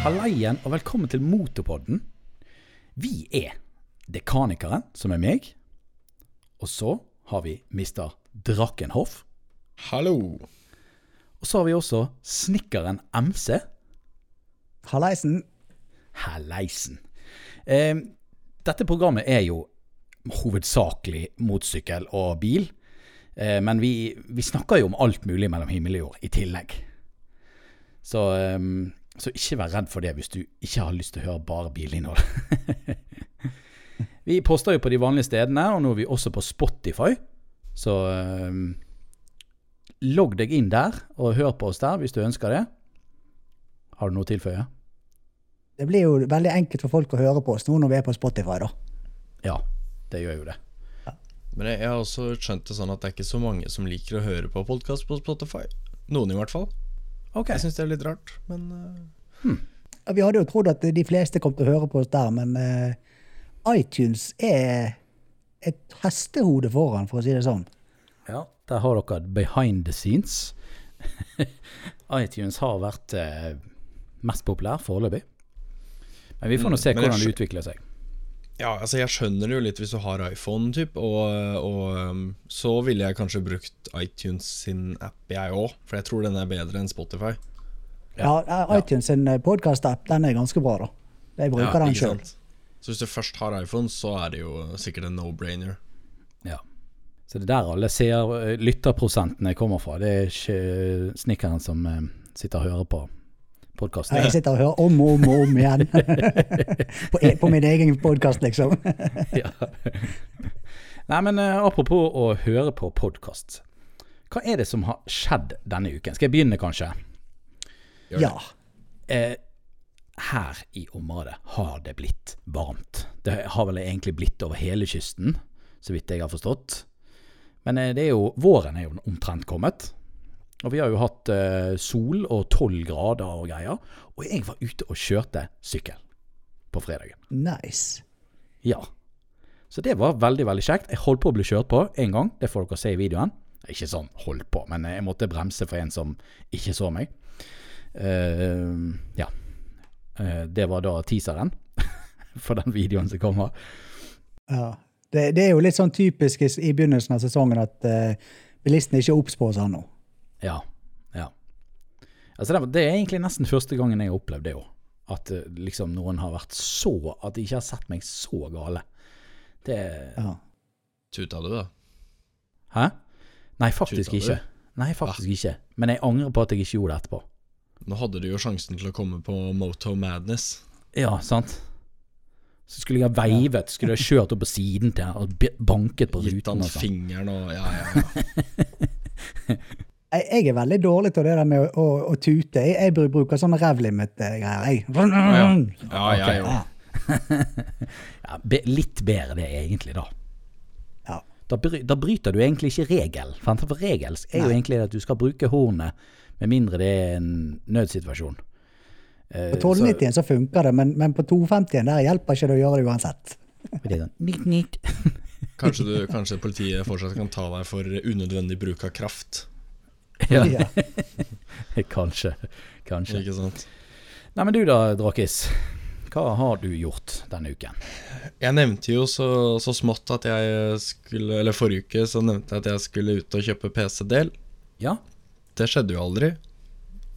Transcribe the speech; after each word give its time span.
Hallaien 0.00 0.56
og 0.64 0.72
velkommen 0.72 1.10
til 1.12 1.20
Motorpodden. 1.20 1.98
Vi 2.96 3.26
er 3.36 3.58
Dekanikeren, 4.08 4.86
som 4.96 5.12
er 5.12 5.18
meg. 5.20 5.50
Og 6.56 6.70
så 6.72 6.94
har 7.28 7.42
vi 7.44 7.58
Mr. 7.68 8.14
Drakenhoff. 8.32 9.26
Hallo. 9.90 10.38
Og 10.40 11.44
så 11.44 11.60
har 11.60 11.66
vi 11.68 11.74
også 11.76 12.00
Snikkeren 12.24 13.02
MC. 13.12 13.58
Halleisen. 14.88 15.42
Halleisen. 16.22 16.96
Eh, 17.68 18.00
dette 18.64 18.86
programmet 18.88 19.28
er 19.28 19.44
jo 19.44 19.66
hovedsakelig 20.40 21.26
motorsykkel 21.44 22.08
og 22.16 22.38
bil. 22.40 22.70
Eh, 23.36 23.60
men 23.60 23.84
vi, 23.84 24.14
vi 24.16 24.48
snakker 24.48 24.80
jo 24.80 24.88
om 24.88 24.96
alt 24.96 25.28
mulig 25.28 25.52
mellom 25.52 25.68
himmel 25.68 26.00
og 26.00 26.06
jord 26.06 26.24
i 26.24 26.32
tillegg. 26.32 26.72
Så, 28.00 28.24
eh, 28.38 28.96
så 29.18 29.32
ikke 29.34 29.58
vær 29.60 29.72
redd 29.74 29.88
for 29.90 30.04
det 30.04 30.12
hvis 30.16 30.30
du 30.32 30.40
ikke 30.42 30.84
har 30.86 30.94
lyst 30.96 31.14
til 31.14 31.24
å 31.24 31.32
høre 31.32 31.46
bare 31.48 31.72
bilinnhold. 31.74 32.20
vi 34.28 34.38
poster 34.46 34.76
jo 34.76 34.82
på 34.82 34.92
de 34.92 35.00
vanlige 35.02 35.30
stedene, 35.30 35.66
og 35.74 35.82
nå 35.82 35.94
er 35.94 36.00
vi 36.02 36.06
også 36.06 36.32
på 36.34 36.44
Spotify. 36.44 37.14
Så 37.76 37.94
um, 38.06 38.74
logg 40.06 40.36
deg 40.38 40.52
inn 40.54 40.70
der 40.72 40.96
og 41.18 41.36
hør 41.38 41.54
på 41.58 41.70
oss 41.72 41.82
der 41.82 42.00
hvis 42.00 42.14
du 42.16 42.22
ønsker 42.24 42.54
det. 42.54 42.64
Har 44.00 44.10
du 44.10 44.16
noe 44.16 44.24
å 44.24 44.30
tilføye? 44.30 44.64
Det 45.80 45.86
blir 45.88 46.04
jo 46.04 46.16
veldig 46.28 46.52
enkelt 46.52 46.84
for 46.84 46.92
folk 46.92 47.14
å 47.16 47.20
høre 47.20 47.42
på 47.44 47.56
oss 47.56 47.66
nå 47.68 47.78
når 47.80 47.92
vi 47.92 47.98
er 48.00 48.04
på 48.06 48.16
Spotify, 48.16 48.58
da. 48.62 48.68
Ja, 49.44 49.56
det 50.12 50.20
gjør 50.24 50.42
jo 50.42 50.50
det. 50.50 50.58
Men 51.56 51.66
jeg, 51.66 51.80
jeg 51.82 51.90
har 51.90 51.98
også 51.98 52.28
skjønt 52.38 52.68
det 52.68 52.76
sånn 52.76 52.92
at 52.92 53.00
det 53.02 53.08
er 53.08 53.14
ikke 53.16 53.26
så 53.26 53.40
mange 53.42 53.70
som 53.72 53.88
liker 53.88 54.20
å 54.20 54.24
høre 54.24 54.50
på 54.52 54.62
podkast 54.68 55.08
på 55.08 55.18
Spotify. 55.18 55.64
Noen 56.14 56.30
i 56.32 56.36
hvert 56.38 56.52
fall. 56.52 56.68
Ok. 57.36 57.52
Jeg 57.52 57.62
syns 57.62 57.76
det 57.78 57.84
er 57.84 57.92
litt 57.92 58.06
rart, 58.06 58.32
men 58.50 58.64
uh... 58.74 59.42
hmm. 59.44 59.60
Vi 60.10 60.22
hadde 60.24 60.40
jo 60.40 60.48
trodd 60.48 60.70
at 60.70 60.82
de 60.82 61.04
fleste 61.06 61.38
kom 61.42 61.52
til 61.54 61.68
å 61.68 61.74
høre 61.76 61.88
på 61.90 62.00
oss 62.00 62.08
der, 62.10 62.30
men 62.34 62.56
uh, 62.58 63.74
iTunes 63.76 64.30
er 64.42 64.96
et 65.60 65.98
hestehode 66.02 66.70
foran, 66.72 67.06
for 67.10 67.20
å 67.20 67.24
si 67.24 67.34
det 67.36 67.44
sånn. 67.46 67.66
Ja, 68.30 68.46
der 68.70 68.82
har 68.82 68.98
dere 68.98 69.20
behind 69.36 69.84
the 69.86 69.94
scenes. 69.94 70.54
iTunes 72.20 72.58
har 72.64 72.80
vært 72.82 73.14
uh, 73.14 73.52
mest 74.26 74.46
populær 74.48 74.82
foreløpig. 74.82 75.22
Men 76.40 76.52
vi 76.54 76.58
får 76.58 76.72
nå 76.72 76.80
se 76.80 76.94
Mm, 76.96 77.02
hvordan 77.04 77.20
det 77.20 77.32
utvikler 77.34 77.64
seg. 77.64 77.80
Ja, 78.60 78.74
altså 78.76 78.98
jeg 79.00 79.08
skjønner 79.08 79.48
det 79.48 79.56
jo 79.56 79.62
litt 79.64 79.78
hvis 79.80 79.94
du 79.94 80.00
har 80.04 80.20
iPhone, 80.26 80.68
typ, 80.76 80.98
og, 81.00 81.20
og 81.64 81.84
um, 81.96 82.24
så 82.52 82.74
ville 82.84 83.06
jeg 83.06 83.16
kanskje 83.16 83.40
brukt 83.44 83.92
iTunes 83.96 84.44
sin 84.66 84.98
app, 85.00 85.16
jeg 85.32 85.54
òg, 85.56 85.78
for 85.88 86.00
jeg 86.00 86.08
tror 86.10 86.26
den 86.26 86.36
er 86.36 86.50
bedre 86.50 86.82
enn 86.82 86.90
Spotify. 86.90 87.32
Ja, 88.18 88.34
ja 88.44 88.60
iTunes 88.76 89.08
sin 89.08 89.24
podkast-app 89.44 90.04
den 90.10 90.28
er 90.28 90.36
ganske 90.36 90.60
bra, 90.60 90.76
da. 90.82 90.90
Jeg 91.40 91.54
bruker 91.54 91.80
den 91.80 91.94
ikke 91.94 92.02
sjøl. 92.02 92.20
Så 92.80 92.92
hvis 92.92 93.00
du 93.00 93.08
først 93.08 93.40
har 93.40 93.56
iPhone, 93.60 93.88
så 93.92 94.12
er 94.24 94.34
det 94.34 94.42
jo 94.42 94.52
sikkert 94.80 95.08
en 95.08 95.16
no-brainer. 95.16 95.78
Ja. 96.44 96.60
Så 97.28 97.38
det 97.38 97.46
er 97.46 97.52
der 97.54 97.72
alle 97.74 97.88
ser 97.92 98.34
eh, 98.40 98.60
lytterprosentene 98.60 99.54
kommer 99.56 99.80
fra. 99.80 99.96
Det 100.00 100.10
er 100.10 100.28
ikke 100.28 101.16
snekkeren 101.20 101.64
som 101.64 101.84
eh, 101.88 102.00
sitter 102.36 102.60
og 102.60 102.68
hører 102.68 102.88
på 102.92 103.02
podkasten. 103.80 104.20
Jeg 104.20 104.34
sitter 104.36 104.54
og 104.54 104.60
hører 104.60 104.80
om 104.84 105.00
og 105.00 105.16
om 105.16 105.26
og 105.32 105.42
om 105.46 105.58
igjen. 105.58 105.86
på, 107.12 107.20
e- 107.22 107.36
på 107.40 107.50
min 107.52 107.66
egen 107.66 107.96
podkast, 108.02 108.42
liksom. 108.44 108.76
ja. 109.40 109.50
Nei, 111.10 111.20
men 111.26 111.40
eh, 111.42 111.58
apropos 111.58 112.10
å 112.14 112.30
høre 112.44 112.72
på 112.76 112.92
podkast. 112.94 113.62
Hva 114.30 114.42
er 114.46 114.60
det 114.60 114.68
som 114.70 114.84
har 114.86 115.00
skjedd 115.10 115.56
denne 115.66 115.90
uken? 115.96 116.14
Skal 116.14 116.28
jeg 116.28 116.36
begynne, 116.36 116.58
kanskje? 116.60 116.92
Gjør. 118.12 118.26
Ja. 118.28 118.34
Eh, 119.10 119.34
her 120.30 120.60
i 120.76 120.84
området 120.94 121.34
har 121.56 121.80
det 121.84 121.96
blitt 121.98 122.36
varmt. 122.44 123.06
Det 123.26 123.40
har 123.56 123.66
vel 123.70 123.80
egentlig 123.82 124.14
blitt 124.20 124.42
over 124.46 124.60
hele 124.60 124.86
kysten, 124.86 125.38
så 125.80 125.96
vidt 125.96 126.12
jeg 126.12 126.22
har 126.22 126.30
forstått. 126.30 126.84
Men 127.66 127.80
eh, 127.80 127.94
det 127.96 128.06
er 128.06 128.12
jo, 128.12 128.30
våren 128.40 128.78
er 128.78 128.86
jo 128.86 128.94
omtrent 129.08 129.48
kommet. 129.50 129.90
Og 130.64 130.74
vi 130.74 130.80
har 130.82 130.92
jo 130.92 131.00
hatt 131.00 131.30
eh, 131.32 131.74
sol 131.80 132.26
og 132.26 132.48
tolv 132.52 132.82
grader 132.88 133.28
og 133.28 133.48
greier. 133.48 133.78
Og 134.18 134.24
jeg 134.26 134.44
var 134.46 134.60
ute 134.60 134.86
og 134.88 134.98
kjørte 134.98 135.46
sykkel 135.64 135.96
på 136.70 136.82
fredagen. 136.84 137.16
Nice. 137.30 138.02
Ja. 138.66 138.80
Så 139.70 139.80
det 139.86 139.96
var 139.98 140.18
veldig, 140.20 140.46
veldig 140.46 140.64
kjekt. 140.66 140.90
Jeg 140.90 141.00
holdt 141.04 141.22
på 141.22 141.30
å 141.30 141.36
bli 141.36 141.46
kjørt 141.46 141.70
på 141.70 141.84
en 142.02 142.12
gang. 142.16 142.32
Det 142.40 142.50
får 142.50 142.66
dere 142.68 142.80
se 142.80 142.92
i 142.92 142.98
videoen. 143.00 143.32
Ikke 143.70 143.88
sånn 143.88 144.08
holdt 144.24 144.48
på, 144.52 144.64
men 144.70 144.86
jeg 144.88 145.04
måtte 145.06 145.28
bremse 145.30 145.66
for 145.68 145.78
en 145.78 145.92
som 145.94 146.14
ikke 146.54 146.74
så 146.76 146.90
meg. 146.92 147.12
Uh, 147.94 148.92
ja. 149.18 149.28
Uh, 150.18 150.44
det 150.50 150.66
var 150.70 150.82
da 150.84 150.94
teaseren 151.06 151.52
for 152.44 152.58
den 152.58 152.74
videoen 152.74 153.08
som 153.10 153.22
kommer. 153.22 153.54
Ja. 154.50 154.72
Det, 155.10 155.32
det 155.34 155.48
er 155.48 155.56
jo 155.56 155.62
litt 155.62 155.74
sånn 155.74 155.90
typisk 155.90 156.42
i, 156.46 156.50
i 156.62 156.74
begynnelsen 156.76 157.16
av 157.16 157.22
sesongen 157.22 157.58
at 157.62 157.86
uh, 157.86 158.12
bilistene 158.66 159.02
ikke 159.02 159.14
er 159.14 159.22
obs 159.22 159.38
på 159.38 159.48
oss 159.50 159.58
ennå. 159.58 159.82
Ja. 160.42 160.58
ja. 161.14 161.26
Altså 162.38 162.56
det, 162.56 162.62
det 162.74 162.84
er 162.86 162.94
egentlig 162.96 163.20
nesten 163.22 163.48
første 163.48 163.76
gangen 163.78 164.00
jeg 164.00 164.10
har 164.12 164.18
opplevd 164.20 164.46
det 164.48 164.54
òg. 164.58 164.66
At 165.10 165.32
eh, 165.34 165.46
liksom 165.58 165.92
noen 165.96 166.20
har 166.22 166.30
vært 166.30 166.54
så 166.54 166.92
At 167.26 167.34
de 167.34 167.42
ikke 167.42 167.56
har 167.58 167.64
sett 167.66 167.88
meg 167.90 168.04
så 168.06 168.46
gale. 168.52 168.84
Det 169.66 169.80
Ja. 170.16 170.36
Tuta 171.10 171.40
du, 171.42 171.48
da? 171.50 171.64
Hæ? 172.76 172.84
Nei, 173.58 173.70
faktisk 173.74 174.12
Tuta 174.12 174.14
du? 174.14 174.20
ikke. 174.22 174.36
Nei, 174.80 174.92
faktisk 174.94 175.28
ikke. 175.34 175.56
Men 175.82 175.90
jeg 175.90 175.98
angrer 176.06 176.30
på 176.30 176.44
at 176.44 176.52
jeg 176.54 176.62
ikke 176.62 176.76
gjorde 176.78 176.92
det 176.94 177.00
etterpå. 177.02 177.18
Nå 177.90 177.96
hadde 177.98 178.20
du 178.22 178.28
jo 178.30 178.38
sjansen 178.38 178.78
til 178.78 178.92
å 178.92 178.94
komme 178.94 179.18
på 179.24 179.34
Moto 179.56 179.96
Madness. 179.98 180.60
Ja, 180.96 181.16
sant. 181.24 181.56
Så 182.70 182.84
skulle 182.84 183.00
jeg 183.02 183.08
ha 183.10 183.16
veivet, 183.16 183.72
skulle 183.74 183.96
jeg 183.96 184.04
ha 184.04 184.06
kjørt 184.12 184.32
opp 184.36 184.44
på 184.44 184.48
siden 184.52 184.92
til 184.94 185.18
og 185.18 185.32
banket 185.58 186.12
på 186.14 186.22
Gitt 186.22 186.46
han 186.46 186.60
ruten 186.62 186.70
sånn. 186.70 186.82
fingeren 186.84 187.32
og 187.32 187.50
Ja, 187.50 187.66
ja, 187.74 188.04
ja. 189.50 189.56
Jeg, 190.10 190.24
jeg 190.26 190.50
er 190.50 190.56
veldig 190.56 190.78
dårlig 190.82 191.12
til 191.14 191.26
det 191.26 191.36
der 191.38 191.46
med 191.46 191.62
å, 191.62 191.68
å, 191.78 191.88
å 192.10 192.16
tute. 192.18 192.62
Jeg, 192.66 192.76
jeg 192.80 193.10
bruker 193.14 193.38
sånne 193.38 193.60
revlimit-greier. 193.62 194.64
jeg. 194.66 194.84
ja. 194.90 195.44
Ja, 195.92 196.06
ja, 196.18 196.34
òg. 196.44 196.76
Ja, 198.30 198.36
be, 198.46 198.60
litt 198.66 199.00
bedre 199.06 199.34
det 199.38 199.46
egentlig, 199.58 199.94
da. 199.96 200.04
Ja. 201.08 201.20
Da, 201.50 201.58
bry, 201.58 201.80
da 201.86 201.96
bryter 201.98 202.34
du 202.34 202.40
egentlig 202.42 202.70
ikke 202.74 202.88
regel. 202.90 203.32
For 203.42 203.78
regel 203.80 204.18
er 204.30 204.44
jo 204.44 204.50
egentlig 204.52 204.78
at 204.84 204.94
du 204.94 205.00
skal 205.02 205.18
bruke 205.18 205.50
hornet 205.50 205.98
med 206.40 206.52
mindre 206.52 206.78
det 206.80 206.90
er 206.90 207.16
en 207.18 207.30
nødsituasjon. 207.66 208.38
Eh, 209.30 209.50
På 209.52 209.58
1290 209.58 210.10
så, 210.10 210.20
så 210.20 210.26
funker 210.26 210.68
det, 210.70 210.74
men, 210.74 210.94
men 210.98 211.14
på 211.14 211.26
250-en 211.28 211.90
der 211.90 212.04
hjelper 212.06 212.38
ikke 212.38 212.50
det 212.50 212.56
å 212.58 212.62
gjøre 212.64 212.80
det 212.80 212.90
uansett. 212.90 213.36
Det 213.84 213.92
er 213.92 214.06
sånn 214.06 214.14
nytt, 214.24 214.46
nytt. 214.48 214.78
Kanskje, 215.60 215.84
du, 215.84 215.94
kanskje 216.14 216.38
politiet 216.40 216.86
fortsatt 216.88 217.12
kan 217.18 217.28
ta 217.32 217.44
deg 217.52 217.66
for 217.68 217.84
unødvendig 217.84 218.56
bruk 218.62 218.86
av 218.88 218.94
kraft. 218.96 219.44
Ja, 220.30 220.66
kanskje. 221.96 222.34
Kanskje. 222.88 223.20
Ikke 223.22 223.36
sant? 223.36 223.66
Nei, 224.34 224.44
men 224.46 224.54
du 224.54 224.62
da, 224.66 224.94
Drakis. 224.98 225.44
Hva 226.10 226.32
har 226.34 226.58
du 226.62 226.70
gjort 226.74 227.20
denne 227.30 227.52
uken? 227.54 227.76
Jeg 228.42 228.54
nevnte 228.56 228.94
jo 228.94 229.04
så, 229.10 229.26
så 229.62 229.74
smått 229.76 230.10
at 230.10 230.24
jeg 230.26 230.78
skulle 230.82 231.38
Eller 231.38 231.54
forrige 231.54 231.84
uke 231.86 232.02
så 232.08 232.22
nevnte 232.24 232.56
jeg 232.56 232.64
at 232.64 232.68
jeg 232.72 232.82
skulle 232.82 233.18
ut 233.20 233.36
og 233.38 233.46
kjøpe 233.46 233.70
PC-del. 233.76 234.32
Ja? 234.82 234.96
Det 235.54 235.68
skjedde 235.70 235.94
jo 235.94 236.02
aldri. 236.02 236.32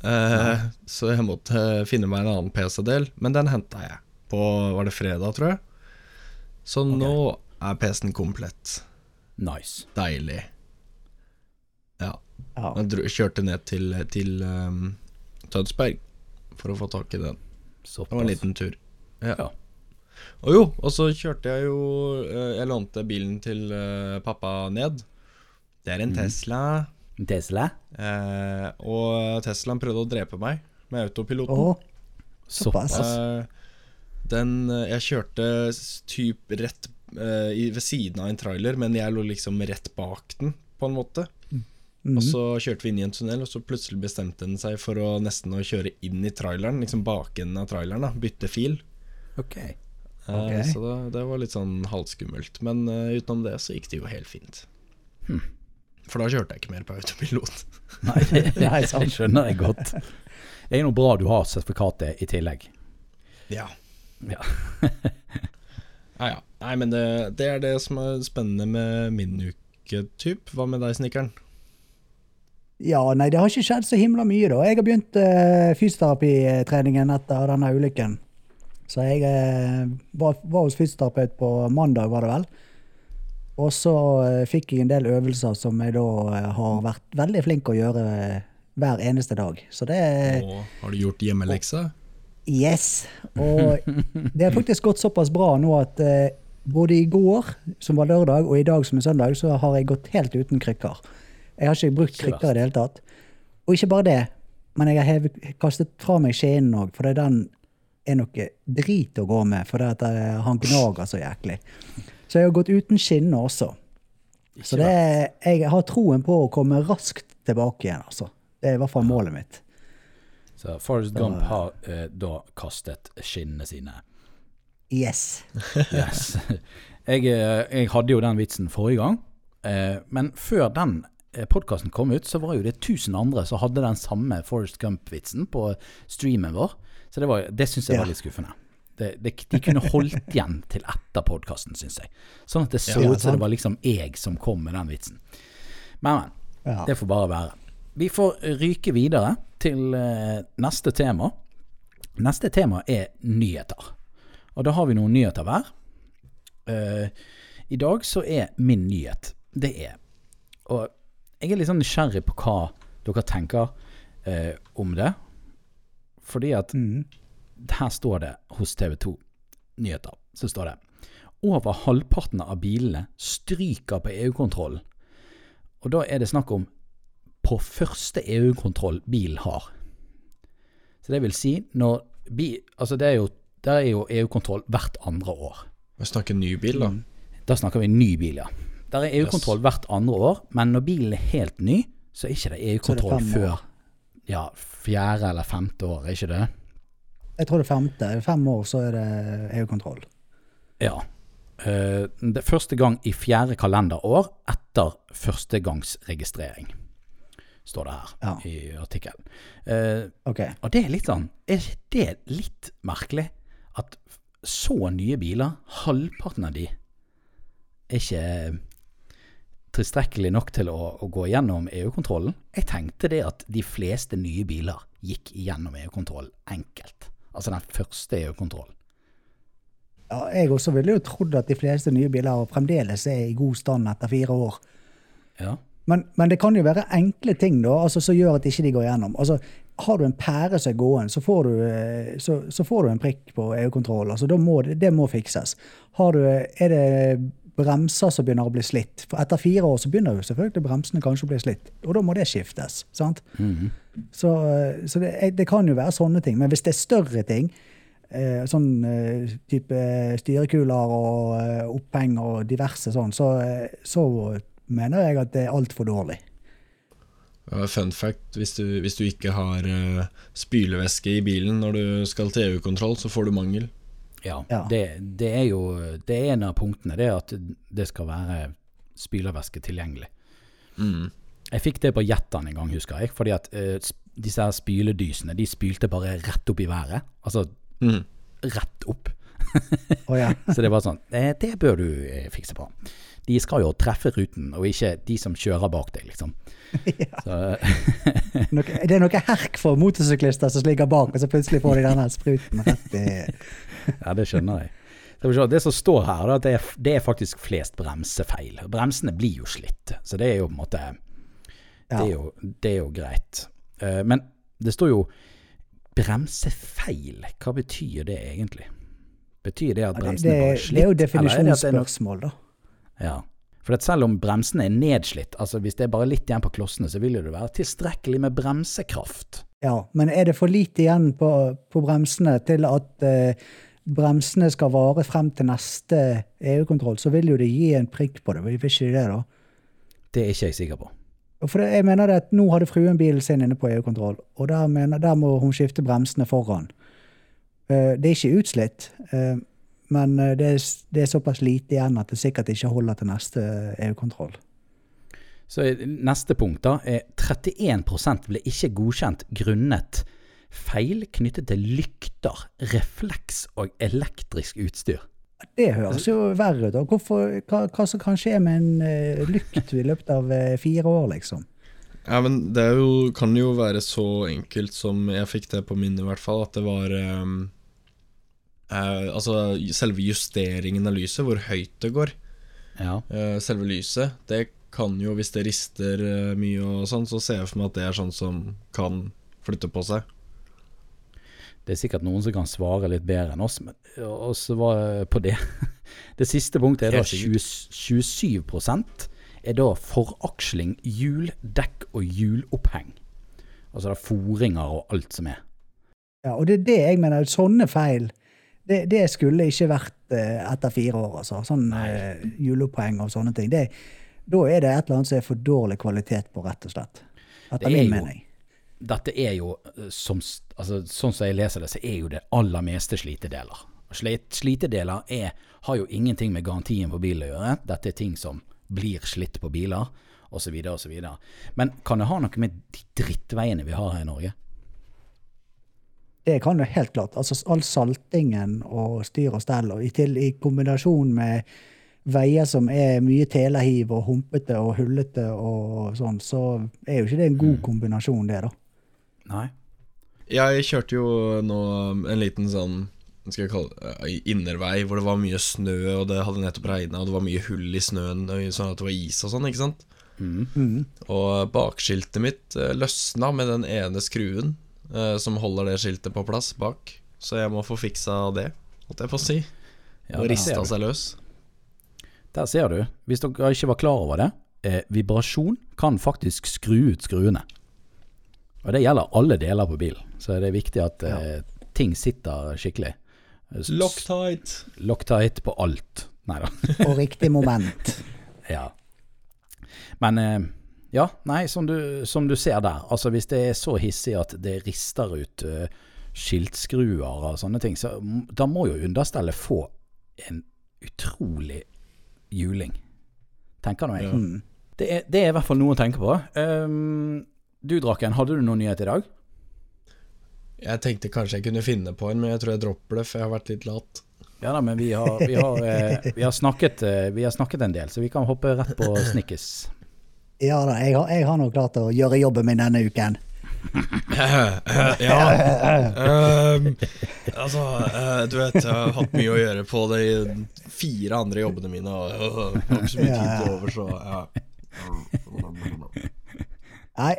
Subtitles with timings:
[0.03, 3.99] Eh, så jeg måtte finne meg en annen PC-del, men den henta jeg
[4.33, 4.41] på
[4.75, 5.59] Var det fredag, tror jeg?
[6.65, 7.13] Så nå
[7.63, 8.81] er PC-en komplett.
[9.41, 9.87] Nice.
[9.97, 10.41] Deilig.
[12.55, 12.73] Ja.
[12.77, 14.95] Jeg dro, kjørte ned til, til um,
[15.53, 15.99] Tønsberg
[16.59, 17.39] for å få tak i den.
[17.83, 18.09] Såpass.
[18.09, 18.75] Det var en liten tur.
[19.23, 19.35] Ja.
[19.37, 19.49] Ja.
[20.43, 21.77] Og jo, og så kjørte jeg jo
[22.23, 25.01] eh, Jeg lånte bilen til eh, pappa ned.
[25.83, 26.59] Det er en Tesla.
[27.17, 27.69] Tesla?
[27.97, 30.61] Eh, og Teslaen prøvde å drepe meg
[30.93, 31.57] med autopiloten.
[31.57, 31.79] Oh,
[32.47, 32.99] såpass.
[33.01, 33.43] Eh,
[34.31, 35.47] den eh, Jeg kjørte
[36.09, 40.53] typ rett eh, ved siden av en trailer, men jeg lå liksom rett bak den,
[40.79, 41.27] på en måte.
[42.03, 42.17] Mhm.
[42.19, 44.99] Og så kjørte vi inn i en tunnel, og så plutselig bestemte den seg for
[44.99, 46.81] å nesten å kjøre inn i traileren.
[46.83, 48.09] Liksom bakenden av traileren, da.
[48.11, 48.81] Bytte fil.
[49.39, 49.55] Ok.
[49.63, 52.59] Eh, Så det, det var litt sånn halvskummelt.
[52.63, 54.65] Men uh, utenom det så gikk det jo helt fint.
[56.07, 57.63] For da kjørte jeg ikke mer på autopilot.
[58.09, 59.07] Nei, det, Nei, sant.
[59.07, 59.93] jeg skjønner det godt.
[60.67, 62.67] Det er noe bra du har sertifikatet i tillegg.
[63.53, 63.69] Ja.
[64.27, 64.43] Ja.
[66.23, 66.41] Ja, ja.
[66.61, 66.99] Nei, men det,
[67.39, 70.51] det er det som er spennende med min uke, typ.
[70.55, 71.31] Hva med deg, snekkeren?
[72.81, 74.59] Ja, nei, det har ikke skjedd så himla mye, da.
[74.65, 78.17] Jeg har begynt uh, fysioterapitreningen etter denne ulykken.
[78.89, 79.87] Så jeg uh,
[80.19, 82.45] var, var hos fysioterapeut på mandag, var det vel.
[83.63, 87.45] Og så uh, fikk jeg en del øvelser som jeg da uh, har vært veldig
[87.45, 88.05] flink å gjøre
[88.81, 89.59] hver eneste dag.
[89.69, 90.01] Så det
[90.41, 91.87] Og har du gjort hjemmeleksa?
[92.49, 93.05] Yes.
[93.37, 93.85] Og
[94.35, 96.01] det har faktisk gått såpass bra nå at
[96.63, 97.53] både i går,
[97.83, 100.61] som var lørdag, og i dag som er søndag, så har jeg gått helt uten
[100.63, 100.99] krykker.
[101.59, 103.01] Jeg har ikke brukt Ikke krykker i det hele tatt.
[103.67, 104.19] Og ikke bare det,
[104.79, 107.37] men jeg har hevet, kastet fra meg skjeen òg, for det er den
[108.09, 111.59] er noe drit å gå med, for det at eh, han gnager så jæklig.
[112.27, 113.69] Så jeg har gått uten skinner også.
[114.61, 118.27] Så det, er- jeg har troen på å komme raskt tilbake igjen, altså.
[118.59, 119.61] Det er i hvert fall målet mitt.
[120.59, 123.95] Så Forrest Gump har eh, da kastet skinnene sine.
[124.93, 125.43] Yes.
[125.93, 126.35] Yes.
[127.07, 129.17] Jeg, eh, jeg hadde jo den vitsen forrige gang,
[129.67, 131.01] eh, men før den
[131.49, 135.47] podkasten kom ut, så var jo det 1000 andre som hadde den samme Forrest Gump-vitsen
[135.51, 135.71] på
[136.07, 136.75] streamen vår.
[137.09, 138.53] Så det, var- det syns jeg var litt skuffende.
[138.97, 142.09] Det, det, de kunne holdt igjen til etter podkasten, syns jeg.
[142.45, 145.19] Sånn at det så ut som det var liksom jeg som kom med den vitsen.
[146.01, 146.31] Men, men.
[146.63, 146.83] Ja.
[146.87, 147.55] Det får bare være.
[147.99, 151.31] Vi får ryke videre til eh, neste tema.
[152.21, 153.89] Neste tema er nyheter.
[154.53, 155.65] Og da har vi noen nyheter hver.
[156.69, 157.09] Uh,
[157.73, 159.97] I dag så er min nyhet Det er
[160.71, 160.85] Og
[161.43, 162.55] jeg er litt sånn nysgjerrig på hva
[163.03, 163.73] dere tenker
[164.25, 165.11] eh, om det.
[166.23, 167.03] Fordi at Mm.
[167.69, 169.17] her står det hos TV 2
[169.77, 170.75] Nyheter, så står det
[171.43, 174.81] over halvparten av bilene stryker på EU-kontrollen.
[175.83, 176.67] Og da er det snakk om
[177.43, 179.71] på første EU-kontroll bil har.
[181.03, 182.01] Så det vil si når
[182.31, 183.27] bi, Altså det er jo,
[183.63, 185.65] der er jo EU-kontroll hvert andre år.
[185.99, 186.91] Vi snakker ny bil, da.
[187.47, 188.47] Da snakker vi ny bil, ja.
[188.93, 191.79] Der er EU-kontroll hvert andre år, men når bilen er helt ny,
[192.13, 193.63] så er ikke det EU-kontroll før
[194.29, 196.43] ja, fjerde eller femte år, er ikke det?
[197.39, 198.09] Jeg tror det er femte.
[198.21, 199.07] Fem år, så er det
[199.59, 200.03] EU-kontroll.
[200.83, 200.99] Ja.
[201.63, 206.67] Uh, det er første gang i fjerde kalenderår etter førstegangsregistrering,
[207.65, 208.33] står det her Ja.
[208.49, 209.25] i artikkelen.
[209.65, 210.53] Uh, okay.
[210.61, 213.29] og det er litt sånn Er ikke det litt merkelig?
[213.77, 213.97] At
[214.43, 215.55] så nye biler,
[215.85, 216.67] halvparten av de,
[217.89, 218.59] er ikke
[219.73, 222.35] tilstrekkelig nok til å, å gå gjennom EU-kontrollen.
[222.55, 227.09] Jeg tenkte det at de fleste nye biler gikk gjennom EU-kontrollen enkelt.
[227.33, 228.75] Altså den første EU-kontrollen.
[230.13, 233.57] Ja, jeg også ville jo trodd at de fleste nye biler fremdeles er i god
[233.57, 234.59] stand etter fire år.
[235.41, 235.55] Ja.
[235.89, 238.71] Men, men det kan jo være enkle ting da, altså, som gjør at ikke de
[238.75, 239.15] går gjennom.
[239.19, 239.39] Altså,
[239.83, 242.91] har du en pære som er gåen, så får du, eh, så, så får du
[242.91, 244.13] en prikk på EU-kontroll.
[244.13, 245.57] Altså, det, det må fikses.
[245.97, 246.85] Har du, er det
[247.59, 249.05] bremser som begynner å bli slitt?
[249.09, 252.01] For etter fire år så begynner jo selvfølgelig bremsene kanskje å bli slitt, og da
[252.05, 252.85] må det skiftes.
[252.91, 253.21] sant?
[254.11, 254.87] Så, -hmm.
[254.87, 256.37] så det, det kan jo være sånne ting.
[256.37, 257.51] Men hvis det er større ting,
[258.13, 259.79] eh, sånn eh, type
[260.21, 264.05] styrekuler og eh, oppheng og diverse sånn, så, eh, så
[264.67, 266.19] mener jeg at det er altfor dårlig.
[267.67, 269.65] Fun fact, hvis du, hvis du ikke har
[270.33, 273.67] spylevæske i bilen når du skal til EU-kontroll, så får du mangel.
[274.25, 274.61] Ja, Ja.
[274.69, 274.83] Det,
[275.19, 275.61] det er jo
[276.07, 277.33] det er en av punktene, det er at
[277.69, 278.37] det skal være
[278.95, 280.07] spylervæske tilgjengelig.
[280.77, 281.09] Mm.
[281.51, 283.11] Jeg fikk det på Jetan en gang, husker jeg.
[283.13, 283.77] Fordi at uh,
[284.15, 287.01] disse her spyledysene, de spylte bare rett opp i været.
[287.25, 287.45] Altså
[287.83, 288.03] Mm.
[288.43, 289.09] rett opp.
[290.07, 290.29] oh, ja.
[290.47, 292.69] Så det var sånn eh, Det bør du eh, fikse på.
[293.27, 296.31] De skal jo treffe ruten, og ikke de som kjører bak deg, liksom.
[297.25, 297.37] Så,
[298.87, 302.07] det er noe herk for motorsyklister som ligger bak, og så plutselig får de denne
[302.13, 303.05] spruten rett i
[304.05, 304.73] Ja, det skjønner jeg.
[305.23, 308.59] Det som står her, det, er, det er faktisk flest bremsefeil.
[308.71, 310.81] Bremsene blir jo slitt, så det er jo på en måte
[311.87, 313.45] Det er jo, det er jo greit.
[313.79, 314.25] Eh, men
[314.63, 315.03] det står jo
[315.95, 317.23] bremsefeil.
[317.39, 318.67] Hva betyr det egentlig?
[319.43, 320.75] Betyr det at bremsene bare er slitt?
[320.75, 322.33] det er jo definisjonsspørsmål, da.
[323.03, 323.17] Ja.
[323.63, 326.89] For selv om bremsene er nedslitt, altså hvis det er bare litt igjen på klossene,
[326.91, 329.45] så vil det være tilstrekkelig med bremsekraft.
[329.63, 331.29] Ja, men er det for lite igjen på,
[331.71, 333.39] på bremsene til at eh,
[333.83, 335.99] bremsene skal vare frem til neste
[336.39, 338.43] EU-kontroll, så vil jo det gi en prikk på det.
[338.45, 339.21] Vil ikke det, da?
[340.13, 340.91] Det er ikke jeg sikker på.
[341.47, 344.47] For det, jeg mener det at Nå hadde fruen bilen sin inne på EU-kontroll, og
[344.49, 346.69] der, mener, der må hun skifte bremsene foran.
[347.69, 349.35] Eh, det er ikke utslitt, eh,
[349.91, 353.11] men eh, det er, det er såpass lite igjen at det sikkert ikke holder til
[353.11, 353.43] neste
[353.83, 354.35] EU-kontroll.
[355.47, 360.05] Så neste punkt da er 31% ble ikke godkjent grunnet
[360.53, 365.01] feil knyttet til lykter, refleks og elektrisk utstyr.
[365.57, 366.77] Det høres jo verre ut.
[366.87, 370.87] Hvorfor, hva, hva som kan skje med en eh, lykt i løpet av eh, fire
[370.87, 371.43] år, liksom?
[372.03, 375.77] Ja, men det er jo, kan jo være så enkelt som jeg fikk det på
[375.79, 376.91] min i hvert fall, at det var
[377.23, 377.45] um,
[378.73, 382.11] uh, Altså selve justeringen av lyset, hvor høyt det går.
[382.81, 382.99] Ja.
[383.07, 387.39] Uh, selve lyset, det kan jo, hvis det rister uh, mye og sånn, så ser
[387.39, 388.43] jeg for meg at det er sånn som
[388.75, 389.05] kan
[389.47, 390.03] flytte på seg.
[391.63, 395.05] Det er sikkert noen som kan svare litt bedre enn oss, men og så var
[395.11, 395.37] på det.
[396.17, 399.07] Det siste punktet er da 20, 27%
[399.43, 402.93] er da foraksling, hjul, dekk og hjuloppheng.
[403.73, 405.41] Altså det er foringer og alt som er.
[406.23, 407.27] Ja, og det er det jeg mener.
[407.29, 408.07] Sånne feil,
[408.69, 411.41] det, det skulle ikke vært eh, etter fire år, altså.
[411.45, 411.67] Sånn
[412.39, 413.51] hjuloppheng og sånne ting.
[413.51, 413.65] Det,
[414.23, 417.03] da er det et eller annet som er for dårlig kvalitet på, rett og slett.
[417.51, 418.22] Etter er min jo- mening.
[418.83, 420.19] Dette er jo, eh, som,
[420.55, 423.67] altså, sånn som jeg leser det, så er jo det aller meste slitedeler.
[423.93, 425.35] Slitedeler er,
[425.67, 427.57] har jo ingenting med garantien på bilen å gjøre.
[427.69, 428.41] Dette er ting som
[428.73, 429.91] blir slitt på biler,
[430.33, 430.55] osv.
[430.67, 430.93] osv.
[431.55, 434.33] Men kan det ha noe med de drittveiene vi har her i Norge?
[436.23, 437.17] Det kan jo helt klart.
[437.19, 441.53] Altså all saltingen og styr og stell, og i, til, i kombinasjon med
[442.03, 446.41] veier som er mye telehiv og humpete og hullete og sånn, så
[446.87, 448.51] er jo ikke det en god kombinasjon, det, da.
[449.31, 449.47] Nei?
[450.33, 451.07] Jeg kjørte jo
[451.45, 451.61] nå
[452.09, 452.83] en liten sånn
[453.31, 456.99] skal jeg kalle det, innervei hvor det var mye snø, og det hadde nettopp regna,
[456.99, 459.61] og det var mye hull i snøen, sånn at det var is og sånn, ikke
[459.61, 459.85] sant?
[460.19, 460.83] Mm.
[461.07, 464.53] Og bakskiltet mitt eh, løsna med den ene skruen
[464.91, 466.93] eh, som holder det skiltet på plass bak.
[467.23, 468.49] Så jeg må få fiksa det,
[468.89, 469.39] holdt jeg på å si.
[470.11, 471.05] Ja, og rista seg løs.
[472.35, 472.79] Der ser du.
[473.07, 474.29] Hvis dere ikke var klar over det,
[474.67, 477.45] eh, vibrasjon kan faktisk skru ut skruene.
[478.63, 481.39] Og det gjelder alle deler på bilen, så det er viktig at eh,
[481.75, 482.93] ting sitter skikkelig.
[483.69, 484.53] Locktight.
[484.77, 484.83] Loctite.
[484.87, 486.07] Loctite på alt.
[486.31, 486.49] Nei da.
[486.87, 487.95] Og riktig moment.
[488.49, 488.69] ja.
[489.99, 490.39] Men eh,
[490.93, 492.85] ja, nei, som du, som du ser der.
[492.93, 495.65] Altså hvis det er så hissig at det rister ut uh,
[496.13, 497.01] skiltskruer
[497.31, 497.95] og sånne ting, så
[498.29, 499.63] da må jo understellet få
[500.29, 500.43] en
[500.85, 501.63] utrolig
[502.29, 502.75] juling.
[503.65, 504.11] Tenker nå jeg.
[504.11, 504.41] Ja.
[504.77, 506.13] Det er, det er i hvert fall noe å tenke på.
[506.37, 507.23] Ehm,
[507.63, 509.05] du, Draken, hadde du noen nyhet i dag?
[510.63, 513.19] Jeg tenkte kanskje jeg kunne finne på en, men jeg tror jeg dropper det, for
[513.19, 514.01] jeg har vært litt lat.
[514.43, 517.63] Ja da, men vi har, vi har, eh, vi har, snakket, eh, vi har snakket
[517.63, 519.45] en del, så vi kan hoppe rett på snikkes.
[520.43, 523.15] Ja da, jeg har, jeg har nå klart å gjøre jobben min denne uken.
[524.99, 525.19] ja.
[525.95, 526.67] Um,
[527.31, 530.01] altså, eh, du vet, jeg har hatt mye å gjøre på de
[530.67, 534.19] fire andre jobbene mine, og har ikke så mye tid til over, så ja.
[536.99, 537.13] Nei,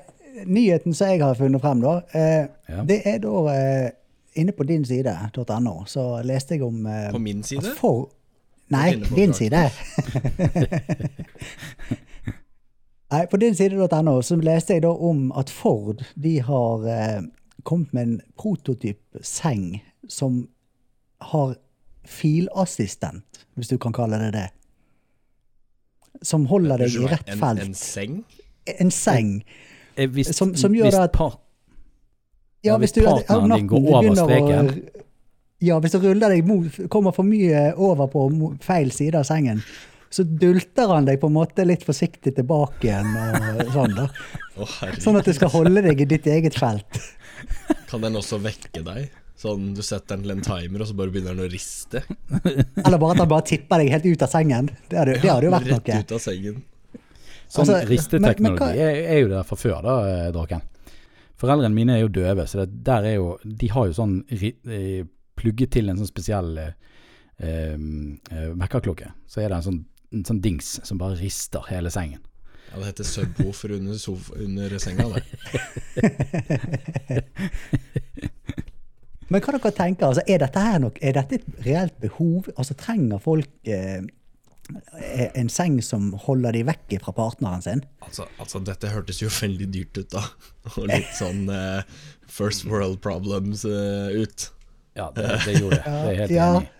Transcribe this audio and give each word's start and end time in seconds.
nyheten 0.46 0.94
som 0.94 1.08
jeg 1.12 1.20
har 1.22 1.34
funnet 1.38 1.60
frem, 1.62 1.80
da, 1.84 2.00
eh, 2.12 2.46
Ja. 2.68 2.84
det 2.84 3.02
er 3.06 3.18
da 3.22 3.34
eh, 3.54 3.90
inne 4.34 4.52
på 4.52 4.64
din 4.66 4.84
side.no, 4.84 5.84
så 5.86 6.22
leste 6.24 6.54
jeg 6.54 6.62
om 6.66 6.86
eh, 6.86 7.10
På 7.12 7.18
min 7.18 7.42
side? 7.42 7.58
at 7.70 7.76
For... 7.78 8.08
Nei, 8.74 8.96
på 9.04 9.14
din 9.14 9.32
side. 9.36 9.60
Nei, 13.12 13.26
på 13.30 13.36
din 13.36 13.54
side.no 13.54 14.14
så 14.24 14.36
leste 14.40 14.74
jeg 14.78 14.82
da 14.82 14.90
om 14.96 15.28
at 15.38 15.50
Ford 15.52 16.00
de 16.18 16.38
har 16.42 16.86
eh, 16.88 17.20
kommet 17.62 17.92
med 17.94 18.02
en 18.08 18.16
prototyp 18.40 19.00
seng 19.22 19.82
som 20.08 20.46
har 21.30 21.54
filassistent, 22.04 23.44
hvis 23.54 23.68
du 23.70 23.78
kan 23.80 23.92
kalle 23.96 24.18
det 24.20 24.32
det. 24.34 24.48
Som 26.24 26.46
holder 26.50 26.82
deg 26.84 26.96
i 26.96 27.06
rett 27.12 27.30
felt. 27.38 27.60
en, 27.62 27.68
en 27.70 27.74
seng? 27.78 28.18
En 28.80 28.90
seng. 28.92 29.30
Eh, 29.96 30.08
Hvis, 30.08 30.34
Som- 30.34 30.54
som 30.56 30.72
gjør 30.74 30.90
hvis 30.90 30.98
at- 31.04 31.12
par, 31.12 31.38
Ja, 32.64 32.72
Ja, 32.72 32.78
hvis 32.78 32.92
hvis, 32.92 33.04
du, 33.04 33.04
partneren 33.04 33.56
din 33.58 33.66
går 33.68 33.88
over 33.88 34.10
å- 34.10 34.16
streken. 34.24 34.88
Ja, 35.60 35.78
hvis 35.80 35.92
du 35.92 35.98
ruller 35.98 36.28
deg 36.32 36.46
mot, 36.46 36.66
kommer 36.90 37.12
for 37.14 37.22
mye 37.22 37.74
over 37.76 38.06
på 38.08 38.56
feil 38.60 38.90
side 38.90 39.14
av 39.14 39.24
sengen, 39.24 39.62
så 40.10 40.24
dulter 40.24 40.88
han 40.88 41.04
deg 41.04 41.20
på 41.20 41.26
en 41.28 41.34
måte 41.34 41.64
litt 41.66 41.84
forsiktig 41.84 42.34
tilbake 42.36 42.80
igjen. 42.88 43.06
Og 43.60 43.72
sånn, 43.76 43.94
da. 43.96 44.08
oh, 44.56 44.66
sånn 44.98 45.18
at 45.18 45.24
du 45.24 45.32
skal 45.32 45.48
holde 45.50 45.82
deg 45.82 46.00
i 46.00 46.04
ditt 46.04 46.24
eget 46.24 46.54
felt. 46.54 47.00
Kan 47.88 48.00
den 48.00 48.14
også 48.14 48.40
vekke 48.40 48.82
deg? 48.84 49.10
Sånn, 49.36 49.74
Du 49.74 49.82
setter 49.82 50.16
den 50.16 50.22
til 50.22 50.30
en 50.32 50.40
timer, 50.40 50.80
og 50.80 50.86
så 50.88 50.96
bare 50.96 51.10
begynner 51.10 51.36
den 51.36 51.44
å 51.48 51.52
riste? 51.52 52.02
Eller 52.84 52.98
bare 52.98 53.10
at 53.12 53.18
han 53.18 53.28
bare 53.28 53.42
tipper 53.42 53.78
deg 53.78 53.90
helt 53.90 54.06
ut 54.06 54.22
av 54.22 54.30
sengen. 54.30 54.70
Det 54.88 54.96
hadde, 54.98 55.20
det 55.20 55.30
hadde 55.30 55.44
jo 55.44 55.50
vært 55.50 55.68
Rett 55.68 55.86
noe. 55.88 55.98
ut 56.00 56.12
av 56.12 56.18
sengen. 56.20 56.62
Sånn 57.54 57.68
altså, 57.70 57.88
risteteknologi 57.88 58.60
men- 58.60 58.76
men 58.76 58.78
er, 58.84 59.00
er 59.14 59.20
jo 59.22 59.28
der 59.32 59.44
fra 59.48 59.56
før, 59.60 59.78
da, 59.86 59.94
eh, 60.10 60.30
Draken. 60.34 60.62
Foreldrene 61.40 61.74
mine 61.74 61.96
er 61.96 62.00
jo 62.04 62.08
døve, 62.14 62.44
så 62.46 62.60
det, 62.62 62.68
der 62.86 63.02
er 63.10 63.14
jo 63.16 63.38
De 63.44 63.68
har 63.72 63.86
jo 63.88 63.92
sånn 63.96 64.20
eh, 64.30 65.04
plugget 65.36 65.70
til 65.74 65.88
en 65.90 65.98
sånn 65.98 66.06
spesiell 66.10 66.52
eh, 66.58 66.72
eh, 67.42 67.76
vekkerklokke. 68.54 69.10
Så 69.26 69.40
er 69.42 69.48
det 69.50 69.56
en 69.58 69.66
sånn, 69.66 69.80
en 70.14 70.24
sånn 70.28 70.40
dings 70.44 70.80
som 70.86 70.98
bare 70.98 71.16
rister 71.18 71.60
hele 71.70 71.90
sengen. 71.90 72.20
Ja, 72.72 72.78
det 72.80 72.86
heter 72.92 73.04
subwoofer 73.06 73.74
under, 73.76 73.98
sof 73.98 74.30
under 74.34 74.78
senga. 74.82 75.04
Det. 75.14 75.22
Men 79.32 79.40
hva 79.40 79.54
dere 79.56 79.70
tenker, 79.74 80.06
altså, 80.10 80.22
er 80.28 80.38
dette 80.42 80.60
her 80.62 80.78
nok, 80.82 80.98
er 81.02 81.14
dette 81.16 81.38
et 81.40 81.46
reelt 81.66 81.94
behov? 82.02 82.50
Altså, 82.56 82.74
Trenger 82.78 83.18
folk 83.24 83.48
eh, 83.66 84.02
en 85.34 85.48
seng 85.52 85.78
som 85.84 86.12
holder 86.26 86.56
de 86.56 86.62
vekk 86.68 86.94
fra 87.04 87.12
partneren 87.16 87.62
sin? 87.64 87.82
Altså, 88.04 88.26
altså, 88.40 88.60
dette 88.64 88.90
hørtes 88.92 89.20
jo 89.22 89.28
veldig 89.32 89.68
dyrt 89.74 89.98
ut, 90.00 90.10
da. 90.14 90.22
Og 90.78 90.86
litt 90.90 91.10
sånn 91.18 91.44
uh, 91.52 91.82
first 92.30 92.64
world 92.70 93.00
problems 93.04 93.64
uh, 93.68 94.08
ut. 94.14 94.48
Ja, 94.96 95.10
det, 95.16 95.26
det 95.44 95.58
gjorde 95.58 95.80
det. 95.80 95.84
Det 95.84 96.12
er 96.14 96.20
helt 96.22 96.34
Ja. 96.40 96.48
enig. 96.56 96.70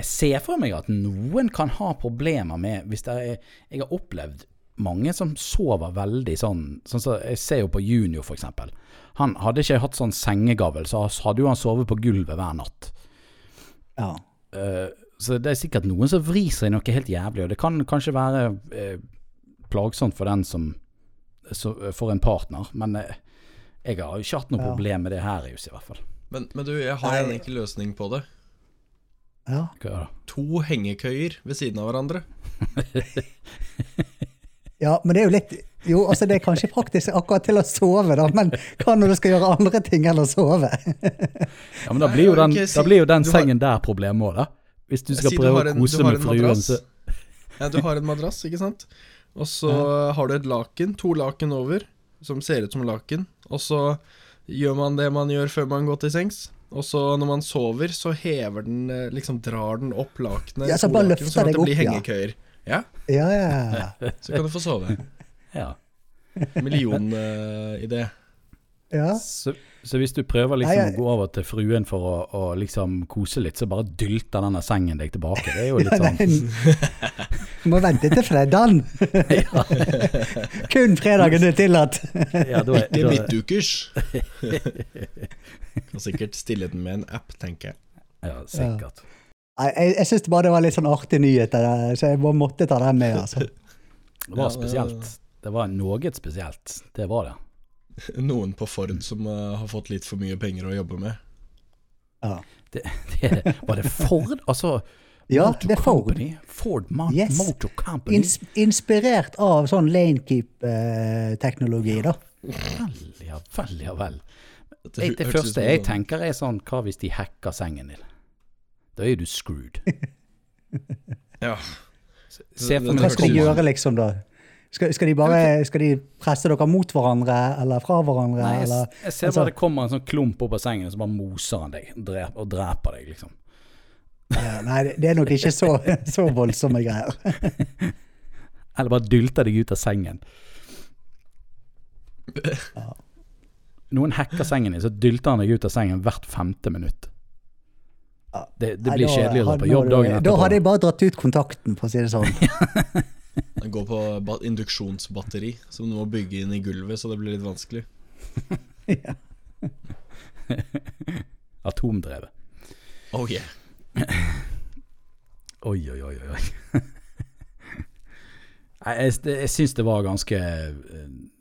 Jeg 0.00 0.08
ser 0.08 0.38
for 0.40 0.56
meg 0.56 0.72
at 0.72 0.86
noen 0.88 1.50
kan 1.52 1.68
ha 1.76 1.90
problemer 2.00 2.56
med 2.56 2.86
hvis 2.88 3.02
det 3.04 3.12
er 3.12 3.34
Jeg 3.68 3.82
har 3.82 3.90
opplevd 3.92 4.46
mange 4.80 5.12
som 5.12 5.34
sover 5.36 5.92
veldig 5.92 6.32
sånn 6.40 6.62
Sånn 6.88 7.02
så 7.04 7.18
Jeg 7.20 7.36
ser 7.42 7.60
jo 7.60 7.68
på 7.74 7.82
Junior, 7.84 8.24
for 8.24 8.32
eksempel. 8.38 8.72
Han 9.20 9.34
hadde 9.36 9.60
ikke 9.60 9.82
hatt 9.82 9.98
sånn 9.98 10.14
sengegavl, 10.16 10.88
så 10.88 11.04
hadde 11.26 11.44
jo 11.44 11.50
han 11.50 11.60
sovet 11.60 11.90
på 11.90 11.98
gulvet 12.00 12.32
hver 12.40 12.56
natt. 12.56 12.88
Ja. 14.00 14.14
Eh, 14.56 14.88
så 15.22 15.38
det 15.38 15.52
er 15.52 15.58
sikkert 15.60 15.86
noen 15.88 16.10
som 16.10 16.22
vrir 16.26 16.50
seg 16.54 16.70
i 16.70 16.74
noe 16.74 16.94
helt 16.96 17.10
jævlig, 17.12 17.44
og 17.46 17.52
det 17.52 17.58
kan 17.62 17.78
kanskje 17.88 18.14
være 18.16 18.42
eh, 18.74 18.96
plagsomt 19.72 20.16
for 20.18 20.28
den 20.28 20.42
som 20.44 20.72
så, 21.52 21.72
for 21.96 22.12
en 22.12 22.20
partner. 22.22 22.68
Men 22.74 22.96
eh, 23.00 23.14
jeg 23.84 23.98
har 24.02 24.16
jo 24.18 24.24
ikke 24.26 24.42
hatt 24.44 24.52
noe 24.54 24.62
Ja. 24.62 24.68
problem 24.72 25.06
med 25.08 25.14
det 25.16 25.22
her 25.24 25.48
i 25.48 25.54
hvert 25.56 25.88
fall. 25.88 26.00
Men, 26.32 26.46
men 26.56 26.64
du, 26.68 26.72
jeg 26.80 26.96
har 27.02 27.12
Nei. 27.12 27.24
en 27.26 27.34
enkel 27.34 27.58
løsning 27.60 27.92
på 27.98 28.08
det. 28.14 28.22
Ja. 29.50 29.66
To 30.32 30.62
hengekøyer 30.62 31.34
ved 31.44 31.58
siden 31.58 31.80
av 31.82 31.90
hverandre. 31.90 32.22
ja, 34.78 35.00
men 35.04 35.14
det 35.14 35.20
er 35.22 35.26
jo 35.28 35.34
litt 35.34 35.52
Jo, 35.86 36.04
altså 36.06 36.26
det 36.30 36.36
er 36.38 36.44
kanskje 36.44 36.68
praktisk 36.70 37.10
akkurat 37.18 37.42
til 37.42 37.58
å 37.58 37.64
sove, 37.66 38.14
da, 38.18 38.28
men 38.38 38.52
hva 38.84 38.94
når 38.94 39.12
du 39.12 39.16
skal 39.18 39.32
gjøre 39.34 39.48
andre 39.56 39.80
ting 39.82 40.04
enn 40.06 40.20
å 40.22 40.26
sove? 40.30 40.68
Ja, 41.02 41.88
men 41.90 42.02
da 42.04 42.08
blir 42.12 42.28
jo 42.30 42.36
den, 42.38 42.54
Ok, 42.54 42.68
si- 42.70 42.78
da 42.78 42.84
blir 42.86 43.00
jo 43.02 43.08
den 43.10 43.26
sengen 43.26 43.58
der 43.62 43.80
problemet 43.82 44.28
òg, 44.28 44.36
da. 44.38 44.46
Hvis 44.92 45.04
du 45.08 45.14
skal 45.16 45.32
prøve 45.38 45.56
har 45.56 45.70
å 45.70 45.72
en- 45.72 45.80
kose 45.80 46.04
med 46.04 46.20
fruen, 46.20 46.42
madrass. 46.44 46.66
så 46.68 46.80
Ja, 47.60 47.68
du 47.72 47.80
har 47.84 47.96
en 47.96 48.04
madrass, 48.08 48.42
ikke 48.48 48.58
sant? 48.60 48.86
Og 49.34 49.46
så 49.48 49.70
har 50.12 50.28
du 50.28 50.34
et 50.36 50.44
laken, 50.48 50.94
to 51.00 51.14
laken 51.16 51.52
over, 51.56 51.80
som 52.22 52.40
ser 52.44 52.66
ut 52.66 52.72
som 52.76 52.82
laken. 52.84 53.26
Og 53.50 53.58
så 53.64 53.98
gjør 54.50 54.76
man 54.76 54.96
det 54.98 55.06
man 55.14 55.28
gjør 55.32 55.48
før 55.48 55.68
man 55.70 55.86
går 55.88 56.00
til 56.04 56.10
sengs. 56.12 56.50
Og 56.72 56.84
så 56.84 57.16
når 57.20 57.26
man 57.28 57.42
sover, 57.44 57.88
så 57.92 58.12
hever 58.16 58.64
den 58.64 58.90
eh, 58.90 59.10
Liksom 59.12 59.40
drar 59.44 59.76
den 59.80 59.92
opp 59.92 60.16
lakenet. 60.18 60.68
Ja, 60.70 60.76
så 60.80 60.88
bare 60.92 61.04
laken, 61.04 61.26
løfter 61.26 61.32
sånn 61.32 61.48
at 61.48 61.56
det 61.56 61.64
blir 61.66 61.76
opp, 61.76 61.84
ja. 61.84 61.92
hengekøyer. 61.92 62.34
Ja, 62.66 62.82
Ja, 63.08 63.28
ja, 63.28 63.48
ja. 64.00 64.10
så 64.22 64.32
kan 64.36 64.44
du 64.46 64.48
få 64.52 64.60
sove. 64.62 64.96
ja. 65.54 65.74
Millionidé. 66.56 68.10
Ja. 68.92 69.12
Så, 69.18 69.54
så 69.82 69.98
hvis 69.98 70.12
du 70.14 70.22
prøver 70.28 70.60
liksom 70.60 70.76
Nei, 70.78 70.84
jeg- 70.86 70.94
å 70.94 71.02
gå 71.02 71.08
over 71.14 71.30
til 71.34 71.44
fruen 71.48 71.84
for 71.88 72.04
å, 72.06 72.14
å 72.38 72.42
liksom 72.58 73.00
kose 73.10 73.40
litt, 73.42 73.56
så 73.58 73.66
bare 73.70 73.84
dylter 73.88 74.44
denne 74.44 74.60
sengen 74.62 74.98
deg 75.00 75.10
tilbake. 75.14 75.46
Det 75.50 75.64
er 75.64 75.68
jo 75.72 75.78
litt 75.82 75.92
Ja, 75.92 75.98
sånn 75.98 76.18
Du 77.62 77.68
må 77.70 77.78
vente 77.82 78.10
til 78.10 78.24
fredagen. 78.26 78.80
Kun 80.72 80.96
fredagen 80.98 81.44
er 81.46 81.56
tillatt. 81.58 81.98
ja, 82.34 82.62
da, 82.66 82.76
er- 82.78 82.88
Ikke 82.90 83.08
midtukers. 83.10 83.72
kan 85.90 86.00
sikkert 86.02 86.36
stille 86.38 86.68
den 86.72 86.82
med 86.84 87.00
en 87.00 87.04
app, 87.14 87.34
tenker 87.40 87.72
jeg. 87.72 87.78
Ja, 88.22 88.40
sikkert. 88.50 89.02
Nei, 89.60 89.68
jeg, 89.76 89.94
jeg 89.98 90.08
syns 90.08 90.28
bare 90.32 90.46
det 90.48 90.52
var 90.54 90.62
litt 90.64 90.76
sånn 90.76 90.88
artig 90.88 91.18
nyhet, 91.22 91.52
så 91.98 92.12
jeg 92.12 92.20
bare 92.22 92.38
måtte 92.38 92.66
ta 92.70 92.78
den 92.82 93.00
med. 93.02 93.18
altså. 93.24 93.42
Det 94.22 94.38
var 94.38 94.52
spesielt. 94.54 95.10
Det 95.42 95.50
var 95.52 95.66
noe 95.70 96.12
spesielt. 96.14 96.76
Det 96.94 97.08
var 97.10 97.26
det. 97.30 97.34
Noen 98.30 98.52
på 98.58 98.66
Ford 98.66 99.02
som 99.02 99.26
uh, 99.26 99.56
har 99.60 99.68
fått 99.70 99.90
litt 99.92 100.04
for 100.08 100.16
mye 100.20 100.36
penger 100.40 100.66
å 100.70 100.74
jobbe 100.74 100.96
med. 101.02 101.14
Ja. 102.22 102.36
det, 102.70 102.82
det 103.20 103.54
var 103.66 103.76
det 103.80 103.88
Ford? 103.90 104.38
Altså 104.46 104.80
Ja, 105.32 105.46
Motor 105.48 105.68
det 105.68 105.74
er 105.74 105.80
Ford. 105.82 106.04
Company? 106.04 106.36
Ford 106.46 106.84
Mo 106.90 107.10
Yes. 107.14 107.38
Motor 107.38 107.68
Company? 107.78 108.16
Ins 108.18 108.38
inspirert 108.58 109.34
av 109.40 109.66
sånn 109.70 109.88
lanekeep-teknologi, 109.94 112.00
da. 112.04 112.12
Vel, 112.42 112.96
ja 113.22 113.38
vel, 113.56 113.80
ja 113.86 113.94
vel. 113.96 114.18
Det, 114.82 115.12
det 115.18 115.26
første 115.30 115.62
jeg 115.62 115.84
tenker 115.86 116.18
er 116.26 116.32
sånn 116.34 116.58
Hva 116.66 116.80
hvis 116.82 116.98
de 116.98 117.08
hacker 117.14 117.52
sengen 117.54 117.86
din? 117.92 118.02
Da 118.98 119.02
er 119.06 119.16
du 119.20 119.26
screwed. 119.30 119.78
Ja. 121.42 121.56
Se 122.30 122.76
for 122.78 122.94
meg 122.94 123.00
Hva 123.02 123.08
skal 123.10 123.26
de 123.28 123.34
gjøre, 123.40 123.62
liksom, 123.66 123.96
da? 123.98 124.04
Skal, 124.72 124.92
skal 124.96 125.10
de 125.10 125.14
bare 125.18 125.40
skal 125.68 125.82
de 125.84 125.88
presse 126.22 126.48
dere 126.48 126.66
mot 126.70 126.92
hverandre, 126.96 127.34
eller 127.60 127.82
fra 127.84 127.98
hverandre, 128.06 128.40
Nei, 128.40 128.52
jeg, 128.54 128.62
eller 128.70 128.86
jeg 129.04 129.12
ser 129.12 129.26
altså- 129.28 129.42
bare 129.42 129.50
det 129.50 129.58
kommer 129.58 129.82
en 129.84 129.92
sånn 129.92 130.06
klump 130.08 130.42
opp 130.46 130.56
av 130.56 130.62
sengen, 130.64 130.86
og 130.88 130.94
så 130.94 131.00
bare 131.02 131.12
moser 131.12 131.64
han 131.66 131.74
deg 131.74 131.90
drep, 132.08 132.38
og 132.40 132.48
dreper 132.54 132.96
deg, 132.96 133.10
liksom. 133.12 133.34
Nei, 134.64 134.78
det- 134.96 135.10
er 135.10 135.14
nok 135.20 135.28
ikke 135.36 135.52
så, 135.52 135.76
så 136.16 136.26
voldsomme 136.32 136.80
greier. 136.80 137.12
Eller 138.78 138.88
bare 138.88 139.04
dylter 139.04 139.44
deg 139.44 139.60
ut 139.60 139.72
av 139.76 139.76
sengen. 139.76 140.22
Noen 143.92 144.12
hacker 144.16 144.44
sengen 144.48 144.72
din, 144.72 144.80
så 144.80 144.88
dylter 144.88 145.34
han 145.34 145.42
deg 145.44 145.52
ut 145.52 145.66
av 145.68 145.74
sengen 145.74 146.00
hvert 146.00 146.24
femte 146.24 146.72
minutt. 146.72 147.10
Det, 148.56 148.78
det 148.80 148.94
blir 148.96 149.10
kjedelig 149.12 149.42
å 149.42 149.50
dra 149.50 149.54
på 149.60 149.66
jobb 149.68 149.90
dagen 149.92 150.22
Da 150.24 150.32
hadde 150.40 150.56
jeg 150.56 150.64
bare 150.64 150.80
dratt 150.80 151.02
ut 151.04 151.16
kontakten, 151.20 151.76
for 151.76 151.90
å 151.90 151.92
si 151.92 152.00
det 152.00 152.08
sånn. 152.08 152.24
Den 153.34 153.70
går 153.72 153.84
på 153.88 154.34
induksjonsbatteri, 154.44 155.54
som 155.72 155.88
du 155.88 155.94
må 155.96 156.04
bygge 156.10 156.42
inn 156.44 156.52
i 156.52 156.58
gulvet, 156.60 156.98
så 157.00 157.08
det 157.12 157.16
blir 157.20 157.32
litt 157.36 157.44
vanskelig. 157.46 157.84
Ja. 158.90 159.14
Atomdrevet. 161.62 162.30
Oh 163.12 163.32
yeah. 163.32 163.44
Oi, 165.62 165.90
oi, 165.92 166.00
oi, 166.02 166.16
oi. 166.18 166.40
Jeg, 168.82 169.12
det- 169.22 169.36
jeg 169.44 169.50
syns 169.52 169.74
det 169.78 169.84
var 169.86 170.00
ganske 170.02 170.34
eh, 170.34 170.72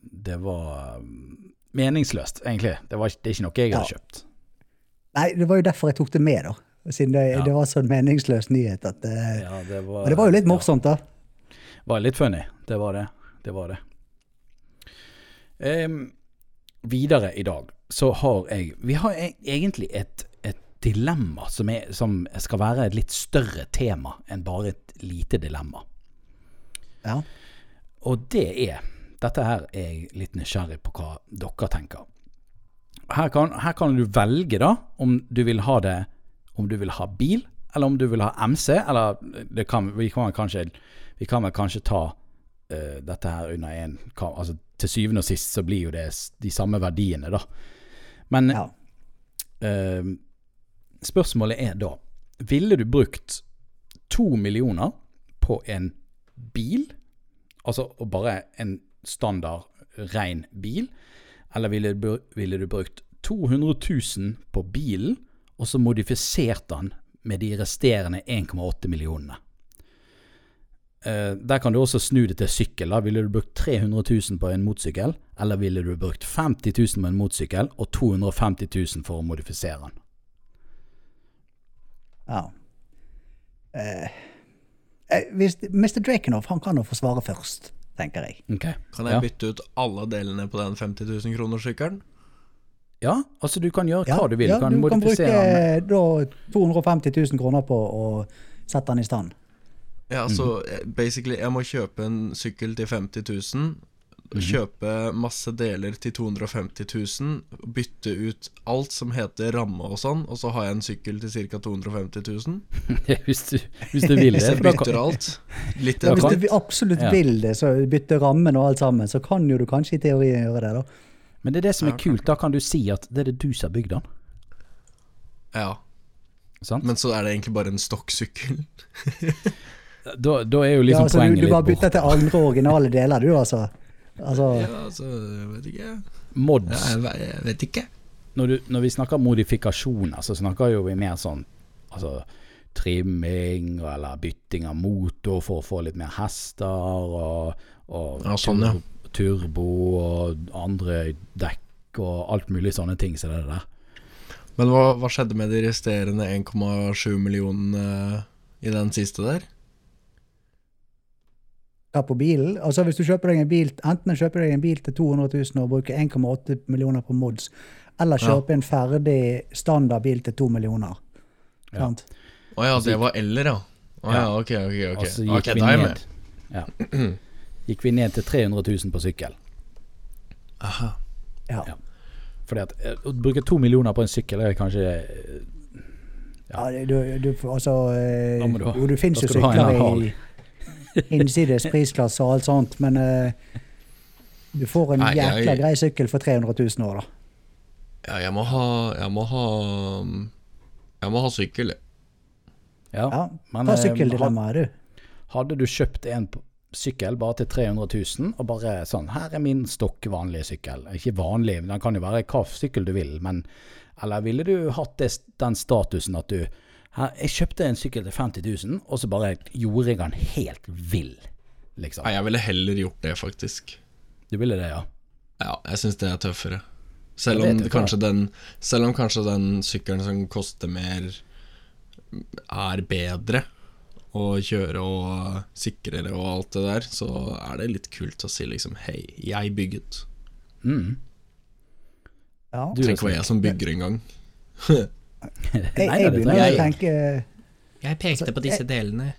Det 0.01 0.35
var 0.43 0.99
um, 0.99 1.49
meningsløst, 1.73 2.43
egentlig. 2.45 2.75
Det, 2.91 2.99
var, 3.01 3.09
det 3.09 3.31
er 3.31 3.33
ikke 3.33 3.45
noe 3.47 3.57
jeg 3.57 3.71
hadde 3.73 3.87
Ja. 3.87 3.95
kjøpt. 3.95 4.19
Nei, 5.17 5.25
det 5.39 5.47
var 5.49 5.57
jo 5.57 5.65
derfor 5.65 5.89
jeg 5.89 5.97
tok 5.97 6.11
det 6.13 6.21
med, 6.21 6.45
da. 6.45 6.53
Siden 6.93 7.15
det, 7.17 7.23
Ja. 7.31 7.41
det 7.47 7.55
var 7.55 7.65
sånn 7.65 7.87
en 7.87 7.89
meningsløs 7.95 8.51
nyhet. 8.53 8.85
At, 8.85 9.01
eh, 9.09 9.39
Ja, 9.41 9.57
det 9.65 9.81
var, 9.87 10.03
men 10.05 10.13
det 10.13 10.19
var 10.21 10.29
jo 10.29 10.35
litt 10.37 10.45
morsomt, 10.53 10.85
da. 10.85 10.93
Var 11.85 11.99
litt 11.99 12.17
funny. 12.17 12.41
Det 12.67 12.77
var 12.77 12.93
det. 12.93 13.07
Det 13.43 13.51
var 13.51 13.67
det. 13.73 13.77
Um, 15.85 16.11
videre 16.81 17.33
i 17.33 17.43
dag 17.43 17.69
så 17.89 18.11
har 18.11 18.47
jeg 18.49 18.73
Vi 18.81 18.93
har 18.93 19.13
e- 19.13 19.35
egentlig 19.45 19.89
et, 19.93 20.25
et 20.43 20.57
dilemma 20.81 21.49
som, 21.49 21.69
er, 21.69 21.91
som 21.93 22.23
skal 22.37 22.59
være 22.59 22.85
et 22.85 22.95
litt 22.97 23.13
større 23.13 23.67
tema 23.71 24.15
enn 24.27 24.43
bare 24.43 24.73
et 24.73 24.95
lite 25.03 25.37
dilemma. 25.37 25.83
Ja. 27.05 27.21
Og 28.01 28.25
det 28.33 28.47
er 28.69 28.81
Dette 29.21 29.43
her 29.45 29.67
er 29.69 29.83
jeg 29.85 30.07
litt 30.17 30.33
nysgjerrig 30.33 30.79
på 30.81 30.95
hva 30.97 31.11
dere 31.29 31.67
tenker. 31.69 32.07
Her 33.13 33.29
kan, 33.29 33.51
her 33.61 33.75
kan 33.77 33.93
du 33.93 34.07
velge 34.09 34.57
da 34.57 34.71
om 34.97 35.19
du 35.29 35.43
vil 35.45 35.61
ha 35.67 35.75
det 35.83 36.05
Om 36.57 36.67
du 36.67 36.73
vil 36.81 36.89
ha 36.91 37.05
bil, 37.05 37.45
eller 37.75 37.87
om 37.87 37.97
du 37.97 38.07
vil 38.07 38.21
ha 38.21 38.33
MC. 38.47 38.73
Eller 38.81 39.15
det 39.21 39.67
kan, 39.69 39.91
vi 39.97 40.09
kan 40.09 40.33
kanskje 40.33 40.65
Vi 41.21 41.27
kan 41.29 41.43
vel 41.45 41.53
kanskje 41.53 41.83
ta 41.85 41.99
uh, 42.73 42.97
dette 43.05 43.29
her 43.29 43.51
under 43.53 43.69
én 43.69 43.91
kam- 44.17 44.33
Altså 44.33 44.55
til 44.81 44.89
syvende 44.89 45.21
og 45.21 45.27
sist 45.27 45.53
så 45.53 45.61
blir 45.61 45.83
jo 45.85 45.91
det 45.93 46.07
de 46.41 46.49
samme 46.49 46.79
verdiene, 46.81 47.29
da. 47.29 47.43
Men 48.33 48.49
ja. 48.49 48.63
uh, 49.61 50.07
spørsmålet 51.05 51.61
er 51.61 51.75
da 51.77 51.91
Ville 52.49 52.73
du 52.75 52.85
brukt 52.89 53.43
to 54.09 54.31
millioner 54.35 54.95
på 55.45 55.59
en 55.69 55.91
bil? 56.55 56.87
Altså 57.69 57.85
bare 58.01 58.47
en 58.57 58.79
standard 59.05 59.69
ren 60.15 60.47
bil? 60.49 60.89
Eller 61.55 61.69
ville, 61.69 61.93
du 61.93 62.17
ville 62.35 62.57
du 62.57 62.65
brukt 62.65 63.03
200 63.21 63.75
000 64.17 64.35
på 64.51 64.63
bilen, 64.63 65.19
og 65.57 65.67
så 65.67 65.77
modifisert 65.77 66.65
den 66.69 66.93
med 67.21 67.39
de 67.45 67.53
resterende 67.61 68.23
1,8 68.25 68.87
millionene? 68.87 69.37
Eh, 71.05 71.33
der 71.33 71.57
kan 71.57 71.73
du 71.73 71.79
også 71.81 71.99
snu 71.99 72.27
det 72.29 72.37
til 72.37 72.47
sykkel. 72.49 72.89
da 72.89 72.99
Ville 73.01 73.23
du 73.23 73.29
brukt 73.29 73.55
300 73.55 74.03
000 74.29 74.39
på 74.39 74.49
en 74.53 74.63
motorsykkel, 74.63 75.15
eller 75.39 75.57
ville 75.57 75.83
du 75.83 75.95
brukt 75.97 76.23
50 76.23 76.73
000 76.77 77.01
på 77.03 77.07
en 77.07 77.17
motorsykkel 77.17 77.69
og 77.77 77.91
250 77.91 78.69
000 78.75 79.05
for 79.05 79.19
å 79.21 79.25
modifisere 79.25 79.79
den? 79.81 79.97
ja. 82.31 82.51
Eh, 83.73 84.03
eh, 85.07 85.23
hvis, 85.31 85.57
Mr. 85.73 85.99
Drakenhoff 85.99 86.45
han 86.51 86.59
kan 86.59 86.77
jo 86.77 86.83
få 86.83 86.95
svare 86.95 87.21
først, 87.23 87.71
tenker 87.97 88.27
jeg. 88.27 88.43
Okay. 88.51 88.73
Kan 88.95 89.07
jeg 89.07 89.15
ja. 89.15 89.21
bytte 89.23 89.51
ut 89.51 89.61
alle 89.79 90.05
delene 90.11 90.47
på 90.47 90.59
den 90.59 90.75
50 90.75 91.07
000 91.25 91.35
kroner-sykkelen? 91.35 92.01
Ja, 93.01 93.23
altså 93.41 93.59
du 93.59 93.71
kan 93.73 93.87
gjøre 93.89 94.05
Ja, 94.07 94.19
hva 94.19 94.27
du 94.29 94.35
vil. 94.37 94.49
ja, 94.51 94.59
du 94.59 94.61
kan 94.61 94.81
du 94.81 94.89
kan 94.89 95.01
bruke 95.01 95.25
eh, 95.25 95.81
da 95.81 96.01
250 96.53 97.11
000 97.17 97.39
kroner 97.41 97.63
på 97.65 97.75
å 97.75 98.03
sette 98.67 98.91
den 98.91 99.01
i 99.01 99.07
stand. 99.07 99.33
Ja, 100.11 100.25
så 100.29 100.59
eh, 100.67 100.83
basically, 100.85 101.37
jeg 101.39 101.51
må 101.55 101.61
kjøpe 101.63 102.03
en 102.05 102.19
sykkel 102.35 102.75
til 102.75 102.87
50 102.91 103.23
000. 103.55 103.71
Kjøpe 104.31 104.91
masse 105.11 105.51
deler 105.59 105.91
til 105.99 106.13
250 106.15 106.85
000. 107.19 107.65
Bytte 107.75 108.13
ut 108.29 108.47
alt 108.71 108.93
som 108.95 109.11
heter 109.11 109.51
ramme 109.57 109.83
og 109.83 109.97
sånn, 109.99 110.21
og 110.31 110.39
så 110.39 110.53
har 110.55 110.69
jeg 110.69 110.77
en 110.77 110.83
sykkel 110.85 111.17
til 111.19 111.33
ca. 111.51 111.59
250 111.65 112.23
000. 112.47 112.61
hvis, 113.25 113.41
du, 113.49 113.57
hvis 113.91 114.07
du 114.07 114.13
vil 114.15 114.31
Hvis 114.37 114.47
det. 114.47 114.53
jeg 114.53 114.63
bytter 114.63 114.99
alt. 115.01 115.27
Litt 115.83 116.03
Ja, 116.07 116.13
hvis 116.15 116.39
du 116.43 116.47
absolutt 116.55 117.03
Ja. 117.03 117.11
vil 117.11 117.33
det, 117.43 117.57
så 117.59 117.73
bytte 117.91 118.21
rammen 118.23 118.55
og 118.55 118.69
alt 118.69 118.79
sammen, 118.85 119.07
så 119.11 119.19
kan 119.19 119.49
jo 119.51 119.57
du 119.59 119.65
kanskje 119.67 119.97
i 119.99 120.03
teorien 120.07 120.47
gjøre 120.47 120.63
det, 120.63 120.73
da. 120.79 120.83
Men 121.43 121.53
det 121.53 121.59
er 121.65 121.67
det 121.71 121.75
som 121.75 121.89
Ja, 121.89 121.95
er 121.95 121.99
kult. 121.99 122.23
Da 122.31 122.35
kan 122.39 122.51
du 122.55 122.59
si 122.63 122.85
at 122.93 123.07
det 123.11 123.25
er 123.25 123.31
det 123.33 123.39
du 123.43 123.51
som 123.51 123.67
har 123.67 123.75
bygd 123.81 123.95
den. 123.97 124.07
Ja, 125.59 125.71
Sant? 126.63 126.85
men 126.87 126.95
så 126.95 127.11
er 127.17 127.23
det 127.25 127.31
egentlig 127.35 127.53
bare 127.57 127.71
en 127.73 127.79
stokksykkel. 127.81 128.61
Da, 130.01 130.43
da 130.43 130.63
er 130.65 130.75
jo 130.75 130.81
Ja, 130.81 130.87
liksom 130.87 131.03
altså, 131.07 131.17
du, 131.17 131.21
poenget 131.21 131.43
du 131.45 131.51
bare 131.51 131.61
litt 131.65 131.71
bytter 131.75 131.93
til 131.93 132.11
andre 132.15 132.43
originale 132.49 132.89
deler, 132.93 133.19
du, 133.21 133.31
altså. 133.37 133.63
altså 134.17 134.47
Ja, 134.57 134.69
altså, 134.87 135.07
jeg 135.07 135.47
vet 135.55 135.71
ikke. 135.73 135.95
Mods. 136.33 136.85
Ja, 136.89 137.15
jeg, 137.19 137.41
vet 137.45 137.65
ikke. 137.67 137.87
Når, 138.39 138.47
du, 138.47 138.69
når 138.71 138.85
vi 138.85 138.93
snakker 138.95 139.19
modifikasjoner, 139.19 140.21
så 140.23 140.35
snakker 140.39 140.71
jo 140.73 140.85
vi 140.87 140.95
mer 140.97 141.17
sånn 141.19 141.43
altså, 141.91 142.21
trimming 142.77 143.81
eller 143.83 144.19
bytting 144.21 144.65
av 144.69 144.77
motor 144.79 145.41
for 145.43 145.59
å 145.59 145.65
få 145.65 145.81
litt 145.85 145.99
mer 145.99 146.13
hester 146.15 147.17
og, 147.21 147.65
og 147.91 148.23
Ja, 148.25 148.37
sånn, 148.39 148.63
ja. 148.63 148.73
turbo 149.11 149.67
og 149.99 150.47
andre 150.55 151.11
dekk 151.35 151.99
og 151.99 152.31
alt 152.31 152.47
mulig 152.49 152.71
sånne 152.77 152.95
ting 152.95 153.17
som 153.19 153.33
det 153.35 153.43
der. 153.49 153.67
Men 154.55 154.71
hva, 154.71 154.93
hva 154.99 155.09
skjedde 155.11 155.35
med 155.37 155.51
de 155.51 155.65
resterende 155.65 156.27
1,7 156.31 157.17
millionene 157.19 158.23
i 158.63 158.71
den 158.71 158.91
siste 158.95 159.25
der? 159.25 159.43
Hva 161.91 162.01
på 162.07 162.15
bilen? 162.15 162.57
Altså 162.63 162.83
Hvis 162.87 162.95
du 162.95 163.03
kjøper 163.03 163.33
deg 163.33 163.41
en 163.43 163.49
bil, 163.51 163.71
enten 163.83 164.15
kjøper 164.15 164.45
deg 164.45 164.53
en 164.55 164.61
bil 164.63 164.79
til 164.85 164.93
200 164.93 165.27
000 165.55 165.63
og 165.63 165.69
bruker 165.73 165.97
1,8 165.99 166.55
millioner 166.71 167.01
på 167.03 167.13
mods, 167.13 167.49
eller 167.99 168.17
Ja. 168.21 168.37
en 168.53 168.61
ferdig 168.61 169.41
standard 169.53 170.01
bil 170.03 170.21
til 170.23 170.33
2 170.33 170.47
millioner. 170.49 170.95
Ja. 171.73 171.89
Oh, 172.57 172.65
ja, 172.65 172.79
det 172.79 172.95
var 172.99 173.11
eller, 173.15 173.43
ja. 173.45 173.57
Oh, 174.03 174.13
ja, 174.13 174.23
ok, 174.39 174.51
ok. 174.51 174.79
ok 174.91 174.97
Og 174.97 175.07
så 175.07 175.23
Ok, 175.29 175.43
gikk 175.45 175.55
vi 175.55 175.61
er 175.61 175.69
jeg 175.69 175.77
ned 175.77 175.99
ja. 176.51 176.63
Gikk 177.67 177.83
vi 177.83 177.91
ned 177.91 178.09
til 178.11 178.23
300 178.23 178.63
000 178.85 178.91
på 178.91 178.99
sykkel. 178.99 179.35
Aha. 180.61 180.89
Ja. 181.49 181.61
Ja. 181.67 181.73
Fordi 182.45 182.61
at 182.61 182.73
eh, 182.83 182.95
Å 183.07 183.13
bruke 183.13 183.41
to 183.45 183.57
millioner 183.57 183.93
på 183.93 184.01
en 184.03 184.07
sykkel 184.11 184.41
er 184.41 184.53
kanskje 184.53 184.81
Ja, 186.51 186.65
Ja, 186.69 186.85
du, 186.85 186.95
du, 187.23 187.29
altså 187.47 187.73
eh, 187.95 188.39
Da 188.41 188.47
må 188.47 188.57
du 188.59 188.65
ha- 188.65 188.73
Jo, 188.75 188.87
du 188.87 188.95
finnes 188.99 189.21
jo 189.23 189.27
sykler 189.31 189.71
i 190.03 190.11
innsides 191.09 191.65
prisklasse 191.71 192.23
og 192.23 192.33
alt 192.35 192.45
sånt, 192.49 192.79
men 192.83 192.97
uh, 192.97 193.57
du 194.53 194.65
får 194.67 194.93
en 194.95 194.99
Nei, 195.05 195.13
jeg- 195.15 195.41
jækla 195.45 195.55
grei 195.61 195.73
sykkel 195.79 196.09
for 196.11 196.19
300 196.19 196.53
000 196.77 196.87
år, 196.89 197.01
da. 197.01 197.07
Ja, 198.09 198.15
jeg 198.25 198.33
må 198.33 198.43
ha 198.49 198.63
Jeg 198.97 199.11
må 199.13 199.23
ha 199.29 199.41
Jeg 201.03 201.11
må 201.13 201.21
ha 201.21 201.29
sykkel. 201.29 201.67
jeg. 201.75 201.77
Ja. 202.93 203.05
Ja, 203.09 203.19
men, 203.53 203.65
Ta 203.69 203.73
eh, 203.77 203.83
sykkeldilemmaet, 203.85 204.53
du. 204.55 205.03
Hadde 205.35 205.55
du 205.55 205.63
kjøpt 205.69 206.05
en 206.11 206.25
sykkel 206.75 207.15
bare 207.19 207.37
til 207.41 207.47
300 207.51 207.87
000, 208.19 208.33
og 208.39 208.47
bare 208.49 208.73
sånn 208.89 209.09
Her 209.13 209.29
er 209.37 209.39
min 209.43 209.65
stokk 209.69 210.07
vanlige 210.11 210.49
sykkel. 210.53 210.83
Ikke 210.97 211.13
vanlig, 211.15 211.59
men 211.61 211.71
den 211.75 211.79
kan 211.83 211.95
jo 211.95 212.01
være 212.03 212.23
hva 212.25 212.41
sykkel 212.47 212.85
du 212.87 212.91
vil, 212.97 213.17
men 213.23 213.45
Eller 214.03 214.21
ville 214.25 214.43
du 214.43 214.71
hatt 214.75 214.97
det, 214.97 215.11
den 215.39 215.55
statusen 215.55 216.15
at 216.17 216.27
du 216.31 216.45
her, 216.97 217.13
Jeg 217.21 217.33
kjøpte 217.35 217.67
en 217.67 217.79
sykkel 217.79 218.03
til 218.07 218.15
50 218.15 218.65
000, 218.65 218.81
og 218.87 218.99
så 218.99 219.09
bare 219.11 219.35
gjorde 219.53 219.93
jeg 219.93 220.01
den 220.01 220.17
helt 220.35 220.67
vill, 220.67 221.15
liksom. 221.79 222.05
Nei, 222.07 222.15
jeg 222.17 222.27
ville 222.27 222.43
heller 222.47 222.81
gjort 222.83 223.05
det, 223.05 223.15
faktisk. 223.19 223.77
Du 224.31 224.37
ville 224.41 224.57
det, 224.59 224.69
ja? 224.71 224.83
Ja, 225.41 225.55
jeg 225.71 225.81
syns 225.81 225.97
det 226.01 226.11
er 226.11 226.21
tøffere. 226.21 226.61
Selv 227.21 227.45
om, 227.45 227.59
kanskje 227.69 227.99
den, 228.01 228.21
selv 228.63 228.87
om 228.87 228.93
kanskje 228.97 229.23
den 229.27 229.47
sykkelen 229.65 230.03
som 230.05 230.21
koster 230.31 230.71
mer, 230.71 231.09
er 232.51 232.81
bedre 232.89 233.43
å 234.17 234.35
kjøre 234.43 234.81
og 234.83 235.37
sikrere 235.55 236.11
og 236.11 236.25
alt 236.27 236.55
det 236.57 236.63
der, 236.65 236.87
så 236.87 237.09
er 237.37 237.61
det 237.61 237.69
litt 237.71 237.91
kult 237.93 238.25
å 238.27 238.31
si 238.31 238.47
liksom 238.49 238.75
Hei, 238.87 239.05
jeg 239.23 239.53
bygget. 239.55 240.01
Mm. 240.67 240.97
Ja. 242.51 242.65
Du 242.75 242.81
Tenk 242.83 243.03
hva 243.05 243.13
jeg 243.13 243.27
som 243.27 243.39
bygger 243.43 243.75
en 243.75 243.85
gang. 243.85 244.01
Jeg, 245.21 245.63
Nei, 245.77 245.97
jeg 246.01 246.13
begynner 246.15 246.39
å 246.41 246.57
tenke 246.57 246.91
Jeg 247.81 247.97
pekte 248.01 248.33
på 248.33 248.43
disse 248.43 248.65
delene. 248.67 249.11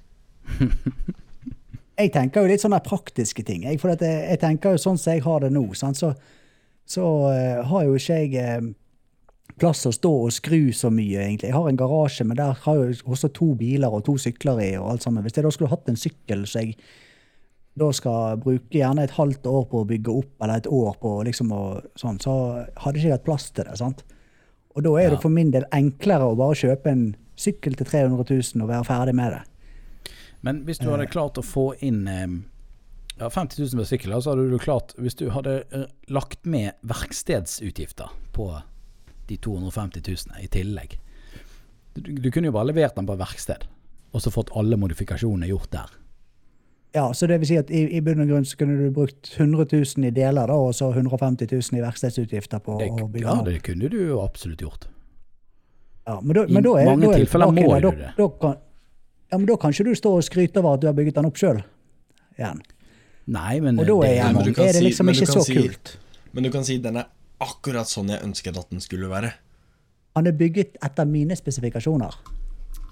Jeg 1.92 2.10
tenker 2.14 2.42
jo 2.42 2.50
litt 2.50 2.62
sånne 2.62 2.80
praktiske 2.82 3.44
ting. 3.46 3.66
Jeg, 3.68 3.78
for 3.78 3.92
at 3.92 4.00
jeg, 4.02 4.22
jeg 4.32 4.40
tenker 4.40 4.74
jo 4.74 4.80
sånn 4.80 4.96
som 4.98 5.12
jeg 5.12 5.22
har 5.26 5.42
det 5.44 5.50
nå, 5.52 5.60
sant? 5.76 5.98
så, 6.00 6.08
så 6.88 7.04
uh, 7.28 7.60
har 7.68 7.84
jo 7.84 7.98
ikke 7.98 8.16
jeg 8.24 8.32
uh, 8.40 8.70
plass 9.60 9.84
å 9.86 9.92
stå 9.94 10.12
og 10.24 10.32
skru 10.34 10.72
så 10.74 10.90
mye, 10.90 11.20
egentlig. 11.20 11.50
Jeg 11.50 11.56
har 11.58 11.68
en 11.68 11.78
garasje, 11.78 12.26
men 12.26 12.40
der 12.40 12.56
har 12.64 12.80
jeg 12.80 13.02
også 13.04 13.30
to 13.36 13.52
biler 13.60 13.92
og 13.92 14.06
to 14.08 14.16
sykler 14.18 14.62
i. 14.64 14.70
og 14.80 14.88
alt 14.94 15.06
sammen. 15.06 15.22
Hvis 15.22 15.36
jeg 15.36 15.46
da 15.46 15.52
skulle 15.54 15.72
hatt 15.72 15.92
en 15.92 16.00
sykkel 16.00 16.46
så 16.48 16.64
jeg 16.64 16.78
da 17.78 17.88
skal 17.96 18.40
bruke 18.40 18.76
gjerne 18.76 19.06
et 19.06 19.14
halvt 19.16 19.46
år 19.48 19.62
på 19.70 19.80
å 19.80 19.88
bygge 19.88 20.12
opp, 20.12 20.32
eller 20.42 20.60
et 20.60 20.68
år 20.68 20.96
på 21.00 21.12
liksom 21.28 21.54
å 21.56 21.62
sånn, 21.96 22.18
så 22.20 22.34
hadde 22.82 22.98
ikke 22.98 23.06
jeg 23.06 23.16
hatt 23.16 23.28
plass 23.28 23.46
til 23.50 23.68
det. 23.68 23.78
sant? 23.80 24.02
Og 24.74 24.82
da 24.86 24.92
er 24.96 25.02
Ja. 25.08 25.10
det 25.10 25.22
for 25.22 25.28
min 25.30 25.50
del 25.52 25.64
enklere 25.72 26.24
å 26.30 26.36
bare 26.36 26.54
kjøpe 26.54 26.90
en 26.90 27.16
sykkel 27.36 27.74
til 27.76 27.86
300 27.86 28.24
000 28.30 28.62
og 28.62 28.68
være 28.68 28.84
ferdig 28.84 29.14
med 29.14 29.32
det. 29.32 29.42
Men 30.42 30.64
hvis 30.64 30.78
du 30.78 30.88
hadde 30.90 31.06
klart 31.06 31.38
å 31.38 31.42
få 31.44 31.74
inn 31.80 32.06
eh, 32.08 32.26
ja, 33.18 33.28
50 33.28 33.60
000 33.60 33.78
på 33.82 33.86
sykkel, 33.86 34.14
så 34.22 34.30
hadde 34.34 34.48
du 34.50 34.58
klart 34.58 34.94
Hvis 34.98 35.14
du 35.14 35.28
hadde 35.30 35.64
eh, 35.72 35.84
lagt 36.08 36.44
med 36.46 36.72
verkstedsutgifter 36.82 38.10
på 38.32 38.48
de 39.28 39.36
250 39.36 40.02
000 40.32 40.42
i 40.42 40.48
tillegg 40.48 40.98
du, 41.94 42.00
du 42.18 42.30
kunne 42.32 42.48
jo 42.48 42.52
bare 42.56 42.70
levert 42.72 42.96
den 42.96 43.06
på 43.06 43.14
verksted, 43.20 43.66
og 44.12 44.22
så 44.24 44.30
fått 44.32 44.50
alle 44.56 44.78
modifikasjonene 44.80 45.46
gjort 45.50 45.70
der. 45.74 45.90
Ja, 46.92 47.06
så 47.16 47.26
det 47.26 47.38
vil 47.40 47.48
si 47.48 47.56
at 47.56 47.70
i, 47.72 47.86
i 47.96 48.00
bunn 48.04 48.20
og 48.20 48.28
grunn 48.28 48.44
så 48.44 48.58
kunne 48.60 48.74
du 48.76 48.90
brukt 48.92 49.30
100 49.38 49.64
000 49.72 50.08
i 50.08 50.10
deler, 50.12 50.50
da, 50.50 50.56
og 50.60 50.74
så 50.76 50.90
150 50.92 51.48
000 51.48 51.78
i 51.78 51.84
verkstedsutgifter 51.84 52.60
på 52.60 52.76
Det, 52.82 52.90
å 52.92 53.06
bygge 53.08 53.24
ja, 53.30 53.36
det 53.46 53.54
kunne 53.64 53.88
du 53.88 53.96
jo 54.10 54.18
absolutt 54.20 54.60
gjort. 54.60 54.88
Ja, 56.06 56.18
men 56.20 56.36
da, 56.36 56.44
i 56.44 56.52
men 56.52 56.66
da 56.66 56.74
er, 56.80 56.90
mange 56.90 57.06
da 57.06 57.14
er 57.14 57.22
tilfeller 57.22 57.54
må 57.56 57.64
du 57.80 57.88
det. 57.96 58.10
da 58.18 58.26
kan, 58.42 58.58
ja, 59.32 59.38
men 59.38 59.48
da 59.48 59.56
kan 59.62 59.72
ikke 59.72 59.88
du 59.88 59.94
stå 59.96 60.12
og 60.18 60.26
skryte 60.26 60.60
over 60.60 60.76
at 60.76 60.84
du 60.84 60.88
har 60.90 60.96
bygget 60.98 61.16
den 61.20 61.30
opp 61.30 61.40
sjøl 61.40 61.62
igjen. 62.36 62.60
Nei, 63.32 63.54
men 63.62 63.78
Og 63.78 63.86
da 63.86 63.96
er, 64.08 64.18
Nei, 64.26 64.32
men 64.34 64.52
er 64.52 64.72
det 64.76 64.82
liksom 64.82 65.08
si, 65.08 65.16
ikke 65.22 65.32
så 65.32 65.44
si- 65.46 65.56
kult. 65.56 65.96
Men 66.32 66.44
du 66.44 66.50
kan 66.52 66.64
si 66.66 66.76
den 66.82 66.98
er 67.00 67.08
akkurat 67.40 67.88
sånn 67.88 68.10
jeg 68.12 68.20
ønsket 68.26 68.58
at 68.58 68.68
den 68.70 68.82
skulle 68.84 69.08
være. 69.08 69.32
Han 70.18 70.26
er 70.28 70.36
bygget 70.36 70.76
etter 70.84 71.08
mine 71.08 71.36
spesifikasjoner. 71.38 72.18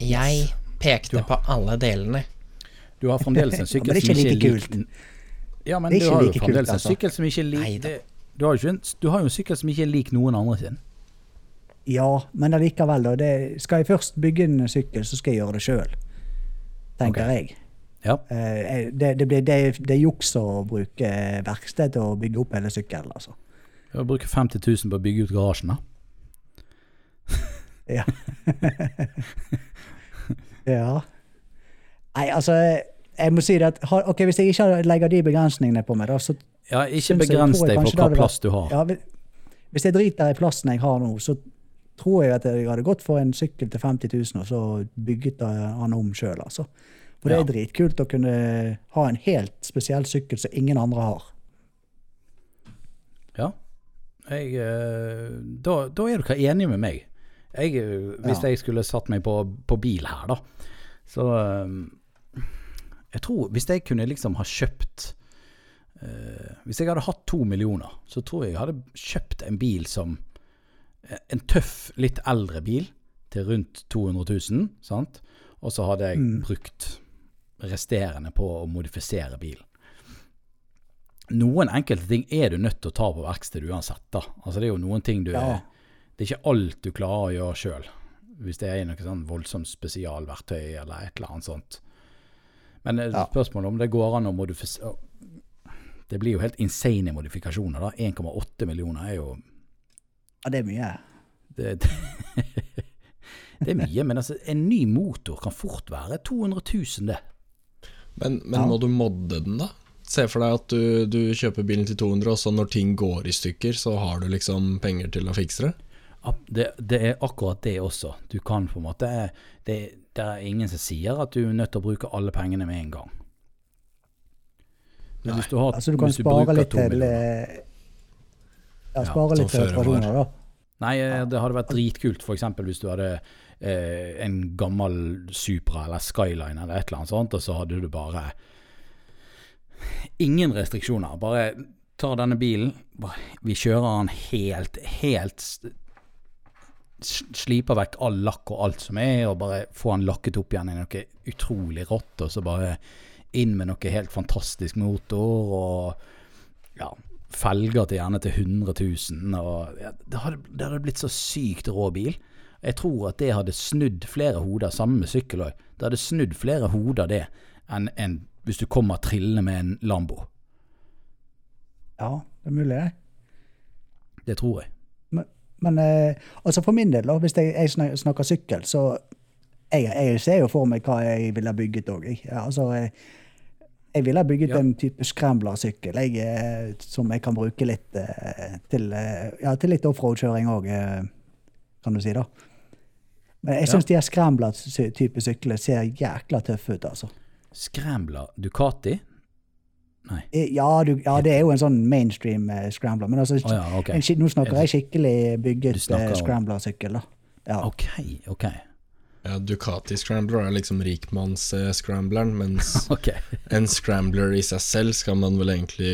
Jeg 0.01 0.47
pekte 0.81 1.21
på 1.27 1.37
alle 1.53 1.77
delene. 1.77 2.25
Du 3.01 3.09
har 3.09 3.19
fremdeles 3.23 3.61
en 3.61 3.71
sykkel 3.75 4.01
som 4.01 4.23
ikke 4.23 4.37
er 4.37 4.61
lik 4.61 4.79
Ja, 5.67 5.79
men 5.79 5.93
du 5.93 6.05
har 6.05 6.23
jo 6.23 6.29
like 6.29 6.39
kult, 6.39 6.45
fremdeles 6.45 6.69
en 6.69 6.79
altså. 6.79 6.95
sykkel 6.95 7.13
som 7.15 7.25
ikke 7.29 7.45
er 7.45 7.51
lik 7.55 7.91
du 8.41 8.47
har, 8.47 8.67
en, 8.67 8.79
du 9.01 9.09
har 9.13 9.21
jo 9.21 9.29
en 9.29 9.33
sykkel 9.35 9.57
som 9.61 9.69
ikke 9.69 9.83
er 9.85 9.91
lik 9.91 10.11
noen 10.17 10.37
andre 10.39 10.55
sin. 10.57 10.77
Ja, 11.85 12.23
men 12.33 12.55
allikevel, 12.57 13.05
da. 13.05 13.13
Det, 13.19 13.33
skal 13.61 13.83
jeg 13.83 13.91
først 13.91 14.17
bygge 14.21 14.47
en 14.49 14.69
sykkel, 14.69 15.05
så 15.05 15.19
skal 15.19 15.35
jeg 15.35 15.43
gjøre 15.43 15.57
det 15.59 15.63
sjøl. 15.67 15.97
Tenker 17.01 17.27
okay. 17.27 17.35
jeg. 17.35 17.59
Ja. 18.05 18.17
Eh, 18.33 18.89
det, 18.97 19.19
det, 19.21 19.29
blir- 19.29 19.45
det, 19.45 19.59
det 19.85 19.97
er 19.97 20.01
juks 20.01 20.33
å 20.41 20.63
bruke 20.65 21.13
verksted 21.45 21.93
til 21.97 22.07
å 22.07 22.17
bygge 22.21 22.41
opp 22.41 22.57
hele 22.57 22.73
sykkelen, 22.73 23.13
altså. 23.13 23.37
Jeg 23.93 24.07
bruker 24.07 24.31
50 24.31 24.63
000 24.65 24.93
på 24.93 25.01
å 25.01 25.05
bygge 25.05 25.27
ut 25.27 25.37
garasjen, 25.37 25.75
da. 25.75 25.79
Ja. 27.91 28.05
ja. 30.79 31.01
Nei, 32.17 32.27
altså, 32.35 32.53
jeg 33.19 33.33
må 33.33 33.41
si 33.43 33.59
det 33.59 33.63
at 33.63 33.79
ok, 33.93 34.25
hvis 34.27 34.39
jeg 34.39 34.49
ikke 34.55 34.83
legger 34.89 35.09
de 35.13 35.23
begrensningene 35.23 35.83
på 35.87 35.95
meg, 35.97 36.09
da, 36.09 36.17
så 36.19 36.35
Ja, 36.71 36.85
ikke 36.87 37.19
begrens 37.19 37.61
deg 37.67 37.79
på 37.79 37.93
hva 37.97 38.09
plass 38.15 38.39
du 38.41 38.51
har. 38.51 38.69
ja, 38.71 38.85
hvis- 38.85 39.85
jeg 39.85 39.95
driter 39.95 40.31
i 40.31 40.35
plassen 40.35 40.71
jeg 40.71 40.81
har 40.81 40.99
nå, 40.99 41.17
så 41.21 41.37
tror 41.97 42.23
jeg 42.25 42.33
at 42.33 42.45
jeg 42.45 42.67
hadde 42.69 42.83
gått 42.83 43.03
for 43.03 43.19
en 43.19 43.33
sykkel 43.33 43.69
til 43.71 43.81
50 43.81 44.09
000, 44.35 44.41
og 44.41 44.47
så 44.47 44.89
bygget 45.05 45.41
han 45.41 45.93
om 45.93 46.13
sjøl, 46.13 46.39
altså. 46.43 46.65
For 47.21 47.29
det 47.29 47.37
Ja. 47.37 47.43
er 47.43 47.53
dritkult 47.53 48.01
å 48.01 48.09
kunne 48.09 48.79
ha 48.95 49.05
en 49.09 49.17
helt 49.17 49.53
spesiell 49.63 50.05
sykkel 50.07 50.39
som 50.39 50.51
ingen 50.55 50.79
andre 50.79 51.03
har. 51.03 51.23
Ja. 53.39 53.51
Jeg, 54.31 54.55
eh, 54.55 55.29
da, 55.63 55.89
da 55.89 56.07
er 56.07 56.23
dere 56.23 56.39
enige 56.39 56.69
med 56.71 56.81
meg. 56.83 57.05
Jeg, 57.57 57.75
eh, 57.77 58.17
hvis 58.25 58.43
Ja. 58.43 58.49
jeg 58.49 58.59
skulle 58.59 58.85
satt 58.87 59.09
meg 59.09 59.23
på, 59.23 59.35
på 59.67 59.81
bil 59.81 60.07
her, 60.07 60.27
da, 60.29 60.37
så 61.07 61.27
eh, 61.35 61.91
Jeg 63.13 63.23
tror 63.27 63.49
Hvis 63.51 63.67
jeg 63.69 63.83
kunne 63.85 64.07
liksom 64.07 64.37
ha 64.39 64.45
kjøpt 64.47 65.15
eh, 66.03 66.55
Hvis 66.65 66.79
jeg 66.81 66.89
hadde 66.89 67.03
hatt 67.07 67.25
to 67.27 67.43
millioner, 67.45 67.91
så 68.07 68.23
tror 68.23 68.45
jeg 68.45 68.53
jeg 68.55 68.61
hadde 68.61 68.83
kjøpt 68.95 69.43
en 69.49 69.59
bil 69.59 69.87
som 69.91 70.19
eh, 71.09 71.19
En 71.31 71.41
tøff, 71.51 71.91
litt 71.97 72.21
eldre 72.27 72.61
bil 72.63 72.87
til 73.31 73.45
rundt 73.47 73.85
200 73.95 74.39
000, 74.51 74.69
sant? 74.83 75.21
Og 75.63 75.71
så 75.73 75.85
hadde 75.87 76.09
jeg 76.13 76.19
Mm. 76.19 76.41
brukt 76.43 76.87
resterende 77.63 78.31
på 78.35 78.47
å 78.63 78.67
modifisere 78.67 79.37
bilen 79.39 79.67
noen 81.31 81.69
enkelte 81.71 82.09
ting 82.11 82.25
er 82.35 82.51
du 82.51 82.57
nødt 82.59 82.81
til 82.83 82.91
å 82.91 82.97
ta 82.97 83.07
på 83.15 83.23
verksted 83.23 83.63
uansett. 83.71 84.03
da. 84.11 84.19
Altså 84.45 84.59
Det 84.59 84.67
er 84.67 84.73
jo 84.73 84.81
noen 84.83 85.03
ting 85.07 85.23
du 85.25 85.31
Ja. 85.31 85.61
Det 86.17 86.25
er 86.27 86.35
ikke 86.35 86.51
alt 86.51 86.83
du 86.83 86.91
klarer 86.91 87.31
å 87.31 87.35
gjøre 87.37 87.55
sjøl. 87.61 87.85
Hvis 88.43 88.59
det 88.59 88.69
er 88.69 88.85
noe 88.85 88.97
sånn 88.97 89.23
voldsomt 89.29 89.69
spesialverktøy 89.71 90.75
eller 90.81 91.05
et 91.07 91.13
eller 91.17 91.31
annet 91.31 91.45
sånt. 91.47 91.81
Men 92.85 92.99
eh, 92.99 93.11
Ja. 93.13 93.27
spørsmålet 93.31 93.69
om 93.69 93.79
det 93.79 93.91
går 93.93 94.17
an 94.17 94.27
å 94.31 94.33
modifisere 94.35 94.95
Det 96.11 96.19
blir 96.19 96.33
jo 96.33 96.39
helt 96.43 96.57
insane 96.59 97.13
modifikasjoner. 97.13 97.81
da. 97.81 97.91
1,8 97.99 98.67
millioner 98.67 99.11
er 99.11 99.15
jo 99.21 99.37
Ja, 100.45 100.51
det 100.51 100.59
er 100.59 100.65
mye. 100.65 100.99
det, 101.57 101.81
det 103.61 103.69
er 103.71 103.75
mye. 103.79 104.05
Men 104.05 104.17
altså, 104.19 104.37
en 104.49 104.69
ny 104.69 104.85
motor 104.87 105.37
kan 105.43 105.53
fort 105.53 105.91
være 105.93 106.19
200 106.25 106.63
000, 106.75 107.07
det. 107.13 107.19
Men, 108.17 108.41
men 108.45 108.61
Ja. 108.61 108.67
må 108.67 108.79
du 108.81 108.89
modde 108.89 109.41
den, 109.45 109.59
da? 109.59 109.69
Se 110.11 110.25
for 110.27 110.41
deg 110.43 110.55
at 110.57 110.69
du, 110.73 111.07
du 111.07 111.21
kjøper 111.39 111.63
bilen 111.63 111.87
til 111.87 111.97
200, 111.97 112.33
og 112.33 112.39
så 112.41 112.51
når 112.51 112.71
ting 112.73 112.97
går 112.99 113.29
i 113.31 113.33
stykker, 113.37 113.73
så 113.79 113.93
har 114.01 114.19
du 114.21 114.27
liksom 114.33 114.81
penger 114.83 115.09
til 115.15 115.29
å 115.31 115.35
fikse 115.37 115.69
det? 115.69 115.75
Ja, 116.25 116.33
Det, 116.51 116.67
det 116.83 116.99
er 117.13 117.21
akkurat 117.23 117.63
det 117.63 117.77
også. 117.81 118.15
Du 118.29 118.41
kan 118.41 118.67
på 118.69 118.81
en 118.81 118.89
måte 118.89 119.31
det, 119.65 119.77
det 120.17 120.27
er 120.27 120.45
ingen 120.47 120.69
som 120.71 120.81
sier 120.83 121.21
at 121.23 121.35
du 121.35 121.45
er 121.45 121.57
nødt 121.57 121.73
til 121.75 121.83
å 121.83 121.87
bruke 121.87 122.11
alle 122.17 122.33
pengene 122.35 122.67
med 122.69 122.81
en 122.81 122.93
gang. 122.99 123.11
Men 125.23 125.37
hvis 125.37 125.51
du, 125.51 125.57
har, 125.61 125.75
Altså, 125.77 125.93
du 125.93 125.99
kan 126.01 126.09
hvis 126.09 126.21
du 126.21 126.25
spare 126.25 126.55
litt 126.57 126.71
til 126.73 127.03
eh, 127.05 127.59
Ja, 128.95 129.05
spare 129.05 129.37
sånn 129.37 129.43
litt 129.43 129.53
til 129.53 129.67
reparasjoner, 129.67 130.15
da. 130.17 130.25
Nei, 130.81 130.95
eh, 131.05 131.25
det 131.29 131.43
hadde 131.43 131.59
vært 131.59 131.75
dritkult 131.75 132.25
eksempel 132.25 132.71
hvis 132.71 132.81
du 132.81 132.89
hadde 132.89 133.11
eh, 133.13 134.17
en 134.25 134.39
gammel 134.59 134.97
Supra 135.37 135.85
eller 135.85 136.01
Skyline 136.01 136.57
eller 136.57 136.79
et 136.79 136.89
eller 136.89 137.03
annet 137.03 137.13
sånt, 137.13 137.37
og 137.37 137.45
så 137.45 137.59
hadde 137.59 137.83
du 137.83 137.91
bare 137.93 138.31
ingen 140.25 140.57
restriksjoner. 140.57 141.21
Bare 141.21 141.45
ta 142.01 142.15
denne 142.17 142.39
bilen, 142.41 142.73
vi 143.45 143.57
kjører 143.57 144.01
den 144.01 144.11
helt, 144.31 144.81
helt 145.01 145.45
Sliper 147.07 147.79
vekk 147.79 148.01
all 148.05 148.19
lakk 148.27 148.51
og 148.53 148.65
alt 148.67 148.85
som 148.85 148.99
er, 149.01 149.27
og 149.31 149.39
bare 149.41 149.65
få 149.77 149.95
den 149.95 150.07
lakket 150.09 150.39
opp 150.41 150.55
igjen 150.55 150.73
i 150.73 150.79
noe 150.79 151.05
utrolig 151.31 151.87
rått, 151.91 152.25
og 152.25 152.33
så 152.33 152.43
bare 152.45 152.75
inn 153.37 153.55
med 153.59 153.71
noe 153.71 153.93
helt 153.95 154.11
fantastisk 154.13 154.79
motor, 154.81 155.55
og 155.61 156.81
ja, 156.81 156.91
felger 157.31 157.87
til 157.87 158.01
gjerne 158.01 158.21
til 158.23 158.35
100 158.43 158.75
000. 158.81 159.39
Og 159.41 159.81
ja, 159.81 159.93
det, 160.07 160.23
hadde, 160.25 160.43
det 160.51 160.67
hadde 160.67 160.83
blitt 160.87 161.03
så 161.03 161.11
sykt 161.13 161.71
rå 161.71 161.91
bil. 161.95 162.17
Jeg 162.61 162.77
tror 162.77 163.09
at 163.09 163.21
det 163.23 163.33
hadde 163.33 163.57
snudd 163.57 164.05
flere 164.09 164.43
hoder, 164.43 164.73
sammen 164.75 165.01
med 165.01 165.13
sykkel 165.13 165.47
òg. 165.47 165.63
Det 165.79 165.89
hadde 165.89 166.01
snudd 166.01 166.35
flere 166.37 166.69
hoder 166.75 167.09
det, 167.09 167.23
enn 167.73 167.89
en, 167.97 168.19
hvis 168.45 168.61
du 168.61 168.67
kommer 168.69 169.01
trillende 169.01 169.45
med 169.47 169.61
en 169.61 169.73
Lambo. 169.87 170.25
Ja, 172.01 172.21
det 172.43 172.51
er 172.51 172.57
mulig, 172.57 172.77
det. 172.77 172.91
Det 174.27 174.37
tror 174.41 174.63
jeg. 174.63 174.71
Men, 175.61 175.79
eh, 175.79 176.15
altså 176.45 176.63
for 176.65 176.73
min 176.73 176.93
del, 176.93 177.07
da, 177.07 177.19
hvis 177.19 177.37
jeg, 177.37 177.55
jeg 177.55 177.99
snakker 177.99 178.25
sykkel, 178.25 178.65
så 178.65 178.85
jeg, 179.73 179.89
jeg 179.93 180.21
ser 180.21 180.39
jo 180.41 180.49
for 180.51 180.65
meg 180.69 180.83
hva 180.87 181.01
jeg 181.05 181.35
ville 181.37 181.53
ha 181.53 181.57
bygget 181.57 181.91
òg. 181.93 182.07
Ja, 182.25 182.45
altså, 182.47 182.71
jeg, 182.73 182.93
jeg 183.95 184.07
ville 184.07 184.23
ha 184.23 184.27
bygget 184.27 184.55
Ja. 184.55 184.59
en 184.59 184.75
type 184.75 185.05
scrambler-sykkel 185.05 185.99
eh, 185.99 186.75
som 186.81 187.11
jeg 187.13 187.23
kan 187.23 187.35
bruke 187.35 187.67
litt 187.67 187.97
eh, 187.99 188.59
til, 188.71 188.93
eh, 188.93 189.31
ja, 189.43 189.55
til 189.57 189.75
litt 189.75 189.87
offroad-kjøring 189.87 190.49
òg, 190.51 190.71
kan 191.85 191.95
du 191.97 192.01
si. 192.01 192.13
da. 192.17 192.25
Men 193.43 193.55
jeg 193.63 193.69
syns 193.73 193.85
de 193.89 193.95
her 193.97 194.05
scrambler-type 194.05 195.21
sykler 195.25 195.57
ser 195.61 195.83
jækla 195.83 196.41
tøffe 196.45 196.77
ut, 196.77 196.85
altså. 196.85 197.09
Scrambler 197.53 198.29
Ducati? 198.39 198.99
Nei. 200.09 200.23
Eh, 200.33 200.49
Ja, 200.55 200.85
du, 200.85 200.97
ja, 201.05 201.21
det 201.21 201.35
er 201.35 201.45
jo 201.45 201.53
en 201.53 201.61
sånn 201.61 201.79
mainstream 201.89 202.49
uh, 202.51 202.69
scrambler, 202.73 203.11
men 203.11 203.21
altså, 203.23 203.37
oh, 203.45 203.53
ja, 203.53 203.67
okay. 203.79 203.99
en, 204.01 204.19
nå 204.19 204.31
snakker 204.33 204.57
jeg 204.63 204.73
skikkelig 204.73 205.15
bygget 205.45 205.77
eh, 205.93 206.15
scrambler-sykkel, 206.19 206.99
da. 206.99 207.05
Ja. 207.51 207.61
Ok, 207.67 207.85
ok. 208.31 208.49
Ja, 209.25 209.37
Ducati 209.39 209.99
Scrambler 210.01 210.47
er 210.47 210.53
liksom 210.57 210.81
rikmanns-scrambleren, 210.81 212.33
mens 212.39 212.73
okay. 212.95 213.21
en 213.53 213.67
scrambler 213.69 214.33
i 214.33 214.41
seg 214.45 214.63
selv 214.65 214.97
skal 214.97 215.19
man 215.21 215.37
vel 215.41 215.53
egentlig 215.53 215.93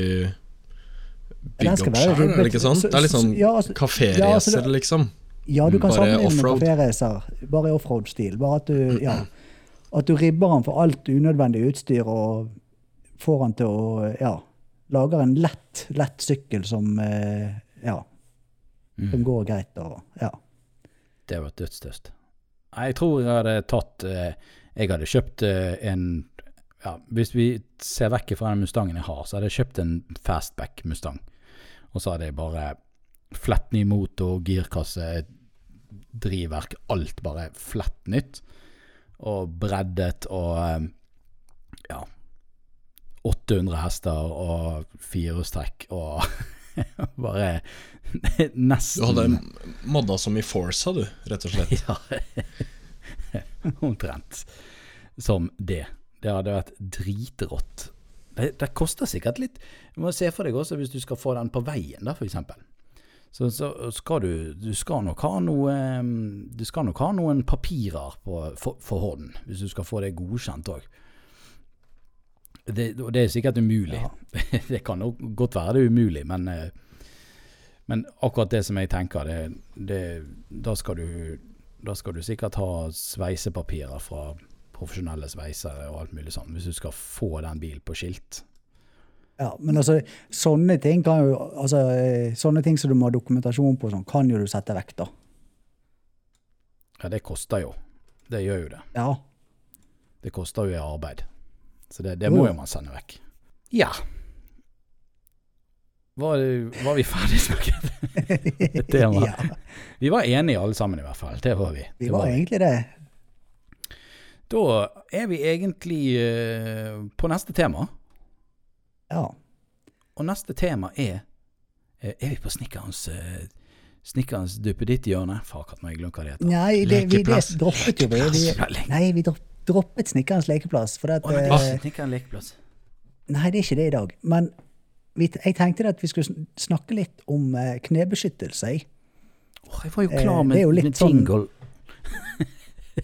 bygge 1.58 1.72
opp 1.74 1.98
sjøl, 1.98 2.28
er 2.30 2.42
det 2.42 2.50
ikke 2.52 2.62
sånn? 2.62 2.82
Det 2.84 2.94
er 2.94 3.02
litt 3.06 3.14
sånn 3.14 3.32
så- 3.32 3.38
ja, 3.40 3.50
altså- 3.58 3.74
kaféracer, 3.78 4.22
ja, 4.22 4.34
altså 4.38 4.62
liksom. 4.70 5.08
Ja, 5.46 5.68
du 5.70 5.78
kan 5.78 5.90
Bare 5.90 5.98
sammenligne 5.98 6.22
med 6.22 6.38
offroad. 6.38 6.60
kaféracer, 6.62 7.26
bare 7.50 7.68
i 7.68 7.74
offroad-stil. 7.74 8.38
Bare 8.38 8.56
at 8.56 8.66
du, 8.66 8.98
ja, 9.02 9.16
at 9.98 10.06
du 10.06 10.16
ribber 10.16 10.54
den 10.54 10.64
for 10.66 10.82
alt 10.82 11.06
unødvendig 11.08 11.66
utstyr 11.68 12.06
og 12.06 12.48
får 13.20 13.42
han 13.42 13.54
til 13.58 13.70
å 13.70 14.10
ja, 14.20 14.34
lager 14.94 15.22
en 15.22 15.34
lett, 15.40 15.86
lett 15.96 16.20
sykkel 16.22 16.64
som 16.68 16.98
ja, 16.98 17.96
mm. 18.96 19.10
som 19.10 19.24
går 19.24 19.44
greit. 19.44 19.78
Og, 19.78 20.00
ja. 20.20 20.30
Det 21.26 21.40
var 21.40 21.52
et 21.52 21.60
dødstøst. 21.62 22.12
Jeg 22.76 22.96
tror 22.98 23.20
jeg 23.22 23.32
hadde 23.32 23.60
tatt 23.70 24.04
eh, 24.04 24.32
Jeg 24.76 24.90
hadde 24.90 25.08
kjøpt 25.08 25.44
eh, 25.46 25.76
en 25.88 26.02
ja, 26.84 26.96
Hvis 27.08 27.30
vi 27.32 27.46
ser 27.82 28.10
vekk 28.12 28.34
fra 28.36 28.52
den 28.52 28.66
Mustangen 28.66 28.98
jeg 28.98 29.06
har, 29.06 29.22
så 29.24 29.38
hadde 29.38 29.48
jeg 29.48 29.62
kjøpt 29.62 29.80
en 29.82 29.94
fastback 30.26 30.84
Mustang. 30.84 31.22
Og 31.94 32.02
så 32.02 32.12
hadde 32.12 32.28
jeg 32.28 32.36
bare 32.36 32.74
flett 33.36 33.72
ny 33.74 33.82
motor, 33.88 34.38
girkasse, 34.44 35.24
drivverk, 36.12 36.76
alt 36.92 37.22
bare 37.24 37.48
flett 37.58 38.12
nytt. 38.12 38.42
Og 39.26 39.48
breddet 39.62 40.28
og 40.28 40.52
eh, 40.60 40.86
800 43.26 43.80
hester 43.80 44.36
og 44.46 44.98
firehjulstrekk 45.02 45.88
og 45.94 46.22
bare 47.26 47.60
nesten 48.54 49.02
Du 49.02 49.08
hadde 49.08 49.26
modda 49.90 50.18
som 50.20 50.36
i 50.38 50.44
Forsa, 50.46 50.92
du, 50.94 51.02
rett 51.30 51.48
og 51.48 51.56
slett. 51.56 51.82
Ja, 51.86 53.42
omtrent 53.86 54.46
som 55.16 55.50
det. 55.58 55.86
Det 56.22 56.32
hadde 56.32 56.54
vært 56.56 56.72
dritrått. 56.78 57.90
Det, 58.36 58.52
det 58.60 58.72
koster 58.76 59.08
sikkert 59.08 59.38
litt 59.40 59.60
Du 59.94 60.02
må 60.04 60.10
se 60.12 60.28
for 60.34 60.44
deg 60.44 60.56
også 60.58 60.76
hvis 60.76 60.92
du 60.92 60.98
skal 61.00 61.16
få 61.16 61.32
den 61.38 61.48
på 61.52 61.62
veien, 61.64 62.02
da, 62.04 62.16
eksempel. 62.20 62.58
Så, 63.32 63.50
så 63.50 63.70
skal 63.92 64.22
du 64.24 64.32
Du 64.54 64.70
skal 64.76 65.04
nok 65.06 65.22
ha 65.24 65.38
noe 65.44 65.72
Du 66.56 66.64
skal 66.68 66.86
nok 66.88 67.00
ha 67.04 67.10
noen 67.16 67.42
papirer 67.48 68.18
på, 68.24 68.42
for, 68.60 68.78
for 68.80 69.20
hvis 69.46 69.64
du 69.64 69.72
skal 69.72 69.88
få 69.88 70.02
det 70.04 70.14
godkjent 70.18 70.72
òg. 70.72 70.86
Det, 72.66 72.96
og 72.98 73.12
det 73.14 73.22
er 73.22 73.30
sikkert 73.30 73.58
umulig. 73.58 74.00
det 74.72 74.82
kan 74.84 74.98
nok 74.98 75.20
godt 75.38 75.54
være 75.54 75.76
det 75.76 75.84
er 75.84 75.92
umulig, 75.92 76.26
men 76.26 76.48
eh, 76.50 76.68
men 77.86 78.06
akkurat 78.20 78.50
det 78.50 78.64
som 78.66 78.78
jeg 78.80 78.90
tenker, 78.90 79.28
det, 79.28 79.52
det, 79.74 80.00
da, 80.48 80.74
skal 80.74 80.98
du, 80.98 81.38
da 81.86 81.94
skal 81.94 82.16
du 82.16 82.22
sikkert 82.26 82.58
ha 82.58 82.88
sveisepapirer 82.90 84.02
fra 84.02 84.32
profesjonelle 84.74 85.28
sveisere 85.30 85.86
og 85.92 86.00
alt 86.00 86.16
mulig 86.16 86.34
sånn, 86.34 86.50
hvis 86.54 86.66
du 86.66 86.74
skal 86.74 86.94
få 86.96 87.30
den 87.44 87.62
bilen 87.62 87.84
på 87.86 87.94
skilt. 87.96 88.42
Ja, 89.38 89.52
men 89.60 89.78
altså, 89.78 90.00
sånne 90.32 90.78
ting 90.82 91.04
kan 91.04 91.20
jo 91.28 91.36
altså, 91.36 91.82
eh, 91.92 92.34
Sånne 92.40 92.62
ting 92.64 92.78
som 92.80 92.88
du 92.88 92.96
må 92.96 93.10
ha 93.10 93.12
dokumentasjon 93.12 93.76
på, 93.78 93.90
sånn, 93.92 94.06
kan 94.08 94.30
jo 94.32 94.40
du 94.40 94.48
sette 94.50 94.74
vekk, 94.74 94.94
da. 95.04 95.06
Ja, 97.02 97.10
det 97.12 97.20
koster 97.22 97.60
jo. 97.62 97.74
Det 98.32 98.40
gjør 98.42 98.62
jo 98.64 98.70
det. 98.72 98.82
Ja. 98.96 99.10
Det 100.24 100.32
koster 100.34 100.66
jo 100.66 100.74
i 100.74 100.80
arbeid. 100.80 101.22
Så 101.90 102.02
det, 102.02 102.16
det 102.20 102.30
må 102.34 102.46
jo. 102.46 102.52
man 102.56 102.68
sende 102.70 102.92
vekk. 102.94 103.18
Ja. 103.76 103.90
Var, 106.16 106.38
var 106.84 106.94
vi 106.94 107.04
ferdig 107.04 107.40
snakket? 107.40 107.92
Et 108.74 108.88
tema. 108.88 109.26
ja. 109.26 109.56
Vi 109.98 110.08
var 110.08 110.22
enige 110.22 110.60
alle 110.60 110.74
sammen 110.74 110.98
i 110.98 111.02
hvert 111.02 111.16
fall. 111.16 111.38
Det 111.42 111.54
var 111.54 111.72
vi. 111.72 111.84
Vi 111.98 112.08
var, 112.08 112.18
var 112.18 112.26
vi. 112.26 112.32
egentlig 112.32 112.60
det. 112.60 112.84
Da 114.48 114.62
er 115.12 115.26
vi 115.26 115.42
egentlig 115.42 116.02
uh, 116.16 117.04
på 117.16 117.28
neste 117.28 117.52
tema. 117.52 117.86
Ja. 119.10 119.26
Og 120.16 120.24
neste 120.24 120.54
tema 120.56 120.90
er 120.96 121.18
uh, 122.02 122.10
Er 122.10 122.28
vi 122.32 122.38
på 122.42 122.50
Snikkerens 122.50 123.08
uh, 123.12 123.44
Snikkerens 124.06 124.56
duppeditt-hjørne? 124.62 125.40
Fuck, 125.44 125.74
at 125.76 125.84
jeg 125.84 125.98
glemt 125.98 126.16
hva 126.16 126.24
det 126.24 126.36
heter. 126.36 126.48
Nei, 126.48 126.84
det, 126.86 127.02
vi, 127.10 127.22
det 127.26 127.42
droppet 127.60 128.02
jo 128.02 128.08
vi. 128.12 128.22
vi 128.32 128.84
nei, 128.88 129.04
vi 129.12 129.26
dropp, 129.26 129.42
droppet 129.68 130.08
Snekkerens 130.12 130.48
lekeplass. 130.50 130.96
For 131.00 131.10
det 131.10 131.20
at, 131.20 131.26
oh, 131.26 131.32
nei, 131.34 131.42
det 131.48 131.56
eh, 131.56 131.74
er 131.78 131.90
ikke 131.90 132.06
lekeplass. 132.10 132.52
Nei, 133.34 133.50
det 133.50 133.58
er 133.60 133.64
ikke 133.64 133.78
det 133.80 133.86
i 133.90 133.94
dag. 133.96 134.12
Men 134.22 134.50
vi, 135.16 135.30
jeg 135.44 135.56
tenkte 135.58 135.88
at 135.90 136.02
vi 136.04 136.10
skulle 136.12 136.46
snakke 136.60 136.94
litt 136.98 137.24
om 137.32 137.54
eh, 137.58 137.76
knebeskyttelse. 137.86 138.72
Oh, 139.66 139.80
jeg 139.84 139.92
var 139.96 140.06
jo 140.06 140.10
Eh, 140.12 140.22
klar 140.22 140.42
med, 140.46 140.60
jo 140.62 140.70
med 140.76 140.92
jingle. 140.94 141.46
sånn-. 141.46 141.48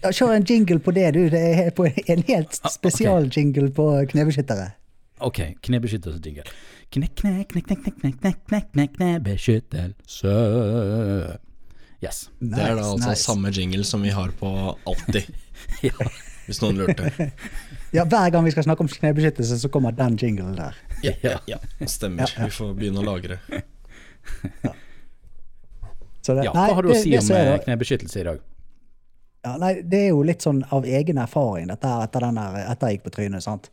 Ja, 0.01 0.09
Kjør 0.09 0.31
en 0.39 0.45
jingle 0.49 0.79
på 0.81 0.91
det, 0.95 1.09
du. 1.13 1.27
Det 1.29 1.41
er 1.59 1.67
på 1.77 1.85
en 1.85 2.23
helt 2.25 2.59
Ah, 2.63 2.69
spesialjingle 2.73 3.67
på 3.77 3.85
knebeskyttere. 4.09 4.71
Ok, 5.23 5.39
knebeskyttelse-jingle. 5.63 6.43
Kne, 6.93 7.07
kne, 7.15 7.43
kne, 7.49 7.61
kne, 7.67 7.75
kne, 7.77 7.91
kne, 8.01 8.11
kne, 8.17 8.31
kne, 8.49 8.61
kne, 8.73 8.87
knebeskyttelse. 8.95 10.33
Yes. 12.03 12.23
Det 12.41 12.59
er 12.59 12.73
da 12.75 12.83
altså 12.89 13.11
nice. 13.13 13.21
samme 13.23 13.51
jingle 13.55 13.85
som 13.87 14.01
vi 14.03 14.09
har 14.11 14.33
på 14.39 14.49
alltid, 14.89 15.29
Ja. 15.87 15.93
Hvis 16.47 16.61
noen 16.63 16.83
lurte. 16.83 17.11
Ja, 17.93 18.07
Hver 18.09 18.31
gang 18.33 18.41
vi 18.41 18.49
skal 18.49 18.65
snakke 18.65 18.81
om 18.81 18.87
knebeskyttelse, 18.89 19.59
så 19.61 19.69
kommer 19.69 19.93
den 19.93 20.15
jinglen 20.17 20.55
der. 20.57 20.77
Ja, 21.05 21.11
ja, 21.21 21.35
ja. 21.45 21.59
Stemmer. 21.85 22.23
Ja, 22.25 22.39
ja. 22.39 22.47
Vi 22.49 22.55
får 22.55 22.71
begynne 22.79 23.03
å 23.03 23.05
lagre. 23.05 23.37
Så 26.25 26.33
det, 26.33 26.47
ja, 26.47 26.55
nei, 26.55 26.63
hva 26.71 26.79
har 26.79 26.87
du 26.87 26.89
å 26.89 26.97
si 26.97 27.11
det 27.11 27.21
om 27.21 27.37
eh, 27.37 27.59
knebeskyttelse 27.67 28.21
i 28.21 28.25
dag? 28.25 28.41
Ja, 29.43 29.53
nei, 29.59 29.73
Det 29.85 29.99
er 30.07 30.11
jo 30.13 30.23
litt 30.25 30.41
sånn 30.41 30.63
av 30.73 30.87
egen 30.87 31.19
erfaring, 31.21 31.67
dette 31.69 31.89
her, 31.89 32.07
etter, 32.07 32.23
den 32.23 32.39
her, 32.39 32.59
etter 32.63 32.89
jeg 32.89 32.97
gikk 32.97 33.07
på 33.09 33.13
trynet. 33.17 33.45
sant? 33.45 33.69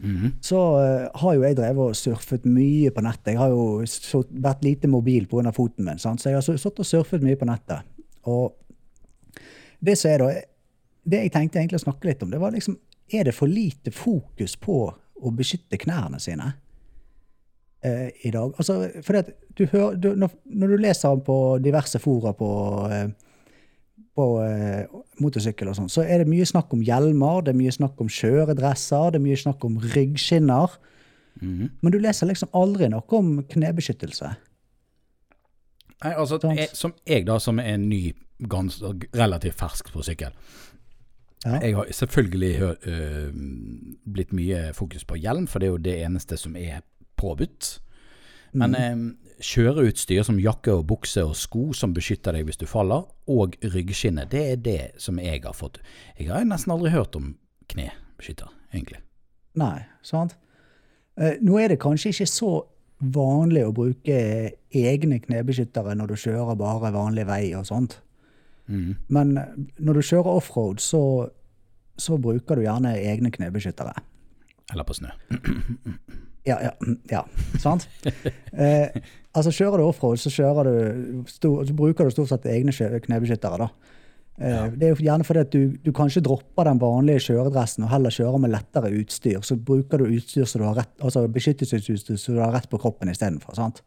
Mhm. 0.00 0.38
Så 0.40 0.60
uh, 0.80 1.08
har 1.20 1.34
jo 1.36 1.42
jeg 1.44 1.58
drevet 1.58 1.90
og 1.90 1.98
surfet 1.98 2.46
mye 2.48 2.92
på 2.94 3.04
nettet. 3.04 3.34
Jeg 3.34 3.40
har 3.42 3.52
jo 3.52 3.82
så, 3.90 4.22
vært 4.30 4.64
lite 4.64 4.88
mobil 4.88 5.26
pga. 5.28 5.52
foten 5.52 5.84
min, 5.84 6.00
sant? 6.00 6.22
så 6.22 6.30
jeg 6.30 6.38
har 6.38 6.46
sittet 6.46 6.80
og 6.80 6.88
surfet 6.88 7.26
mye 7.26 7.36
på 7.36 7.48
nettet. 7.50 7.84
Og 8.30 8.54
det 9.84 9.98
som 9.98 10.12
er 10.12 10.22
da, 10.22 10.30
det 11.10 11.24
jeg 11.24 11.32
tenkte 11.34 11.60
egentlig 11.60 11.80
å 11.80 11.86
snakke 11.86 12.10
litt 12.10 12.22
om, 12.24 12.32
det 12.32 12.40
var 12.42 12.54
liksom 12.54 12.78
Er 13.10 13.24
det 13.26 13.34
for 13.34 13.50
lite 13.50 13.90
fokus 13.90 14.52
på 14.54 14.74
å 15.20 15.30
beskytte 15.34 15.80
knærne 15.82 16.20
sine 16.22 16.52
eh, 17.82 18.12
i 18.22 18.30
dag? 18.30 18.52
Altså, 18.54 18.84
for 19.02 19.16
det, 19.16 19.24
at 19.24 19.56
du 19.58 19.64
hører, 19.72 19.96
du, 19.98 20.12
når, 20.14 20.36
når 20.46 20.70
du 20.70 20.84
leser 20.84 21.24
på 21.26 21.38
diverse 21.58 21.98
fora 21.98 22.30
på 22.38 22.50
eh, 22.86 23.08
på 24.20 24.26
eh, 24.44 24.86
motorsykkel 25.22 25.70
og 25.70 25.76
sånn, 25.78 25.90
så 25.92 26.04
er 26.04 26.22
det 26.22 26.30
mye 26.30 26.46
snakk 26.48 26.72
om 26.74 26.84
hjelmer, 26.84 27.44
det 27.44 27.54
er 27.54 27.60
mye 27.60 27.74
snakk 27.74 28.00
om 28.02 28.10
kjøredresser, 28.10 29.12
det 29.12 29.20
er 29.20 29.26
mye 29.26 29.40
snakk 29.40 29.66
om 29.66 29.78
ryggskinner. 29.94 30.78
Mhm. 31.40 31.68
Men 31.80 31.94
du 31.94 31.98
leser 32.02 32.28
liksom 32.28 32.50
aldri 32.56 32.90
noe 32.92 33.06
om 33.16 33.38
knebeskyttelse. 33.48 34.32
Nei, 36.00 36.14
altså, 36.16 36.40
jeg, 36.56 36.70
som 36.76 36.94
jeg 37.06 37.26
da, 37.28 37.36
som 37.38 37.60
er 37.60 37.76
ny, 37.80 38.14
gans, 38.50 38.78
relativt 39.12 39.58
fersk 39.60 39.92
på 39.92 40.04
sykkel. 40.04 40.32
Ja. 41.46 41.56
Jeg 41.64 41.76
har 41.76 41.86
selvfølgelig 41.96 42.76
øh, 42.86 43.30
blitt 44.12 44.32
mye 44.36 44.72
fokus 44.76 45.04
på 45.08 45.16
hjelm, 45.16 45.46
for 45.48 45.58
det 45.58 45.66
er 45.66 45.70
jo 45.70 45.76
det 45.80 45.94
eneste 46.04 46.36
som 46.36 46.56
er 46.56 46.82
påbudt. 47.16 47.80
Men 48.52 48.70
Mm. 48.70 49.08
øh, 49.08 49.14
kjøreutstyr 49.40 50.22
som 50.22 50.38
jakke 50.38 50.72
og 50.72 50.86
bukse 50.86 51.22
og 51.24 51.36
sko 51.36 51.72
som 51.72 51.94
beskytter 51.94 52.32
deg 52.36 52.44
hvis 52.44 52.58
du 52.60 52.66
faller, 52.66 53.06
og 53.28 53.54
ryggskinne, 53.64 54.26
det 54.30 54.42
er 54.52 54.56
det 54.56 54.80
som 54.98 55.18
jeg 55.18 55.40
har 55.44 55.52
fått. 55.56 55.78
Jeg 56.18 56.28
har 56.28 56.44
nesten 56.44 56.72
aldri 56.74 56.90
hørt 56.90 57.16
om 57.16 57.36
knebeskytter, 57.68 58.50
egentlig. 58.74 58.98
Nei, 59.54 59.78
sant? 60.02 60.36
Uh, 61.20 61.32
nå 61.40 61.56
er 61.58 61.68
det 61.72 61.80
kanskje 61.80 62.12
ikke 62.12 62.26
så 62.26 62.50
vanlig 63.00 63.64
å 63.64 63.72
bruke 63.72 64.18
egne 64.76 65.18
knebeskyttere 65.24 65.94
når 65.96 66.06
du 66.12 66.14
kjører 66.20 66.58
bare 66.60 66.92
vanlig 66.92 67.24
vei 67.26 67.54
og 67.56 67.64
sånt. 67.66 68.00
Mhm. 68.70 68.96
Men 69.08 69.36
eh, 69.38 69.52
når 69.82 69.98
du 69.98 70.02
kjører 70.06 70.32
offroad, 70.38 70.80
så, 70.80 71.02
så 71.98 72.16
bruker 72.22 72.56
du 72.56 72.62
gjerne 72.64 72.94
egne 72.96 73.32
knebeskyttere. 73.34 73.92
Eller 74.72 74.86
på 74.86 74.94
snø. 74.94 75.12
Ja, 76.48 76.56
ja, 76.64 76.70
ja 77.10 77.18
sant? 77.60 77.84
eh, 78.56 78.88
altså 79.36 79.52
Kjører 79.52 79.76
du 79.76 79.84
offroad, 79.84 80.16
så, 80.18 80.30
du, 80.64 81.50
så 81.68 81.74
bruker 81.76 82.08
du 82.08 82.14
stort 82.14 82.30
sett 82.30 82.46
egne 82.48 82.72
knebeskyttere. 83.04 83.58
da. 83.60 83.68
Eh, 84.40 84.70
Det 84.72 84.86
er 84.88 84.94
jo 84.94 85.04
gjerne 85.04 85.26
fordi 85.28 85.42
at 85.44 85.52
du, 85.52 85.76
du 85.84 85.92
kanskje 85.92 86.22
dropper 86.24 86.64
den 86.70 86.80
vanlige 86.80 87.26
kjøredressen 87.28 87.84
og 87.84 87.92
heller 87.92 88.14
kjører 88.14 88.40
med 88.40 88.54
lettere 88.54 88.92
utstyr. 89.02 89.42
Så 89.44 89.58
bruker 89.60 90.00
du 90.00 90.08
utstyr 90.16 90.48
så 90.48 90.62
du 90.62 90.64
har 90.64 90.78
rett, 90.80 90.94
altså 91.04 91.26
beskyttelsesutstyr 91.28 92.16
så 92.16 92.32
du 92.32 92.40
har 92.40 92.54
rett 92.56 92.70
på 92.72 92.80
kroppen 92.80 93.12
istedenfor. 93.12 93.52
Okay. 93.60 93.82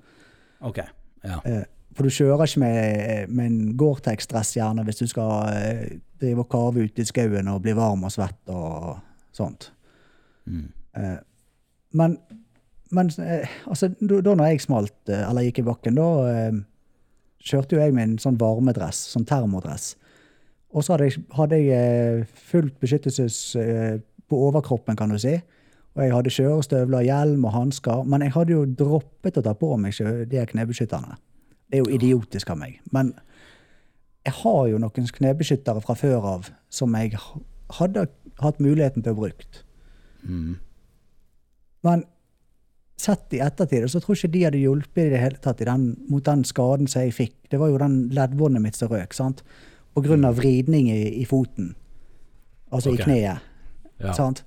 Ok, 0.62 0.84
ja. 1.26 1.40
Eh, 1.50 1.64
For 1.94 2.08
du 2.08 2.14
kjører 2.14 2.46
ikke 2.48 2.64
med, 2.64 3.30
med 3.30 3.46
en 3.46 3.74
Gore-Tex-dress 3.78 4.56
gjerne 4.58 4.86
hvis 4.88 5.04
du 5.04 5.08
skal 5.12 5.50
eh, 5.54 5.98
drive 6.22 6.46
og 6.46 6.50
kave 6.50 6.88
ute 6.88 7.04
i 7.04 7.06
skauen 7.06 7.52
og 7.52 7.62
bli 7.66 7.76
varm 7.78 8.06
og 8.08 8.14
svett 8.14 8.50
og 8.54 8.96
sånt. 9.36 9.72
Mm. 10.50 10.72
Eh, 10.98 11.20
Men, 11.94 12.18
men 12.90 13.12
eh, 13.22 13.50
altså, 13.70 13.92
da, 14.02 14.34
når 14.34 14.48
jeg 14.50 14.62
smalt, 14.64 14.96
eller 15.06 15.46
gikk 15.46 15.60
i 15.62 15.66
bakken, 15.68 16.00
da 16.00 16.50
kjørte 17.44 17.76
jo 17.76 17.82
jeg 17.84 17.94
med 17.94 18.04
en 18.08 18.16
sånn 18.24 18.40
varmedress, 18.42 18.98
sånn 19.14 19.28
termodress. 19.30 19.92
Og 20.74 20.82
så 20.82 20.96
hadde 20.96 21.12
jeg, 21.12 21.22
hadde 21.38 21.60
jeg 21.62 22.24
fullt 22.50 22.80
beskyttelses 22.82 23.38
på 24.26 24.40
overkroppen, 24.48 24.98
kan 24.98 25.14
du 25.14 25.20
si. 25.22 25.36
Og 25.94 26.02
jeg 26.02 26.16
hadde 26.16 26.34
kjørestøvler, 26.34 27.06
hjelm 27.06 27.46
og 27.46 27.54
hansker. 27.54 28.02
Men 28.10 28.26
jeg 28.26 28.34
hadde 28.34 28.56
jo 28.56 28.66
droppet 28.66 29.38
å 29.38 29.46
ta 29.46 29.54
på 29.54 29.70
meg 29.78 30.00
de 30.32 30.46
knebeskytterne. 30.50 31.20
Det 31.74 31.80
er 31.80 31.88
jo 31.88 31.96
idiotisk 31.96 32.52
av 32.54 32.60
meg. 32.62 32.76
Men 32.94 33.16
jeg 34.22 34.36
har 34.44 34.68
jo 34.70 34.78
noen 34.78 35.08
knebeskyttere 35.18 35.82
fra 35.82 35.96
før 35.98 36.28
av 36.36 36.52
som 36.70 36.94
jeg 36.94 37.18
hadde 37.80 38.04
hatt 38.44 38.60
muligheten 38.62 39.02
til 39.02 39.16
å 39.16 39.18
brukt. 39.18 39.64
Mm. 40.22 40.60
Men 41.84 42.04
sett 43.02 43.34
i 43.34 43.42
ettertid, 43.42 43.88
så 43.90 44.04
tror 44.04 44.14
jeg 44.14 44.28
ikke 44.28 44.36
de 44.36 44.44
hadde 44.46 44.62
hjulpet 44.62 45.08
i 45.08 45.14
det 45.16 45.24
hele 45.24 45.42
tatt 45.42 45.66
i 45.66 45.68
den, 45.68 45.88
mot 46.14 46.22
den 46.30 46.46
skaden 46.46 46.86
som 46.86 47.08
jeg 47.08 47.16
fikk. 47.18 47.36
Det 47.50 47.58
var 47.58 47.74
jo 47.74 47.82
den 47.82 47.98
leddbåndet 48.14 48.62
mitt 48.62 48.78
som 48.78 48.94
røk, 48.94 49.18
sant? 49.18 49.42
På 49.98 50.06
grunn 50.06 50.30
av 50.30 50.38
vridning 50.38 50.92
i, 50.94 51.02
i 51.24 51.26
foten. 51.26 51.74
Altså 52.70 52.94
okay. 52.94 53.02
i 53.02 53.08
kneet. 53.08 53.50
Ja. 53.98 54.14
Sant? 54.14 54.44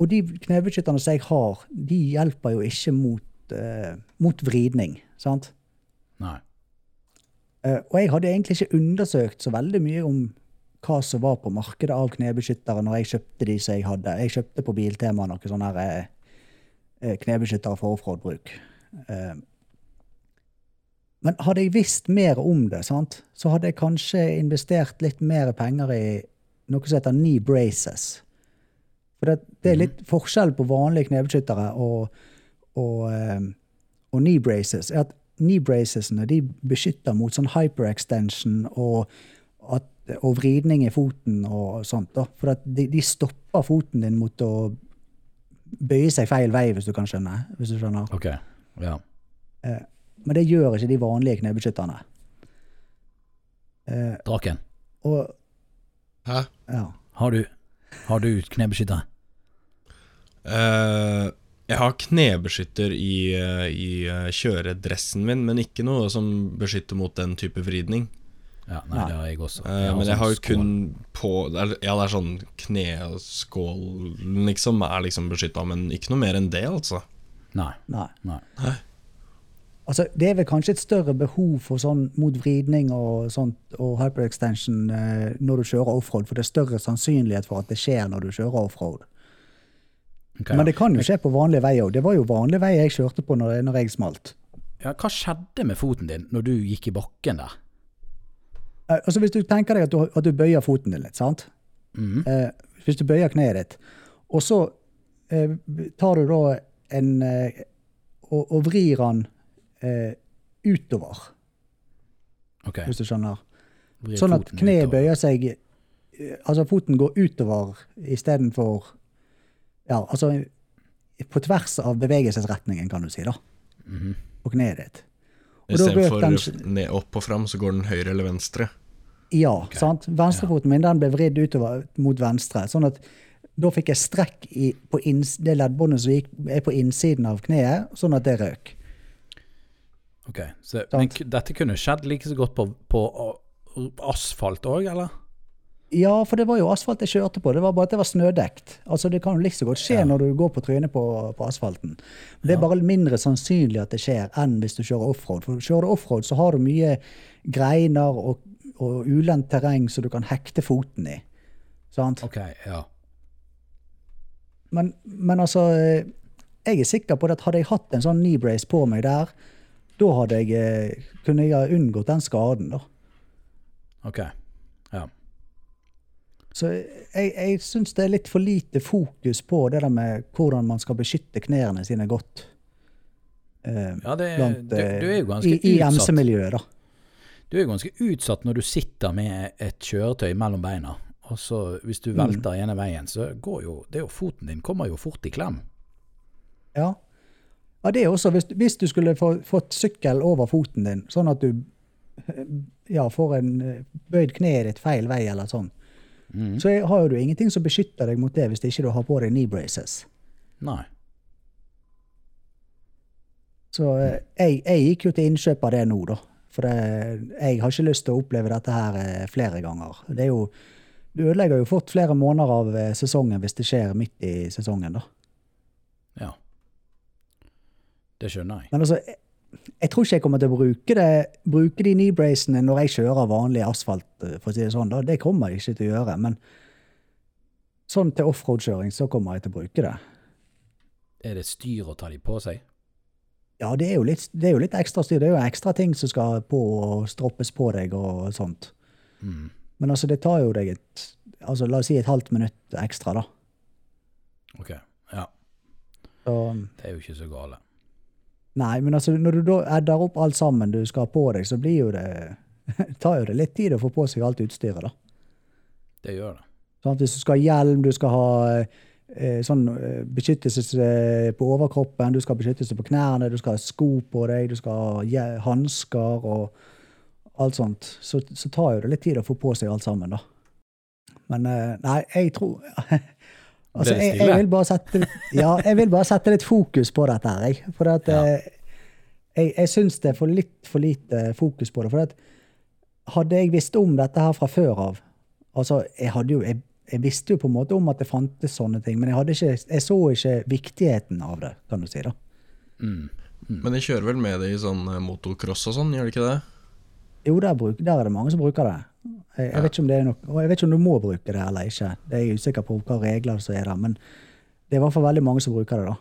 Og 0.00 0.08
de 0.08 0.22
knebeskytterne 0.48 1.04
som 1.04 1.12
jeg 1.12 1.26
har, 1.28 1.62
de 1.92 2.00
hjelper 2.16 2.56
jo 2.56 2.64
ikke 2.64 2.96
mot, 2.96 3.52
uh, 3.52 3.94
mot 4.22 4.48
vridning. 4.48 4.96
Sant? 5.20 5.52
Nei. 6.22 6.38
Uh, 7.66 7.80
og 7.90 7.96
jeg 7.98 8.10
hadde 8.12 8.30
egentlig 8.30 8.56
ikke 8.56 8.78
undersøkt 8.78 9.42
så 9.42 9.50
veldig 9.54 9.80
mye 9.82 10.04
om 10.06 10.20
hva 10.86 11.00
som 11.02 11.22
var 11.24 11.40
på 11.42 11.50
markedet 11.50 11.94
av 11.94 12.10
knebeskyttere 12.14 12.84
når 12.86 13.00
jeg 13.00 13.10
kjøpte 13.12 13.48
de 13.48 13.56
som 13.58 13.74
jeg 13.74 13.86
hadde. 13.86 14.14
Jeg 14.22 14.34
kjøpte 14.36 14.64
på 14.66 14.74
Biltema 14.76 15.26
noen 15.26 15.50
sånne 15.50 15.70
her, 15.74 16.08
eh, 17.02 17.16
knebeskyttere 17.24 17.78
for 17.80 17.98
offroad-bruk. 17.98 18.52
Uh, 19.10 19.34
men 21.26 21.34
hadde 21.42 21.64
jeg 21.64 21.74
visst 21.74 22.06
mer 22.06 22.38
om 22.38 22.68
det, 22.70 22.84
sant, 22.86 23.24
så 23.34 23.50
hadde 23.50 23.72
jeg 23.72 23.80
kanskje 23.80 24.22
investert 24.38 25.02
litt 25.02 25.18
mer 25.18 25.50
penger 25.58 25.90
i 25.90 26.04
noe 26.70 26.86
som 26.86 27.00
heter 27.00 27.16
knee 27.16 27.42
braces. 27.42 28.20
For 29.18 29.32
det, 29.32 29.40
det 29.66 29.72
er 29.72 29.80
litt 29.80 30.02
forskjell 30.06 30.54
på 30.54 30.68
vanlige 30.70 31.10
knebeskyttere 31.10 31.72
og, 31.74 32.12
og, 32.78 33.00
og 33.10 34.20
knee 34.22 34.38
braces. 34.38 34.92
er 34.92 35.02
at 35.02 35.17
knee 35.38 35.62
bracesene 35.64 36.26
de 36.28 36.42
beskytter 36.68 37.16
mot 37.16 37.34
sånn 37.34 37.48
hyperextension 37.54 38.66
og, 38.74 39.08
at, 39.74 39.86
og 40.20 40.36
vridning 40.40 40.84
i 40.86 40.92
foten 40.92 41.42
og 41.46 41.86
sånt. 41.88 42.10
Da. 42.16 42.26
For 42.40 42.54
at 42.54 42.64
de, 42.64 42.88
de 42.92 43.02
stopper 43.04 43.64
foten 43.66 44.04
din 44.04 44.18
mot 44.20 44.44
å 44.44 44.52
bøye 45.78 46.10
seg 46.14 46.28
feil 46.30 46.52
vei, 46.54 46.70
hvis 46.76 46.88
du 46.88 46.94
kan 46.96 47.08
skjønne. 47.08 47.34
Hvis 47.58 47.74
du 47.74 47.78
skjønner. 47.80 48.08
Ok, 48.16 48.30
ja. 48.82 48.94
Eh, 49.66 49.82
men 50.24 50.38
det 50.38 50.46
gjør 50.48 50.76
ikke 50.76 50.90
de 50.90 51.00
vanlige 51.00 51.40
knebeskytterne. 51.42 52.00
Eh, 53.88 54.16
Draken, 54.26 54.58
og 55.08 55.34
Hæ? 56.28 56.42
ja. 56.68 56.82
har 57.20 57.30
du, 57.32 57.44
har 58.08 58.18
du 58.20 58.30
knebeskytter? 58.52 59.06
Eh, 60.44 61.28
jeg 61.68 61.78
har 61.78 61.96
knebeskytter 62.00 62.92
i, 62.94 63.34
eh, 63.36 63.66
i 63.68 63.90
eh, 64.08 64.28
kjøredressen 64.32 65.24
min, 65.28 65.44
men 65.46 65.60
ikke 65.62 65.84
noe 65.86 66.08
som 66.12 66.30
beskytter 66.58 66.96
mot 66.96 67.14
den 67.18 67.36
type 67.36 67.60
vridning. 67.66 68.08
Ja, 68.68 68.82
nei, 68.90 69.04
det 69.08 69.14
har 69.16 69.26
jeg 69.30 69.38
også. 69.40 69.62
Eh, 69.64 69.86
men 69.96 70.02
jeg 70.04 70.10
sånn 70.12 70.18
har 70.20 70.32
jo 70.32 70.38
skål. 70.38 70.48
kun 70.48 70.72
på 71.16 71.30
Ja, 71.56 71.94
det 71.96 72.02
er 72.04 72.12
sånn 72.12 72.34
kneskålen 72.60 74.44
liksom 74.48 74.82
er 74.84 75.00
liksom 75.06 75.30
beskytta, 75.32 75.64
men 75.68 75.88
ikke 75.94 76.12
noe 76.12 76.20
mer 76.24 76.36
enn 76.36 76.50
det, 76.52 76.66
altså. 76.68 77.02
Nei, 77.56 77.72
Nei. 77.88 78.08
nei. 78.28 78.74
Altså, 79.88 80.04
det 80.20 80.28
er 80.28 80.34
vel 80.36 80.44
kanskje 80.44 80.74
et 80.74 80.80
større 80.82 81.14
behov 81.16 81.62
for 81.64 81.80
sånn 81.80 82.10
mot 82.20 82.34
vridning 82.36 82.90
og 82.92 83.30
sånt, 83.32 83.56
og 83.80 83.96
hyperextension 84.02 84.90
eh, 84.92 85.30
når 85.40 85.62
du 85.62 85.70
kjører 85.70 85.94
offroad, 85.94 86.28
for 86.28 86.36
det 86.36 86.44
er 86.44 86.50
større 86.50 86.80
sannsynlighet 86.82 87.48
for 87.48 87.62
at 87.62 87.70
det 87.72 87.78
skjer 87.80 88.10
når 88.12 88.26
du 88.26 88.34
kjører 88.36 88.66
offroad. 88.66 89.06
Ok, 90.40 90.50
Men 90.56 90.66
det 90.68 90.76
kan 90.78 90.94
jo 90.94 91.02
skje 91.02 91.16
på 91.18 91.30
vanlig 91.34 91.60
vei 91.64 91.76
òg. 91.82 91.92
Det 91.92 92.02
var 92.04 92.14
jo 92.14 92.22
vanlig 92.28 92.60
vei 92.62 92.74
jeg 92.76 92.92
kjørte 92.94 93.22
på 93.26 93.34
når, 93.38 93.62
når 93.66 93.78
jeg 93.80 93.90
smalt. 93.90 94.34
ja, 94.84 94.92
hva 94.94 95.08
skjedde 95.10 95.64
med 95.66 95.76
foten 95.76 96.06
din 96.06 96.28
når 96.30 96.42
du 96.46 96.52
gikk 96.62 96.86
i 96.88 96.94
bakken 96.94 97.40
der? 97.42 97.56
Eh, 98.88 99.00
altså 99.04 99.20
Hvis 99.20 99.34
du 99.34 99.42
tenker 99.42 99.74
deg 99.74 99.88
at 99.88 99.90
du, 99.90 100.04
at 100.06 100.24
du 100.24 100.30
bøyer 100.32 100.60
foten 100.62 100.92
din 100.94 101.02
litt, 101.02 101.16
sant? 101.18 101.48
Mm. 101.98 102.22
Eh, 102.26 102.50
hvis 102.84 102.96
du 102.96 103.04
bøyer 103.04 103.28
kneet 103.32 103.56
ditt, 103.58 103.74
og 104.30 104.42
så 104.42 104.60
eh, 105.34 105.56
tar 105.98 106.14
du 106.20 106.28
da 106.30 106.58
en 106.94 107.10
eh, 107.22 107.64
og, 108.30 108.46
og 108.52 108.64
vrir 108.68 108.96
den 109.02 109.26
eh, 109.82 110.14
utover, 110.68 111.18
Ok. 112.68 112.78
hvis 112.86 112.98
du 113.00 113.04
skjønner. 113.08 113.38
Vrir 114.04 114.18
Sånn 114.20 114.34
at 114.36 114.50
kneet 114.58 114.90
bøyer 114.92 115.16
seg 115.18 115.44
eh, 115.48 116.36
Altså 116.46 116.64
foten 116.68 116.98
går 117.00 117.16
utover 117.18 117.78
istedenfor 118.04 118.92
Ja, 119.88 120.02
altså 120.10 120.32
på 121.30 121.40
tvers 121.42 121.78
av 121.82 121.96
bevegelsesretningen, 121.98 122.88
kan 122.90 123.02
du 123.02 123.10
si, 123.10 123.24
da. 123.26 123.34
Mhm. 123.86 124.14
Kneet 124.48 124.78
ditt. 124.80 125.02
Og 125.68 125.76
da 125.76 125.84
røk 125.92 125.98
Istedenfor 126.08 126.52
den- 126.62 126.74
ned 126.74 126.88
opp 126.96 127.16
og 127.16 127.22
fram, 127.22 127.44
så 127.46 127.58
går 127.60 127.72
den 127.72 127.84
høyre 127.84 128.10
eller 128.14 128.24
venstre. 128.24 128.70
Ja, 129.30 129.66
sant? 129.76 130.06
Venstrefoten 130.08 130.70
min 130.70 130.80
den 130.80 130.98
ble 130.98 131.10
vridd 131.12 131.36
utover 131.36 131.82
mot 131.98 132.16
venstre. 132.16 132.62
Sånn 132.64 132.86
at 132.86 132.98
da 133.58 133.68
fikk 133.74 133.88
jeg 133.92 133.96
strekk 134.00 134.46
i, 134.56 134.72
på 134.88 135.00
inns, 135.04 135.36
det 135.36 135.58
leddbåndet 135.58 136.00
som 136.00 136.12
gikk, 136.12 136.28
er 136.48 136.60
på 136.64 136.72
innsiden 136.72 137.26
av 137.26 137.42
kneet, 137.42 137.90
sånn 137.98 138.16
at 138.16 138.22
det 138.24 138.38
røk. 138.40 138.72
Ok, 140.30 140.40
så, 140.62 140.84
men 140.92 141.08
dette 141.08 141.52
kunne 141.56 141.76
skjedd 141.76 142.06
like 142.06 142.24
så 142.28 142.36
godt 142.38 142.54
på, 142.54 142.68
på 142.88 143.02
asfalt 144.08 144.62
òg, 144.68 144.88
eller? 144.90 145.08
Ja, 145.90 146.24
for 146.28 146.36
det 146.36 146.44
var 146.44 146.58
jo 146.60 146.68
asfalt 146.68 147.00
jeg 147.00 147.14
kjørte 147.14 147.40
på. 147.40 147.54
Det 147.56 147.62
var 147.64 147.72
bare 147.72 147.88
at 147.88 147.94
det 147.94 148.00
var 148.00 148.08
snødekt. 148.08 148.74
Altså 148.92 149.08
Det 149.08 149.22
kan 149.24 149.38
jo 149.38 149.44
like 149.44 149.56
så 149.56 149.64
godt 149.64 149.80
skje 149.80 150.02
når 150.04 150.20
du 150.20 150.34
går 150.36 150.50
på 150.52 150.60
trynet 150.66 150.92
på, 150.92 151.02
på 151.36 151.46
asfalten. 151.46 151.94
Det 152.44 152.54
er 152.54 152.60
bare 152.60 152.76
mindre 152.84 153.16
sannsynlig 153.16 153.80
at 153.80 153.94
det 153.94 154.02
skjer 154.02 154.28
enn 154.36 154.58
hvis 154.60 154.76
du 154.76 154.82
kjører 154.82 155.14
offroad. 155.14 155.46
For 155.46 155.56
kjører 155.64 155.86
du 155.86 155.94
offroad, 155.94 156.28
så 156.28 156.36
har 156.36 156.52
du 156.52 156.60
mye 156.60 156.98
greiner 157.48 158.20
og, 158.20 158.44
og 158.76 159.08
ulendt 159.08 159.48
terreng 159.48 159.88
som 159.88 160.04
du 160.04 160.10
kan 160.12 160.28
hekte 160.28 160.60
foten 160.62 161.08
i. 161.08 161.16
Sant? 161.94 162.20
Ok, 162.26 162.36
ja. 162.66 162.84
Men, 164.76 164.92
men 165.04 165.40
altså 165.40 165.70
eh, 165.72 166.04
Jeg 166.66 166.82
er 166.82 166.84
sikker 166.84 167.16
på 167.16 167.30
at 167.32 167.40
hadde 167.46 167.62
jeg 167.62 167.70
hatt 167.70 167.94
en 167.96 168.04
sånn 168.04 168.20
knee 168.20 168.36
brace 168.36 168.68
på 168.68 168.82
meg 168.84 169.06
der, 169.06 169.30
da 169.98 170.08
hadde 170.20 170.42
jeg 170.42 170.52
eh, 170.52 171.14
kunne 171.24 171.46
jeg 171.46 171.56
ha 171.56 171.64
unngått 171.72 172.10
den 172.10 172.20
skaden, 172.20 172.68
da. 172.74 172.82
Ok. 174.04 174.20
Ja. 174.92 175.06
Så 176.58 176.70
jeg, 176.74 177.32
jeg 177.36 177.60
syns 177.62 177.92
det 177.94 178.04
er 178.06 178.10
litt 178.16 178.28
for 178.30 178.42
lite 178.42 178.80
fokus 178.82 179.40
på 179.46 179.60
det 179.70 179.82
der 179.84 179.92
med 179.94 180.24
hvordan 180.34 180.66
man 180.66 180.80
skal 180.82 180.96
beskytte 180.98 181.42
knærne 181.44 181.84
sine 181.86 182.06
godt. 182.10 182.46
eh, 183.64 183.94
Ja, 184.04 184.16
det, 184.18 184.28
blant, 184.36 184.58
du, 184.70 184.76
du 184.76 184.80
er 184.82 185.18
jo 185.20 185.22
eh, 185.22 185.28
ganske 185.28 185.52
I, 185.54 185.60
i 185.62 185.74
utsatt. 185.76 185.94
MC-miljøet, 186.08 186.56
da. 186.56 186.62
Du 187.48 187.56
er 187.56 187.62
jo 187.64 187.70
ganske 187.70 187.90
utsatt 188.10 188.42
når 188.44 188.58
du 188.58 188.62
sitter 188.66 189.12
med 189.16 189.52
et 189.64 189.78
kjøretøy 189.80 190.32
mellom 190.36 190.60
beina. 190.64 190.96
Og 191.30 191.38
så 191.40 191.58
hvis 191.84 192.00
du 192.04 192.10
Mm. 192.14 192.18
velter 192.24 192.56
ene 192.56 192.74
veien, 192.76 193.06
så 193.06 193.30
går 193.40 193.62
jo 193.62 193.74
det 193.92 194.00
er 194.00 194.06
jo 194.06 194.08
foten 194.12 194.48
din 194.48 194.60
kommer 194.64 194.88
jo 194.88 194.96
fort 194.96 195.24
i 195.26 195.30
klem. 195.30 195.60
Ja. 196.76 196.94
ja 197.84 197.90
det 197.92 198.02
er 198.04 198.08
også, 198.12 198.30
hvis, 198.34 198.46
hvis 198.56 198.76
du 198.80 198.86
skulle 198.88 199.14
få, 199.16 199.34
fått 199.44 199.72
sykkel 199.76 200.22
over 200.24 200.46
foten 200.48 200.84
din, 200.88 201.02
sånn 201.12 201.28
at 201.28 201.40
du 201.44 201.50
eh, 202.28 202.44
ja, 202.88 203.08
får 203.12 203.36
en 203.38 203.50
eh, 203.60 203.82
bøyd 204.12 204.32
kneet 204.38 204.66
ditt 204.70 204.78
feil 204.82 205.08
vei 205.10 205.26
eller 205.28 205.46
sånn, 205.50 205.70
Mm. 206.34 206.60
så 206.60 206.68
har 206.86 207.08
du 207.08 207.16
ingenting 207.16 207.50
som 207.50 207.62
beskytter 207.64 208.10
deg 208.10 208.18
mot 208.20 208.34
det 208.34 208.50
hvis 208.50 208.60
ikke 208.60 208.84
du 208.84 208.90
har 208.92 209.04
på 209.08 209.20
deg 209.22 209.30
knee 209.32 209.48
braces. 209.48 210.02
Nei. 210.60 210.82
Så 213.74 213.92
eh, 214.00 214.18
jeg, 214.36 214.58
jeg 214.64 214.84
gikk 214.88 215.06
jo 215.08 215.14
til 215.16 215.30
innkjøp 215.30 215.64
av 215.64 215.74
det 215.76 215.84
nå, 215.88 216.00
da. 216.08 216.18
For 216.54 216.66
det, 216.66 216.74
jeg 217.38 217.60
har 217.62 217.72
ikke 217.72 217.86
lyst 217.86 218.06
til 218.06 218.16
å 218.16 218.22
oppleve 218.22 218.50
dette 218.52 218.74
her 218.74 218.98
eh, 219.02 219.28
flere 219.30 219.62
ganger. 219.64 220.02
Det 220.08 220.26
er 220.26 220.32
jo, 220.32 220.48
du 221.14 221.24
ødelegger 221.28 221.62
jo 221.62 221.68
fort 221.68 221.92
flere 221.92 222.16
måneder 222.18 222.54
av 222.54 222.74
eh, 222.74 222.90
sesongen 222.98 223.40
hvis 223.42 223.56
det 223.60 223.68
skjer 223.68 223.94
midt 223.98 224.26
i 224.26 224.34
sesongen, 224.52 224.98
da. 224.98 225.04
Ja. 226.18 226.32
Det 228.18 228.32
skjønner 228.32 228.64
jeg. 228.64 228.72
Men 228.72 228.84
altså, 228.84 228.98
jeg, 229.52 229.90
tror 229.90 230.04
ikke 230.04 230.18
jeg 230.18 230.24
kommer 230.24 230.40
til 230.42 230.50
å 230.50 230.56
bruke, 230.58 230.94
det, 230.98 231.10
bruke 231.48 231.84
de 231.86 231.94
knee-bracene 231.96 232.62
når 232.64 232.82
jeg 232.84 232.94
kjører 232.98 233.30
vanlig 233.30 233.64
asfalt, 233.66 234.06
eh, 234.26 234.38
for 234.42 234.52
å 234.52 234.56
si 234.56 234.64
det 234.64 234.72
sånn. 234.74 234.92
da. 234.92 235.02
Det 235.02 235.18
kommer 235.22 235.52
jeg 235.52 235.62
ikke 235.62 235.78
til 235.80 235.90
å 235.90 235.92
gjøre. 235.96 236.16
Men 236.24 236.38
sånn 237.90 238.14
til 238.16 238.30
offroad-kjøring 238.30 238.94
så 238.94 239.08
kommer 239.10 239.38
jeg 239.38 239.46
til 239.46 239.54
å 239.54 239.58
bruke 239.58 239.84
det. 239.86 239.94
Er 241.28 241.38
det 241.38 241.46
styr 241.48 241.88
å 241.88 241.96
ta 241.98 242.10
de 242.12 242.18
på 242.22 242.38
seg? 242.42 242.60
Ja, 243.58 243.72
det 243.74 243.88
er 243.90 243.96
jo 243.98 244.06
litt, 244.06 244.28
det 244.32 244.50
er 244.50 244.54
jo 244.54 244.62
litt 244.62 244.76
ekstra 244.78 245.02
styr. 245.02 245.18
Det 245.18 245.30
er 245.30 245.34
jo 245.34 245.42
ekstra 245.42 245.74
ting 245.74 245.94
som 245.98 246.10
skal 246.10 246.42
på 246.46 246.58
og 246.78 247.08
stroppes 247.10 247.50
på 247.54 247.72
deg 247.74 247.94
og 247.96 248.28
sånt. 248.36 248.70
Mm. 249.18 249.48
Men 249.82 249.94
altså, 249.94 250.06
det 250.10 250.20
tar 250.22 250.44
jo 250.44 250.52
deg 250.54 250.76
et 250.76 251.06
altså 251.48 251.68
La 251.70 251.78
oss 251.78 251.88
si 251.90 251.96
et 251.98 252.08
halvt 252.08 252.32
minutt 252.34 252.78
ekstra, 252.82 253.14
da. 253.14 253.24
Ok. 254.58 254.72
Ja. 255.14 255.26
Så, 256.24 256.34
Det 256.78 256.86
er 256.86 256.96
jo 256.96 257.02
ikke 257.02 257.18
så 257.18 257.28
gale. 257.30 257.58
Nei, 258.58 258.80
men 258.84 258.96
altså, 258.98 259.14
når 259.16 259.38
du 259.38 259.46
da 259.50 259.62
edder 259.78 260.04
opp 260.08 260.18
alt 260.20 260.36
sammen 260.38 260.74
du 260.74 260.82
skal 260.86 261.06
ha 261.06 261.12
på 261.12 261.24
deg, 261.36 261.46
så 261.48 261.58
blir 261.60 261.78
jo 261.78 261.94
det 261.94 262.08
tar 263.02 263.20
jo 263.20 263.30
det 263.30 263.38
litt 263.38 263.54
tid 263.56 263.74
å 263.74 263.80
få 263.80 263.90
på 263.94 264.06
seg 264.10 264.26
alt 264.26 264.42
utstyret, 264.44 264.84
da. 264.84 264.92
Det 266.04 266.14
gjør 266.14 266.36
det. 266.36 266.44
Sånn 266.84 266.94
at 266.94 267.02
hvis 267.02 267.16
du 267.16 267.22
skal 267.22 267.34
ha 267.34 267.42
hjelm, 267.42 267.82
du 267.82 267.90
skal 267.94 268.12
ha 268.12 268.26
eh, 268.60 269.40
sånn 269.46 269.64
eh, 269.72 270.02
beskyttelse 270.14 270.64
eh, 270.84 271.30
på 271.34 271.48
overkroppen, 271.56 272.14
du 272.14 272.20
skal 272.22 272.36
ha 272.36 272.42
beskyttelse 272.42 272.76
på 272.78 272.86
knærne, 272.90 273.30
du 273.32 273.38
skal 273.40 273.56
ha 273.56 273.62
sko 273.62 273.96
på 274.12 274.26
deg, 274.30 274.52
du 274.52 274.58
skal 274.58 274.82
ha 274.84 275.22
hansker 275.48 276.28
og 276.28 276.52
alt 277.42 277.58
sånt, 277.58 277.86
så, 278.02 278.20
så 278.34 278.50
tar 278.54 278.76
jo 278.76 278.84
det 278.84 278.92
litt 278.92 279.04
tid 279.06 279.18
å 279.18 279.26
få 279.26 279.38
på 279.38 279.54
seg 279.58 279.72
alt 279.72 279.86
sammen, 279.86 280.14
da. 280.14 280.22
Men 281.28 281.46
eh, 281.46 281.74
nei, 281.82 281.98
jeg 282.14 282.32
tror 282.38 282.62
Altså, 283.76 283.94
jeg, 284.00 284.16
jeg 284.18 284.36
vil 284.40 284.48
bare 284.50 284.64
sette 284.66 285.00
Ja, 285.36 285.50
jeg 285.64 285.76
vil 285.76 285.90
bare 285.92 286.04
sette 286.08 286.32
litt 286.32 286.42
fokus 286.46 286.90
på 286.94 287.04
dette 287.10 287.28
her, 287.28 287.44
jeg. 287.50 287.74
For 287.76 287.90
at 287.92 288.08
Ja. 288.08 288.22
eh, 288.24 288.48
jeg, 289.38 289.52
jeg 289.56 289.68
syns 289.70 289.98
det 290.02 290.10
er 290.14 290.16
for 290.18 290.26
litt 290.26 290.66
for 290.66 290.82
lite 290.82 291.34
fokus 291.38 291.70
på 291.70 291.84
det. 291.84 291.90
For 291.92 292.00
at 292.06 292.14
hadde 293.14 293.36
jeg 293.38 293.52
visst 293.52 293.76
om 293.78 293.94
dette 293.96 294.20
her 294.20 294.32
fra 294.36 294.48
før 294.50 294.80
av 294.88 294.98
Altså, 295.58 295.80
jeg 295.98 296.10
hadde 296.14 296.32
jo 296.36 296.40
jeg, 296.44 296.60
jeg 296.92 297.00
visste 297.02 297.32
jo 297.34 297.38
på 297.42 297.48
en 297.48 297.54
måte 297.56 297.74
om 297.74 297.88
at 297.90 297.98
det 297.98 298.06
fantes 298.06 298.52
sånne 298.54 298.78
ting, 298.84 298.98
men 299.00 299.08
jeg, 299.10 299.16
hadde 299.16 299.32
ikke, 299.34 299.54
jeg 299.72 299.82
så 299.82 299.96
ikke 300.12 300.34
viktigheten 300.52 301.22
av 301.24 301.40
det, 301.40 301.50
kan 301.70 301.80
du 301.82 301.86
si. 301.90 302.02
da. 302.04 302.12
Mm. 302.78 303.08
Men 303.48 303.72
de 303.74 303.80
kjører 303.82 304.06
vel 304.10 304.20
med 304.22 304.38
det 304.42 304.52
i 304.54 304.58
sånn 304.60 304.84
eh, 304.92 305.00
motocross 305.02 305.66
og 305.70 305.74
sånn, 305.80 305.90
gjør 305.96 306.06
de 306.06 306.12
ikke 306.14 306.26
det? 306.28 306.36
Jo, 307.26 307.34
der, 307.42 307.56
bruk, 307.58 307.80
der 307.80 307.98
er 307.98 308.06
det 308.06 308.12
mange 308.14 308.30
som 308.30 308.40
bruker 308.40 308.68
det. 308.68 308.76
Jeg, 309.38 309.52
jeg, 309.52 309.62
vet 309.62 309.72
ikke 309.72 309.82
om 309.82 309.88
det 309.88 309.96
er 309.96 310.06
nok, 310.08 310.26
og 310.26 310.40
jeg 310.42 310.50
vet 310.50 310.58
ikke 310.58 310.66
om 310.66 310.74
du 310.74 310.82
må 310.82 310.98
bruke 311.02 311.32
det 311.32 311.40
eller 311.44 311.70
ikke. 311.70 311.92
Det 312.08 312.18
er 312.18 312.24
jeg 312.24 312.40
usikker 312.40 312.66
på 312.66 312.80
hva 312.86 312.98
regler 313.02 313.38
som 313.42 313.54
er 313.54 313.68
der, 313.70 313.78
men 313.78 313.94
det 313.98 314.76
er 314.76 314.80
i 314.80 314.84
hvert 314.84 314.96
fall 314.96 315.06
veldig 315.06 315.24
mange 315.24 315.42
som 315.44 315.54
bruker 315.54 315.80
det. 315.80 315.92
da. 315.92 315.96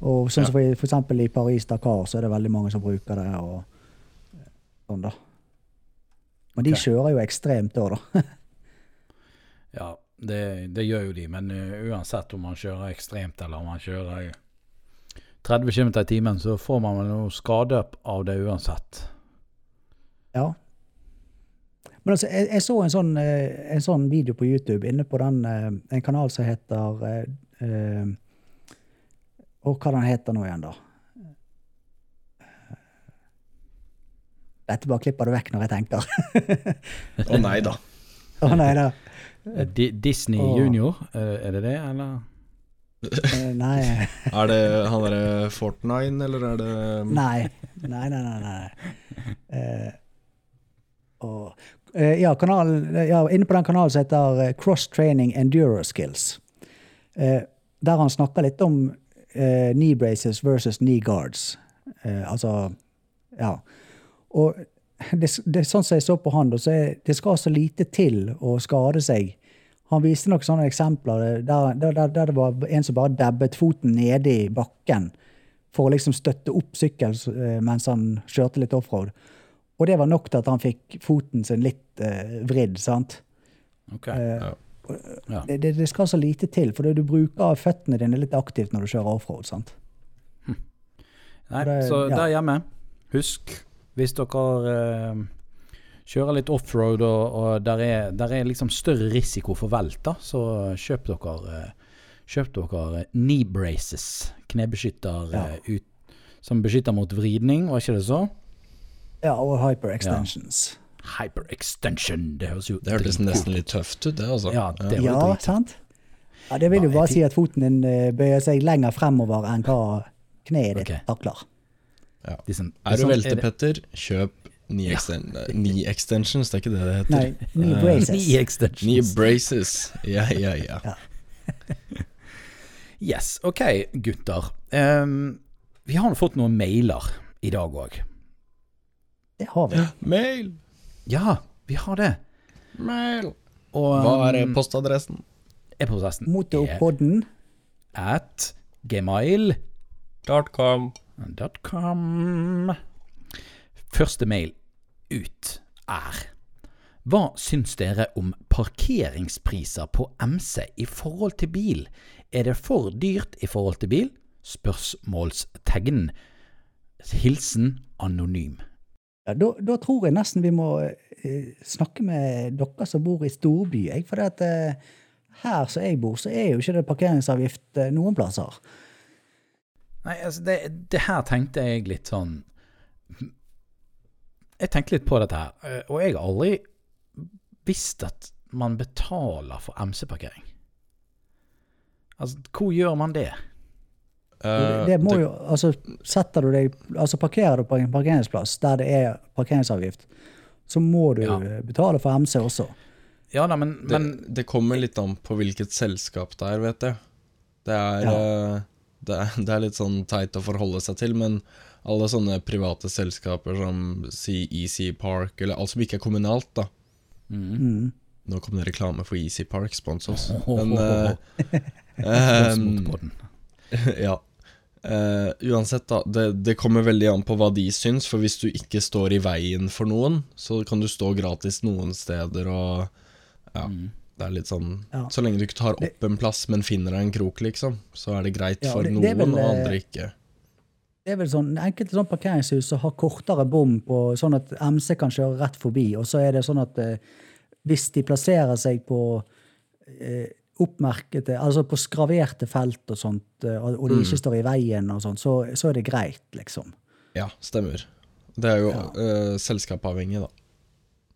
Og 0.00 0.30
sånn 0.32 0.46
som 0.48 0.54
for, 0.54 0.76
for 0.80 0.88
eksempel 0.88 1.24
i 1.24 1.30
Paris-Dakar, 1.32 2.04
så 2.08 2.18
er 2.18 2.26
det 2.26 2.32
veldig 2.32 2.52
mange 2.52 2.70
som 2.72 2.82
bruker 2.84 3.20
det. 3.20 3.26
og 3.40 4.46
sånn 4.88 5.02
da. 5.06 5.14
Men 6.56 6.66
de 6.66 6.76
kjører 6.76 7.14
jo 7.14 7.22
ekstremt 7.22 7.74
da, 7.76 7.96
da. 7.96 8.22
Ja, 9.70 9.92
det, 10.18 10.42
det 10.74 10.82
gjør 10.82 11.04
jo 11.08 11.12
de, 11.14 11.28
men 11.30 11.50
uh, 11.54 11.74
uansett 11.92 12.32
om 12.34 12.42
man 12.48 12.56
kjører 12.58 12.90
ekstremt 12.90 13.40
eller 13.44 13.62
om 13.62 13.68
man 13.70 13.78
kjører 13.78 14.24
i 14.24 14.30
30 15.46 15.70
km 15.72 15.92
i 16.00 16.04
timen, 16.10 16.40
så 16.42 16.56
får 16.60 16.80
man 16.82 16.98
vel 16.98 17.06
noe 17.08 17.30
skade 17.32 17.78
av 18.02 18.24
det 18.28 18.34
uansett. 18.42 19.04
Ja. 20.36 20.50
Men 22.10 22.16
altså, 22.16 22.26
jeg, 22.26 22.46
jeg 22.50 22.62
så 22.64 22.74
en 22.82 22.90
sånn, 22.90 23.10
eh, 23.22 23.58
en 23.70 23.82
sånn 23.84 24.04
video 24.10 24.34
på 24.34 24.42
YouTube 24.48 24.88
inne 24.90 25.04
på 25.06 25.18
den, 25.20 25.36
eh, 25.46 25.66
en 25.94 26.00
kanal 26.02 26.32
som 26.34 26.42
heter 26.42 27.04
eh, 27.06 27.28
eh, 27.62 28.08
Og 29.62 29.78
hva 29.78 29.92
den 29.94 30.08
heter 30.08 30.34
nå 30.34 30.42
igjen, 30.42 30.64
da? 30.64 30.72
Dette 34.72 34.90
bare 34.90 35.04
klipper 35.06 35.30
du 35.30 35.36
vekk 35.36 35.52
når 35.54 35.64
jeg 35.68 35.72
tenker. 35.76 36.10
Å 37.30 37.40
nei 37.44 37.54
da. 37.68 37.76
Å 38.48 38.50
nei 38.58 38.72
da. 38.80 38.88
Eh, 39.54 39.70
Disney 39.94 40.42
Åh. 40.42 40.58
Junior, 40.64 40.98
eh, 41.14 41.32
er 41.46 41.56
det 41.60 41.64
det, 41.68 41.78
eller? 41.92 42.18
Eh, 43.06 43.48
Nei. 43.54 43.78
Er 44.34 44.50
det 44.50 44.60
han 44.90 45.06
derre 45.06 45.48
Fortnine, 45.54 46.26
eller 46.26 46.50
er 46.50 46.58
det 46.58 46.74
Nei. 47.14 47.46
Nei, 47.86 48.06
nei, 48.10 48.20
nei. 48.26 48.38
nei. 48.44 49.34
Uh, 49.54 49.90
og, 51.20 51.52
eh, 51.52 51.79
ja, 51.94 52.34
kanalen, 52.34 52.94
ja, 53.08 53.24
inne 53.30 53.46
på 53.46 53.56
den 53.56 53.64
kanalen 53.64 53.90
som 53.90 54.04
heter 54.04 54.42
eh, 54.44 54.52
Cross 54.58 54.88
Training 54.88 55.32
Enduro 55.32 55.82
Skills. 55.84 56.40
Eh, 57.16 57.42
der 57.80 57.96
han 57.96 58.10
snakker 58.10 58.44
litt 58.44 58.60
om 58.60 58.90
eh, 59.34 59.72
knee 59.72 59.96
braces 59.96 60.44
versus 60.44 60.78
knee 60.78 61.00
guards. 61.00 61.58
Eh, 62.02 62.32
altså, 62.32 62.72
ja. 63.38 63.56
Og 64.30 64.54
det, 65.12 65.30
det, 65.46 65.64
sånn 65.68 65.84
som 65.84 65.96
jeg 65.96 66.06
så 66.06 66.16
på 66.20 66.32
han, 66.34 66.52
så 66.58 66.72
er, 66.74 66.98
det 67.06 67.16
skal 67.16 67.38
så 67.40 67.52
lite 67.52 67.86
til 67.88 68.34
å 68.38 68.58
skade 68.62 69.02
seg. 69.04 69.34
Han 69.90 70.04
viste 70.04 70.30
noen 70.30 70.44
sånne 70.46 70.68
eksempler 70.70 71.40
der, 71.42 71.74
der, 71.74 71.96
der, 71.96 72.28
det 72.30 72.36
var 72.36 72.54
en 72.68 72.86
som 72.86 72.94
bare 72.94 73.16
dabbet 73.18 73.58
foten 73.58 73.96
nede 73.96 74.30
i 74.44 74.50
bakken 74.52 75.10
for 75.74 75.88
å 75.88 75.94
liksom 75.94 76.14
støtte 76.14 76.54
opp 76.54 76.78
sykkel 76.78 77.16
eh, 77.32 77.58
mens 77.64 77.88
han 77.90 78.20
kjørte 78.30 78.62
litt 78.62 78.76
offroad. 78.76 79.10
Og 79.80 79.86
det 79.88 79.96
var 79.98 80.06
nok 80.10 80.28
til 80.30 80.42
at 80.42 80.48
han 80.50 80.60
fikk 80.60 80.98
foten 81.02 81.44
sin 81.48 81.62
litt 81.64 82.00
eh, 82.04 82.40
vridd. 82.44 82.76
sant? 82.78 83.22
Ok. 83.94 84.08
Eh, 84.12 84.36
Ja. 84.42 84.54
Ja. 85.30 85.44
det, 85.46 85.76
det, 85.78 85.86
skal 85.86 86.08
så 86.10 86.18
lite 86.18 86.48
til, 86.50 86.72
for 86.74 86.82
du 86.82 87.02
bruker 87.06 87.54
føttene 87.54 87.94
dine 88.00 88.18
litt 88.18 88.32
aktivt 88.34 88.72
når 88.74 88.80
du 88.80 88.90
kjører 88.90 89.12
offroad. 89.12 89.46
sant? 89.46 89.74
Nei, 91.50 91.64
det- 91.64 91.84
så 91.88 92.08
ja. 92.10 92.16
der 92.16 92.28
hjemme, 92.34 92.56
husk, 93.12 93.52
hvis 93.98 94.12
dere 94.14 94.42
eh, 94.72 95.22
kjører 96.10 96.36
litt 96.40 96.50
offroad 96.50 97.02
og, 97.02 97.34
og 97.40 97.62
der, 97.66 97.78
er, 97.82 98.10
der 98.12 98.34
er 98.40 98.44
liksom 98.46 98.70
større 98.70 99.10
risiko 99.12 99.54
for 99.58 99.70
velt, 99.72 99.98
da, 100.06 100.14
så 100.22 100.74
kjøp 100.78 101.06
dere 101.12 101.36
eh, 101.60 101.70
Kjøp 102.30 102.52
dere 102.54 103.04
knee 103.10 103.42
braces, 103.44 104.04
knebeskytter 104.52 105.32
Ja. 105.34 105.46
eh, 105.56 105.78
ut, 105.78 106.14
som 106.40 106.60
beskytter 106.62 106.94
mot 106.94 107.10
vridning, 107.12 107.66
var 107.70 107.82
ikke 107.82 107.96
det 107.98 108.04
så? 108.06 108.20
Ja, 109.22 109.34
og 109.36 109.58
hyper 109.60 109.92
extensions. 109.94 110.78
Hyperextension, 111.18 112.36
det 112.40 112.48
høres 112.52 112.68
jo 112.70 112.78
Det 112.84 112.92
hørtes 112.92 113.18
nesten 113.20 113.54
litt 113.56 113.70
tøft 113.72 114.04
ut, 114.06 114.16
det, 114.16 114.26
altså. 114.28 114.52
Ja, 114.52 114.70
det 114.80 115.00
Ja, 115.04 115.36
sant? 115.40 115.76
Ja, 116.50 116.58
Det 116.58 116.70
vil 116.70 116.82
jo 116.88 116.90
bare 116.90 117.08
si 117.08 117.22
at 117.22 117.34
foten 117.36 117.62
din 117.62 117.84
eh, 117.84 118.10
bøyer 118.16 118.40
seg 118.42 118.62
lenger 118.66 118.90
fremover 118.94 119.46
enn 119.48 119.62
hva 119.66 120.04
kneet 120.48 120.80
ditt 120.80 120.88
okay. 120.88 121.00
takler. 121.06 121.44
Liksom, 122.46 122.72
Er 122.84 123.00
du 123.00 123.06
velte, 123.08 123.36
Petter, 123.40 123.80
kjøp 123.96 124.34
knee, 124.70 124.92
exten 124.94 125.30
knee 125.50 125.86
extensions, 125.90 126.50
det 126.50 126.58
er 126.58 126.62
ikke 126.64 126.72
det 126.74 126.82
det 126.86 126.96
heter. 126.98 127.14
Nei, 127.16 127.48
knee 127.54 127.76
Eh, 127.76 127.82
braces. 127.84 128.10
ni 128.10 128.36
extensions. 128.38 128.82
Knee 128.82 129.14
braces. 129.16 129.92
Ja, 130.04 130.26
ja, 130.36 130.54
ja. 130.58 130.80
Ja. 130.84 130.94
Yes, 133.00 133.38
ok, 133.42 133.60
gutter. 133.92 134.50
Um, 134.72 135.40
vi 135.88 135.96
har 135.96 136.14
fått 136.14 136.36
noen 136.36 136.58
mailer 136.60 137.06
i 137.40 137.50
dag 137.50 137.72
òg. 137.72 138.02
Det 139.40 139.48
har 139.54 139.68
vi. 139.72 139.80
Mail! 140.04 140.52
Ja, 141.08 141.36
vi 141.66 141.74
har 141.80 141.96
det. 141.96 142.14
Mail! 142.76 143.32
Og 143.72 144.02
Hva 144.04 144.28
er 144.28 144.42
um, 144.44 144.54
postadressen? 144.54 145.22
e-postadressen? 145.80 146.28
Motopodden. 146.28 147.24
er 147.96 148.20
At 148.20 148.54
gmail.com. 148.86 149.60
Første 153.90 154.26
mail 154.26 154.52
ut 155.10 155.60
er 155.88 156.20
Hva 157.10 157.22
syns 157.40 157.76
dere 157.80 158.06
om 158.16 158.34
parkeringspriser 158.52 159.86
på 159.92 160.10
MC 160.20 160.66
i 160.76 160.84
forhold 160.84 161.32
til 161.40 161.48
bil? 161.48 161.88
Er 162.32 162.42
det 162.46 162.56
for 162.56 162.90
dyrt 162.90 163.36
i 163.42 163.46
forhold 163.50 163.80
til 163.80 163.88
bil? 163.88 164.10
Spørsmålstegn. 164.42 166.10
Hilsen 167.12 167.78
anonym. 167.98 168.60
Ja, 169.30 169.36
da, 169.38 169.50
da 169.62 169.76
tror 169.80 170.06
jeg 170.06 170.16
nesten 170.16 170.44
vi 170.44 170.52
må 170.54 170.72
eh, 170.82 171.52
snakke 171.66 172.04
med 172.06 172.58
dere 172.58 172.86
som 172.88 173.04
bor 173.04 173.22
i 173.26 173.32
storby. 173.32 173.84
For 174.08 174.22
at, 174.24 174.42
eh, 174.44 174.90
her 175.44 175.70
som 175.70 175.86
jeg 175.86 176.00
bor, 176.02 176.18
så 176.20 176.32
er 176.32 176.52
jo 176.52 176.62
ikke 176.62 176.76
det 176.78 176.86
parkeringsavgift 176.88 177.80
eh, 177.80 177.92
noen 177.94 178.16
plasser. 178.18 178.58
Nei, 180.06 180.16
altså, 180.16 180.44
det, 180.46 180.58
det 180.92 181.04
her 181.06 181.22
tenkte 181.28 181.64
jeg 181.66 181.84
litt 181.90 182.08
sånn 182.08 182.38
Jeg 184.60 184.70
tenkte 184.72 184.94
litt 184.94 185.04
på 185.08 185.18
dette 185.20 185.36
her, 185.36 185.82
og 185.92 186.00
jeg 186.00 186.14
har 186.14 186.24
aldri 186.24 186.54
visst 187.68 188.04
at 188.04 188.30
man 188.56 188.78
betaler 188.80 189.60
for 189.62 189.76
MC-parkering. 189.80 190.44
Altså, 192.20 192.40
hvor 192.52 192.72
gjør 192.74 192.96
man 193.00 193.14
det? 193.16 193.30
Eh, 194.42 194.86
det 194.86 194.96
må 195.02 195.10
det- 195.16 195.20
jo, 195.26 195.30
altså 195.52 195.74
setter 196.02 196.42
du 196.46 196.50
deg, 196.54 196.72
altså 196.96 197.18
Parkerer 197.20 197.58
du 197.60 197.64
på 197.68 197.76
en 197.78 197.90
parkeringsplass 197.92 198.58
der 198.62 198.76
det 198.80 198.86
er 198.88 199.18
parkeringsavgift, 199.36 200.06
så 200.68 200.80
må 200.80 201.14
du 201.14 201.22
Ja. 201.26 201.36
eh, 201.40 201.60
betale 201.60 201.98
for 202.00 202.10
MC 202.18 202.38
også. 202.40 202.68
Ja 203.32 203.46
nei, 203.46 203.56
men, 203.56 203.74
det, 203.86 203.90
men 204.00 204.24
det 204.34 204.46
kommer 204.46 204.76
litt 204.80 204.98
an 204.98 205.16
på 205.22 205.36
hvilket 205.36 205.70
selskap 205.70 206.36
det 206.36 206.48
er, 206.48 206.58
vet 206.64 206.80
jeg. 206.80 206.96
Det 207.64 207.74
er, 207.74 208.00
Ja. 208.02 208.14
eh, 208.56 208.60
det, 209.04 209.16
er, 209.18 209.44
det 209.44 209.48
er 209.54 209.60
litt 209.60 209.74
sånn 209.78 210.06
teit 210.06 210.32
å 210.32 210.42
forholde 210.42 210.80
seg 210.80 210.96
til, 210.96 211.14
men 211.14 211.42
alle 211.84 212.08
sånne 212.08 212.40
private 212.44 212.88
selskaper 212.88 213.56
som 213.56 214.06
sier 214.10 214.48
Easy 214.50 214.90
Park, 214.92 215.32
eller 215.40 215.54
alt 215.56 215.70
som 215.70 215.80
ikke 215.82 215.94
er 216.00 216.04
kommunalt, 216.04 216.48
da. 216.54 216.64
Mm. 217.30 217.92
Nå 218.28 218.40
kom 218.42 218.56
det 218.58 218.66
reklame 218.66 219.04
for 219.06 219.16
Easy 219.16 219.44
Park, 219.44 219.72
spons 219.74 220.08
oss. 220.08 220.30
Men 220.46 220.72
oh. 220.76 221.12
eh, 221.52 221.60
Slåss 222.00 222.58
ehm, 222.58 222.84
mot 222.84 223.00
ja. 224.00 224.18
Eh, 224.82 225.32
uansett, 225.52 225.86
da. 225.88 226.02
Det, 226.06 226.42
det 226.42 226.54
kommer 226.56 226.82
veldig 226.86 227.08
an 227.12 227.22
på 227.26 227.36
hva 227.36 227.50
de 227.52 227.66
syns. 227.74 228.06
For 228.08 228.22
hvis 228.22 228.38
du 228.40 228.48
ikke 228.48 228.80
står 228.80 229.12
i 229.18 229.22
veien 229.24 229.68
for 229.72 229.88
noen, 229.90 230.22
så 230.40 230.62
kan 230.68 230.80
du 230.80 230.88
stå 230.88 231.12
gratis 231.18 231.62
noen 231.66 231.94
steder 231.96 232.48
og 232.50 232.88
Ja. 233.54 233.66
Mm. 233.66 233.90
Det 234.20 234.26
er 234.26 234.32
litt 234.36 234.46
sånn 234.50 234.84
Ja. 234.92 235.06
Så 235.08 235.22
lenge 235.24 235.38
du 235.40 235.46
ikke 235.46 235.56
tar 235.56 235.78
opp 235.80 236.04
en 236.04 236.16
plass, 236.20 236.44
men 236.52 236.60
finner 236.62 236.92
deg 236.92 237.00
en 237.06 237.12
krok, 237.14 237.40
liksom, 237.40 237.78
så 237.96 238.18
er 238.18 238.22
det 238.26 238.34
greit 238.36 238.58
Ja, 238.62 238.72
for 238.72 238.82
det- 238.84 238.92
noen, 238.92 239.00
det 239.02 239.16
vel, 239.16 239.32
og 239.32 239.38
eh, 239.38 239.50
andre 239.50 239.78
ikke. 239.80 240.12
Det 241.06 241.12
er 241.14 241.16
vel 241.16 241.26
sånn, 241.32 241.56
Enkelte 241.58 241.96
sånn 241.96 242.08
parkeringshus 242.10 242.64
som 242.68 242.78
har 242.78 242.90
kortere 242.92 243.48
bom, 243.48 243.80
på, 243.80 244.12
sånn 244.20 244.36
at 244.36 244.52
MC 244.60 244.94
kan 245.00 245.08
kjøre 245.10 245.38
rett 245.40 245.56
forbi. 245.56 245.96
Og 245.96 246.04
så 246.04 246.20
er 246.20 246.32
det 246.32 246.44
sånn 246.44 246.60
at 246.60 246.78
eh, 246.78 246.98
hvis 247.66 247.90
de 247.92 248.02
plasserer 248.02 248.56
seg 248.60 248.84
på 248.86 249.22
eh, 250.00 250.28
oppmerkede, 250.60 251.36
altså 251.40 251.62
på 251.66 251.76
skraverte 251.80 252.46
felt 252.50 252.90
og 252.92 252.98
sånt, 253.00 253.44
eh, 253.44 253.56
og 253.62 253.88
de 253.90 253.96
Mm. 253.96 254.02
ikke 254.04 254.18
står 254.20 254.36
i 254.38 254.42
veien 254.46 254.90
og 254.94 255.00
sånt, 255.02 255.18
så, 255.20 255.34
så 255.56 255.68
er 255.70 255.78
det 255.80 255.84
greit, 255.88 256.22
liksom. 256.36 256.72
Ja, 257.16 257.28
stemmer. 257.40 257.86
Det 258.38 258.50
er 258.50 258.58
jo 258.62 258.70
Ja. 258.70 258.84
uh, 258.94 259.36
selskapsavhengig, 259.38 260.20
da. 260.20 260.28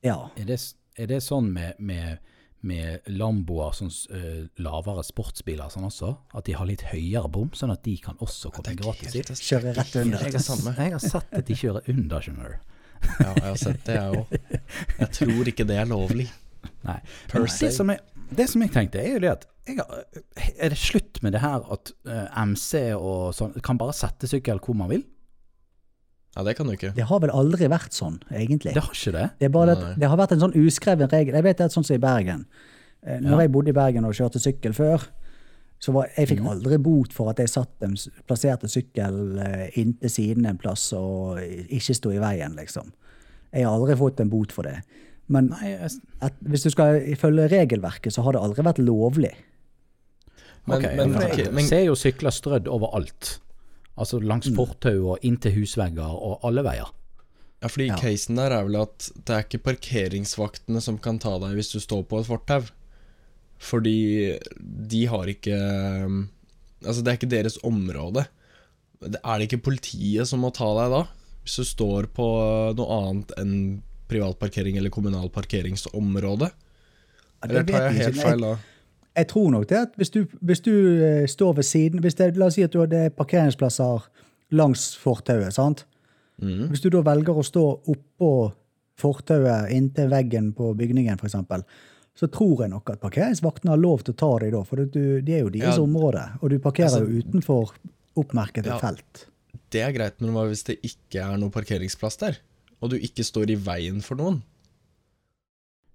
Ja. 0.02 0.16
Er 0.36 0.44
det, 0.44 0.58
er 0.98 1.06
det 1.06 1.22
sånn 1.22 1.52
med, 1.52 1.74
med, 1.78 2.18
med 2.64 3.00
Lamboer, 3.06 3.72
sånn 3.76 3.92
uh, 4.12 4.46
lavere 4.58 5.04
sportsbiler 5.06 5.70
sånn 5.72 5.86
også? 5.88 6.16
At 6.34 6.44
de 6.48 6.52
har 6.58 6.66
litt 6.66 6.82
høyere 6.90 7.30
bom, 7.30 7.50
sånn 7.54 7.70
at 7.72 7.82
de 7.86 7.96
kan 8.02 8.16
også 8.20 8.50
komme 8.52 8.74
gratis 8.76 9.14
inn? 9.14 9.24
Kjøre 9.24 9.74
rett 9.78 9.96
under. 10.02 10.18
Jeg 10.26 10.34
har, 10.34 10.78
jeg 10.84 10.92
har 10.98 11.04
sett 11.04 11.32
at 11.32 11.46
de 11.46 11.54
kjører 11.54 11.88
under, 11.94 12.20
skjønner 12.20 12.48
du. 12.56 12.70
Ja, 13.20 13.32
jeg 13.34 13.44
har 13.50 13.56
sett 13.60 13.84
det, 13.84 13.94
jeg 14.00 14.16
òg. 14.16 14.26
Jeg 14.98 15.08
tror 15.12 15.48
ikke 15.50 15.64
det 15.68 15.76
er 15.76 15.88
lovlig. 15.90 16.28
Nei. 16.84 16.98
Per 17.32 17.46
se. 17.46 17.66
det, 17.66 17.74
som 17.76 17.90
jeg, 17.92 18.00
det 18.36 18.46
som 18.50 18.62
jeg 18.64 18.72
tenkte, 18.74 19.00
er 19.00 19.16
jo 19.16 19.22
det 19.24 19.32
at 19.32 19.46
jeg 19.64 19.80
Er 20.60 20.68
det 20.74 20.76
slutt 20.76 21.22
med 21.24 21.32
det 21.32 21.40
her 21.40 21.62
at 21.72 21.92
eh, 22.04 22.26
MC 22.44 22.92
og 22.98 23.32
sånn 23.36 23.54
kan 23.64 23.78
bare 23.80 23.94
sette 23.96 24.28
sykkel 24.28 24.60
hvor 24.60 24.76
man 24.76 24.90
vil? 24.92 25.04
Ja, 26.36 26.42
det 26.42 26.56
kan 26.58 26.66
du 26.66 26.74
ikke. 26.74 26.90
Det 26.96 27.06
har 27.06 27.20
vel 27.22 27.30
aldri 27.30 27.68
vært 27.70 27.94
sånn, 27.94 28.16
egentlig. 28.34 28.74
Det 28.74 28.82
har 28.82 28.92
ikke 28.96 29.12
det. 29.14 29.26
Det, 29.38 29.46
er 29.46 29.52
bare 29.54 29.76
at 29.76 29.84
det 30.02 30.08
har 30.10 30.18
vært 30.18 30.34
en 30.34 30.42
sånn 30.42 30.56
uskreven 30.58 31.12
regel. 31.12 31.36
Jeg 31.38 31.46
vet 31.46 31.60
det 31.60 31.68
er 31.68 31.74
sånn 31.76 31.86
som 31.86 31.94
i 31.96 32.02
Bergen. 32.02 32.46
Eh, 33.06 33.20
Når 33.22 33.36
Ja. 33.36 33.40
jeg 33.44 33.52
bodde 33.54 33.70
i 33.70 33.76
Bergen 33.76 34.04
og 34.08 34.16
kjørte 34.18 34.42
sykkel 34.42 34.74
før, 34.74 35.06
så 35.78 35.92
var, 35.92 36.08
jeg 36.16 36.28
fikk 36.32 36.42
aldri 36.48 36.78
bot 36.82 37.12
for 37.12 37.30
at 37.30 37.38
jeg 37.38 37.48
satt 37.52 37.82
en, 37.86 37.94
plasserte 38.26 38.68
sykkel 38.72 39.38
eh, 39.44 39.70
inntil 39.80 40.10
siden 40.10 40.46
en 40.48 40.58
plass 40.58 40.92
og 40.96 41.38
ikke 41.42 41.94
sto 41.94 42.10
i 42.14 42.18
veien, 42.22 42.56
liksom. 42.56 42.92
Jeg 43.52 43.66
har 43.66 43.74
aldri 43.76 43.94
fått 43.96 44.20
en 44.20 44.30
bot 44.32 44.50
for 44.52 44.66
det. 44.66 44.80
Men 45.28 45.48
Nei, 45.54 45.70
jeg, 45.72 45.90
at, 46.20 46.34
hvis 46.44 46.66
du 46.66 46.70
skal 46.74 46.98
følge 47.16 47.46
regelverket, 47.48 48.12
så 48.12 48.22
har 48.26 48.32
det 48.36 48.42
aldri 48.44 48.64
vært 48.66 48.78
lovlig. 48.84 49.32
Men, 50.66 50.78
ok, 50.78 50.84
men, 50.96 51.12
for 51.14 51.24
ok, 51.28 51.38
jeg 51.38 51.52
men 51.56 51.68
ser 51.68 51.84
jo 51.86 51.94
sykler 51.96 52.32
strødd 52.34 52.68
overalt. 52.72 53.38
Altså 53.96 54.18
langs 54.20 54.48
Mm. 54.50 54.56
fortau 54.58 55.10
og 55.14 55.18
inn 55.24 55.36
til 55.38 55.52
husvegger 55.54 56.12
og 56.12 56.40
alle 56.44 56.64
veier. 56.66 56.90
Ja, 57.62 57.68
fordi 57.68 57.86
Ja. 57.88 57.96
casen 57.96 58.36
der 58.36 58.50
er 58.52 58.64
vel 58.64 58.76
at 58.82 59.10
det 59.24 59.30
er 59.34 59.44
ikke 59.44 59.62
parkeringsvaktene 59.64 60.82
som 60.82 60.98
kan 60.98 61.18
ta 61.18 61.38
deg 61.38 61.54
hvis 61.56 61.72
du 61.72 61.78
står 61.80 62.02
på 62.04 62.20
et 62.20 62.26
fortau. 62.26 62.64
Fordi 63.58 64.38
de 64.60 65.06
har 65.06 65.24
ikke 65.30 66.04
um, 66.04 66.28
Altså, 66.84 67.00
det 67.00 67.08
er 67.08 67.16
ikke 67.16 67.30
deres 67.32 67.56
område. 67.64 68.26
Er 69.24 69.38
det 69.38 69.46
ikke 69.48 69.62
politiet 69.72 70.28
som 70.28 70.40
må 70.44 70.50
ta 70.52 70.66
deg 70.82 70.90
da? 70.92 71.06
Hvis 71.44 71.56
du 71.56 71.64
står 71.64 72.08
på 72.12 72.26
noe 72.76 72.98
annet 73.08 73.32
enn 73.40 73.54
privat 74.08 74.38
parkering 74.38 74.76
eller 74.76 74.90
kommunal 74.90 75.28
parkeringsområde? 75.30 76.50
Ja, 76.50 77.48
Eller 77.48 77.64
tar 77.68 77.88
jeg 77.90 78.02
helt 78.02 78.20
feil 78.22 78.40
da? 78.40 78.54
Jeg 79.14 79.28
tror 79.30 79.50
nok 79.54 79.68
det 79.70 79.76
at 79.78 79.92
hvis 80.00 80.10
du, 80.10 80.24
hvis 80.42 80.60
du 80.64 80.72
eh, 81.04 81.26
står 81.30 81.54
ved 81.60 81.64
siden 81.68 82.00
hvis 82.02 82.16
det, 82.18 82.36
La 82.36 82.46
oss 82.46 82.54
si 82.58 82.62
at 82.66 82.72
du 82.74 82.80
hadde 82.80 83.04
er 83.06 83.10
parkeringsplasser 83.14 84.08
langs 84.50 84.96
fortauet. 84.98 85.52
sant? 85.54 85.84
Mm. 86.42 86.68
Hvis 86.72 86.80
du 86.82 86.88
da 86.90 87.02
velger 87.06 87.36
å 87.38 87.44
stå 87.46 87.62
oppå 87.86 88.30
fortauet 88.98 89.70
inntil 89.74 90.08
veggen 90.10 90.52
på 90.56 90.72
bygningen, 90.78 91.18
f.eks., 91.20 91.36
så 92.14 92.28
tror 92.30 92.60
jeg 92.62 92.70
nok 92.70 92.90
at 92.94 93.00
parkeringsvaktene 93.02 93.72
har 93.74 93.80
lov 93.82 94.04
til 94.06 94.14
å 94.14 94.18
ta 94.18 94.28
deg 94.44 94.52
da, 94.54 94.60
for 94.66 94.76
du, 94.86 95.20
det 95.26 95.34
er 95.34 95.40
jo 95.42 95.50
deres 95.50 95.78
Ja. 95.78 95.82
område, 95.82 96.22
og 96.40 96.50
du 96.50 96.58
parkerer 96.62 96.86
Altså- 96.90 97.06
jo 97.10 97.22
utenfor 97.22 97.72
oppmerkede 98.16 98.66
Ja. 98.70 98.78
felt. 98.78 99.26
Det 99.70 99.80
er 99.82 99.92
greit, 99.92 100.20
men 100.20 100.30
hva 100.30 100.46
hvis 100.46 100.62
det 100.64 100.78
ikke 100.82 101.22
er 101.32 101.36
noe 101.36 101.50
parkeringsplass 101.50 102.16
der? 102.18 102.38
Og 102.82 102.90
du 102.90 102.96
ikke 102.98 103.24
står 103.24 103.50
i 103.54 103.56
veien 103.56 104.00
for 104.04 104.16
noen? 104.20 104.42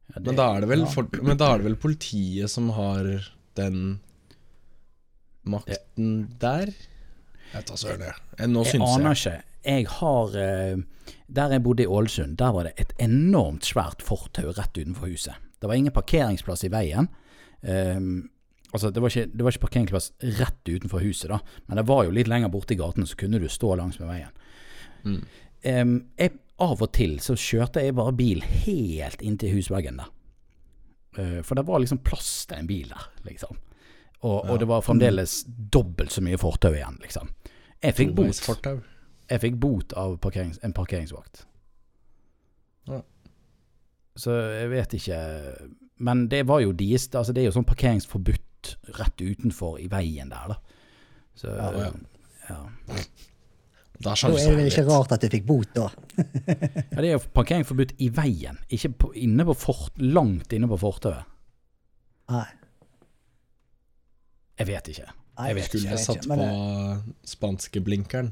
Ja, 0.09 0.19
det- 0.19 0.25
Men 0.25 0.35
da 0.39 0.47
er 0.55 0.61
det 0.61 0.69
vel, 0.69 0.79
ja. 0.79 0.85
for, 0.93 1.07
men 1.21 1.37
da 1.37 1.51
er 1.53 1.57
det 1.61 1.65
vel 1.69 1.75
politiet 1.77 2.49
som 2.49 2.69
har 2.73 3.03
den 3.55 3.99
makten 5.45 6.11
der? 6.39 6.71
Jeg 7.53 7.65
tar 7.65 7.79
søren, 7.81 8.03
jeg. 8.05 8.47
Nå 8.49 8.63
syns 8.65 8.73
Jeg 8.73 8.95
aner 8.95 9.17
ikke. 9.17 9.35
Jeg 9.65 9.87
har 9.91 10.35
eh, 10.39 10.77
Der 11.27 11.49
jeg 11.51 11.63
bodde 11.65 11.83
i 11.83 11.87
Ålesund, 11.89 12.37
der 12.37 12.51
var 12.53 12.63
det 12.69 12.73
et 12.77 12.93
enormt 13.01 13.65
svært 13.67 14.01
fortau 14.05 14.51
rett 14.55 14.77
utenfor 14.77 15.09
huset. 15.09 15.35
Det 15.59 15.67
var 15.67 15.75
ingen 15.75 15.91
parkeringsplass 15.93 16.63
i 16.63 16.69
veien. 16.71 17.07
Um, 17.61 18.29
altså, 18.73 18.89
det 18.93 19.01
var, 19.01 19.09
ikke, 19.09 19.25
det 19.35 19.43
var 19.43 19.51
ikke 19.51 19.65
parkeringsplass 19.67 20.11
rett 20.39 20.69
utenfor 20.69 21.01
huset, 21.03 21.27
da, 21.29 21.39
men 21.67 21.77
det 21.81 21.85
var 21.89 22.05
jo 22.05 22.13
litt 22.15 22.29
lenger 22.31 22.49
borte 22.53 22.71
i 22.73 22.79
gaten, 22.79 23.05
så 23.05 23.17
kunne 23.19 23.39
du 23.41 23.49
stå 23.51 23.73
langs 23.75 23.99
med 23.99 24.07
veien. 24.07 24.31
Mm. 25.03 25.25
Ehm, 25.67 25.95
jeg, 26.19 26.37
av 26.59 26.81
og 26.83 26.91
til 26.95 27.17
så 27.23 27.35
kjørte 27.39 27.83
jeg 27.83 27.95
bare 27.97 28.15
bil 28.15 28.43
helt 28.43 29.21
inntil 29.25 29.57
husveggen 29.57 30.01
der. 30.01 30.11
Uh, 31.17 31.39
for 31.43 31.57
det 31.57 31.65
var 31.67 31.81
liksom 31.81 32.03
plass 32.05 32.45
til 32.47 32.61
en 32.61 32.67
bil 32.69 32.91
der, 32.91 33.07
liksom. 33.25 33.57
Og, 34.19 34.49
og 34.51 34.59
det 34.59 34.67
var 34.67 34.83
fremdeles 34.83 35.41
dobbelt 35.47 36.11
så 36.11 36.21
mye 36.23 36.37
fortau 36.39 36.73
igjen, 36.75 36.99
liksom. 37.01 37.31
Jeg 37.83 37.95
fikk 37.95 38.11
bot. 38.17 38.67
Jeg 39.29 39.41
fikk 39.43 39.59
bot 39.61 39.93
av 39.97 40.17
parkerings, 40.19 40.59
en 40.65 40.75
parkeringsvakt. 40.75 41.45
Ja. 42.89 42.99
Så 44.19 44.35
jeg 44.35 44.69
vet 44.71 44.93
ikke 44.97 45.17
Men 46.01 46.23
det 46.31 46.39
var 46.49 46.63
jo 46.63 46.71
deres 46.73 47.03
altså 47.13 47.35
Det 47.35 47.43
er 47.43 47.45
jo 47.45 47.53
sånn 47.53 47.67
parkeringsforbudt 47.69 48.71
rett 48.97 49.21
utenfor 49.21 49.77
i 49.79 49.85
veien 49.91 50.31
der, 50.33 50.55
da. 50.55 50.79
Så 51.37 51.53
Ja, 51.53 51.91
ja. 52.49 52.57
Da 53.99 54.13
er 54.15 54.31
det 54.31 54.51
vel 54.55 54.69
ikke 54.69 54.85
rart 54.87 55.11
at 55.11 55.23
du 55.25 55.27
fikk 55.33 55.45
bot, 55.47 55.73
da. 55.75 55.89
ja, 56.93 57.01
det 57.01 57.07
er 57.09 57.13
jo 57.17 57.21
parkering 57.35 57.65
forbudt 57.67 57.91
i 57.99 58.07
veien, 58.15 58.59
ikke 58.71 58.93
på, 58.95 59.09
inne 59.19 59.43
på 59.49 59.55
fort, 59.59 59.97
langt 59.99 60.55
inne 60.55 60.69
på 60.71 60.77
fortauet. 60.79 61.27
Nei. 62.31 62.45
Jeg 64.59 64.67
vet 64.69 64.91
ikke. 64.93 65.07
Nei, 65.39 65.47
Jeg 65.49 65.55
vet 65.55 65.67
Skulle 65.69 65.91
jeg 65.93 66.03
satt 66.03 66.23
ikke, 66.23 66.35
men 66.35 66.41
på 66.43 67.27
spanskeblinkeren? 67.31 68.31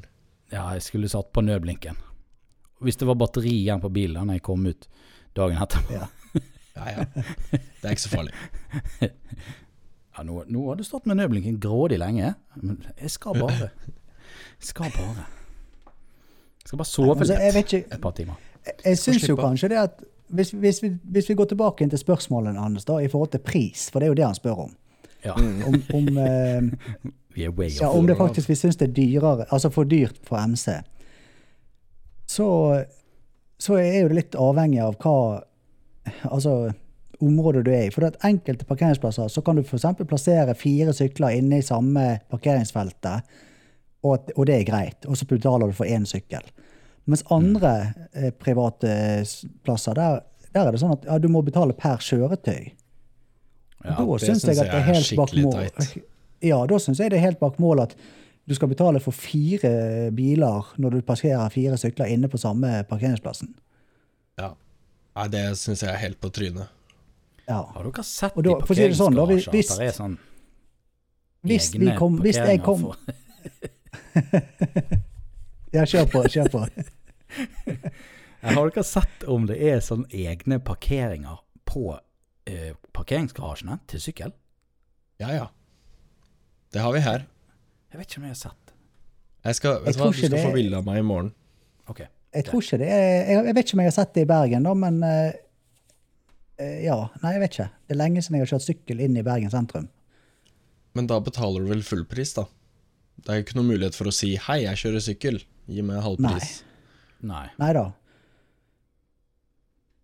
Ja, 0.52 0.66
jeg 0.76 0.84
skulle 0.84 1.08
satt 1.12 1.32
på 1.36 1.44
nødblinken. 1.44 1.96
Hvis 2.84 2.96
det 3.00 3.08
var 3.08 3.18
batteri 3.20 3.52
igjen 3.58 3.80
på 3.82 3.90
bilen 3.92 4.16
da 4.20 4.24
når 4.28 4.38
jeg 4.38 4.44
kom 4.48 4.66
ut 4.68 4.88
dagen 5.36 5.60
etterpå. 5.64 5.98
Ja. 6.00 6.08
Ja, 6.78 6.92
ja. 6.94 7.04
Det 7.50 7.88
er 7.88 7.94
ikke 7.96 8.04
så 8.04 8.10
farlig. 8.12 8.32
Ja, 10.18 10.22
nå, 10.26 10.40
nå 10.50 10.60
har 10.66 10.78
du 10.78 10.82
stått 10.86 11.04
med 11.06 11.18
nødblinken 11.18 11.60
grådig 11.62 11.98
lenge, 12.02 12.32
men 12.58 12.80
jeg 12.98 13.10
skal 13.14 13.36
bare. 13.38 13.68
Jeg 14.58 14.66
skal 14.66 14.90
bare. 14.94 15.26
Jeg 16.68 16.74
skal 16.74 16.82
bare 16.82 16.90
sove 16.90 17.14
Altså, 17.16 17.34
jeg 17.40 17.54
litt 17.54 17.54
vet 17.54 17.72
ikke 17.72 17.94
et 17.96 18.00
par 18.02 18.12
timer. 18.12 18.40
Jeg, 18.66 18.74
jeg 18.84 18.98
syns 19.00 19.28
jo 19.28 19.36
kanskje 19.38 19.70
det 19.72 19.78
at 19.80 20.02
hvis, 20.28 20.50
hvis, 20.50 20.82
vi, 20.82 20.90
hvis 21.02 21.28
vi 21.30 21.34
går 21.34 21.48
tilbake 21.48 21.88
til 21.88 21.98
spørsmålene 21.98 22.60
hans 22.60 22.84
da, 22.84 22.98
i 23.00 23.08
forhold 23.08 23.30
til 23.32 23.40
pris, 23.40 23.86
for 23.90 23.98
det 23.98 24.06
er 24.06 24.12
jo 24.12 24.18
det 24.18 24.26
han 24.26 24.36
spør 24.36 24.66
om. 24.66 24.74
Ja, 25.24 25.32
Om, 25.32 25.78
om, 25.94 26.18
eh, 26.26 26.62
ja, 27.80 27.88
om 27.88 28.06
det 28.06 28.16
faktisk 28.16 28.48
vi 28.48 28.54
syns 28.54 28.76
det 28.76 28.90
er 28.90 28.92
dyrere, 28.92 29.46
altså 29.50 29.70
for 29.72 29.88
dyrt 29.88 30.20
for 30.28 30.36
MC, 30.46 30.76
så, 32.28 32.48
så 33.58 33.80
er 33.80 34.02
jo 34.02 34.12
det 34.12 34.20
litt 34.20 34.36
avhengig 34.36 34.82
av 34.84 34.98
hva 35.00 35.16
altså, 36.28 36.70
området 37.24 37.64
du 37.64 37.72
er 37.72 37.88
i. 37.88 37.92
For 37.94 38.04
at 38.06 38.20
enkelte 38.28 38.68
parkeringsplasser 38.68 39.32
så 39.32 39.42
kan 39.42 39.56
du 39.56 39.64
f.eks. 39.64 39.88
plassere 40.04 40.54
fire 40.54 40.92
sykler 40.92 41.40
inne 41.40 41.62
i 41.62 41.66
samme 41.66 42.18
parkeringsfeltet, 42.30 43.24
og, 44.02 44.14
at, 44.14 44.32
og 44.36 44.46
det 44.46 44.54
er 44.60 44.64
greit. 44.68 45.06
Og 45.06 45.16
så 45.18 45.26
betaler 45.26 45.66
du 45.66 45.72
for 45.76 45.84
én 45.90 46.04
sykkel. 46.06 46.44
Mens 47.08 47.24
andre 47.32 47.94
eh, 48.12 48.30
private 48.30 49.24
plasser, 49.64 49.94
der, 49.96 50.20
der 50.54 50.66
er 50.68 50.72
det 50.74 50.80
sånn 50.82 50.92
at 50.98 51.04
ja, 51.08 51.16
du 51.18 51.28
må 51.32 51.42
betale 51.42 51.72
per 51.76 51.98
kjøretøy. 52.04 52.72
Ja, 53.84 53.94
da 53.94 54.04
det 54.04 54.20
syns 54.26 54.44
jeg 54.44 54.58
at 54.58 54.64
jeg 54.64 54.66
det 54.66 54.74
er 54.74 54.78
er 54.78 54.88
helt 54.92 55.12
bak 55.16 55.28
skikkelig 55.32 55.44
mål. 55.44 55.68
teit. 55.78 56.06
Ja, 56.42 56.58
da 56.66 56.78
syns 56.82 56.98
jeg 57.00 57.10
det 57.12 57.18
er 57.18 57.24
helt 57.28 57.40
bak 57.40 57.58
mål 57.62 57.80
at 57.86 57.94
du 58.48 58.54
skal 58.56 58.68
betale 58.70 59.00
for 59.04 59.12
fire 59.12 59.70
biler 60.16 60.70
når 60.80 60.94
du 60.96 61.02
parkerer 61.06 61.50
fire 61.52 61.76
sykler 61.78 62.08
inne 62.14 62.30
på 62.32 62.38
samme 62.40 62.80
parkeringsplassen. 62.88 63.50
Ja. 64.40 64.52
Nei, 65.18 65.26
det 65.32 65.44
syns 65.60 65.82
jeg 65.84 65.90
er 65.92 66.00
helt 66.02 66.20
på 66.22 66.30
trynet. 66.32 66.68
Ja. 67.48 67.62
Har 67.74 67.84
dere 67.88 68.04
sett 68.04 68.34
da- 68.36 68.56
i 68.58 68.66
for 68.66 68.74
si 68.76 68.88
sånn, 68.92 69.16
hvis- 69.32 69.48
at 69.48 69.78
det 69.80 69.88
er 69.88 69.96
sånn 69.96 70.18
Hvis, 71.46 71.70
egne 71.74 71.96
kom, 71.96 72.18
hvis 72.20 72.36
jeg 72.36 72.44
parkeringer 72.44 72.64
kom 72.64 72.80
for- 72.80 73.14
Ja, 75.74 75.84
kjør 75.84 76.06
på. 76.08 76.22
Kjør 76.32 76.48
på. 76.52 76.60
Jeg 78.40 78.54
Har 78.54 78.70
dere 78.70 78.84
sett 78.86 79.24
om 79.28 79.48
det 79.48 79.58
er 79.60 79.82
sånne 79.84 80.08
egne 80.14 80.60
parkeringer 80.64 81.40
på 81.68 81.90
eh, 82.48 82.70
parkeringsgarasjene 82.96 83.80
til 83.90 84.00
sykkel? 84.02 84.32
Ja, 85.20 85.32
ja. 85.34 85.48
Det 86.72 86.80
har 86.84 86.94
vi 86.94 87.02
her. 87.02 87.26
Jeg 87.90 88.00
vet 88.00 88.08
ikke 88.08 88.20
om 88.22 88.28
jeg 88.28 88.36
har 88.36 88.40
sett. 88.44 88.72
Jeg 89.48 89.58
skal, 89.58 89.80
vet 89.82 89.90
jeg 89.90 90.00
hva, 90.00 90.08
du 90.08 90.20
ikke 90.20 90.30
det... 90.36 90.44
få 90.44 90.54
bilde 90.54 90.78
av 90.78 90.86
meg 90.86 91.00
i 91.02 91.04
morgen. 91.08 91.32
Ok. 91.90 92.04
Jeg 92.36 92.44
tror 92.44 92.60
ikke 92.60 92.78
det 92.82 92.88
Jeg, 92.92 93.36
jeg 93.48 93.54
vet 93.56 93.62
ikke 93.64 93.76
om 93.78 93.80
jeg 93.82 93.88
har 93.88 93.96
sett 93.96 94.10
det 94.14 94.24
i 94.26 94.28
Bergen, 94.28 94.66
da, 94.68 94.74
men 94.86 94.98
eh, 95.08 95.38
eh, 96.62 96.78
Ja. 96.86 96.98
Nei, 97.24 97.34
jeg 97.36 97.44
vet 97.44 97.56
ikke. 97.56 97.70
Det 97.88 97.96
er 97.96 98.00
lenge 98.04 98.22
siden 98.22 98.38
jeg 98.38 98.46
har 98.46 98.52
kjørt 98.54 98.68
sykkel 98.68 99.02
inn 99.04 99.18
i 99.18 99.26
Bergen 99.26 99.52
sentrum. 99.52 99.90
Men 100.96 101.10
da 101.10 101.18
betaler 101.24 101.64
du 101.64 101.72
vel 101.72 101.84
full 101.86 102.06
pris, 102.08 102.36
da? 102.38 102.46
Det 103.24 103.34
er 103.34 103.42
ikke 103.42 103.58
noen 103.58 103.72
mulighet 103.72 103.96
for 103.98 104.10
å 104.10 104.14
si 104.14 104.36
'hei, 104.36 104.62
jeg 104.64 104.80
kjører 104.82 105.04
sykkel', 105.04 105.40
gi 105.66 105.82
meg 105.82 106.02
halv 106.02 106.20
Nei. 106.22 106.34
pris. 106.36 106.62
Nei. 107.20 107.46
Nei 107.58 107.72
da. 107.76 107.90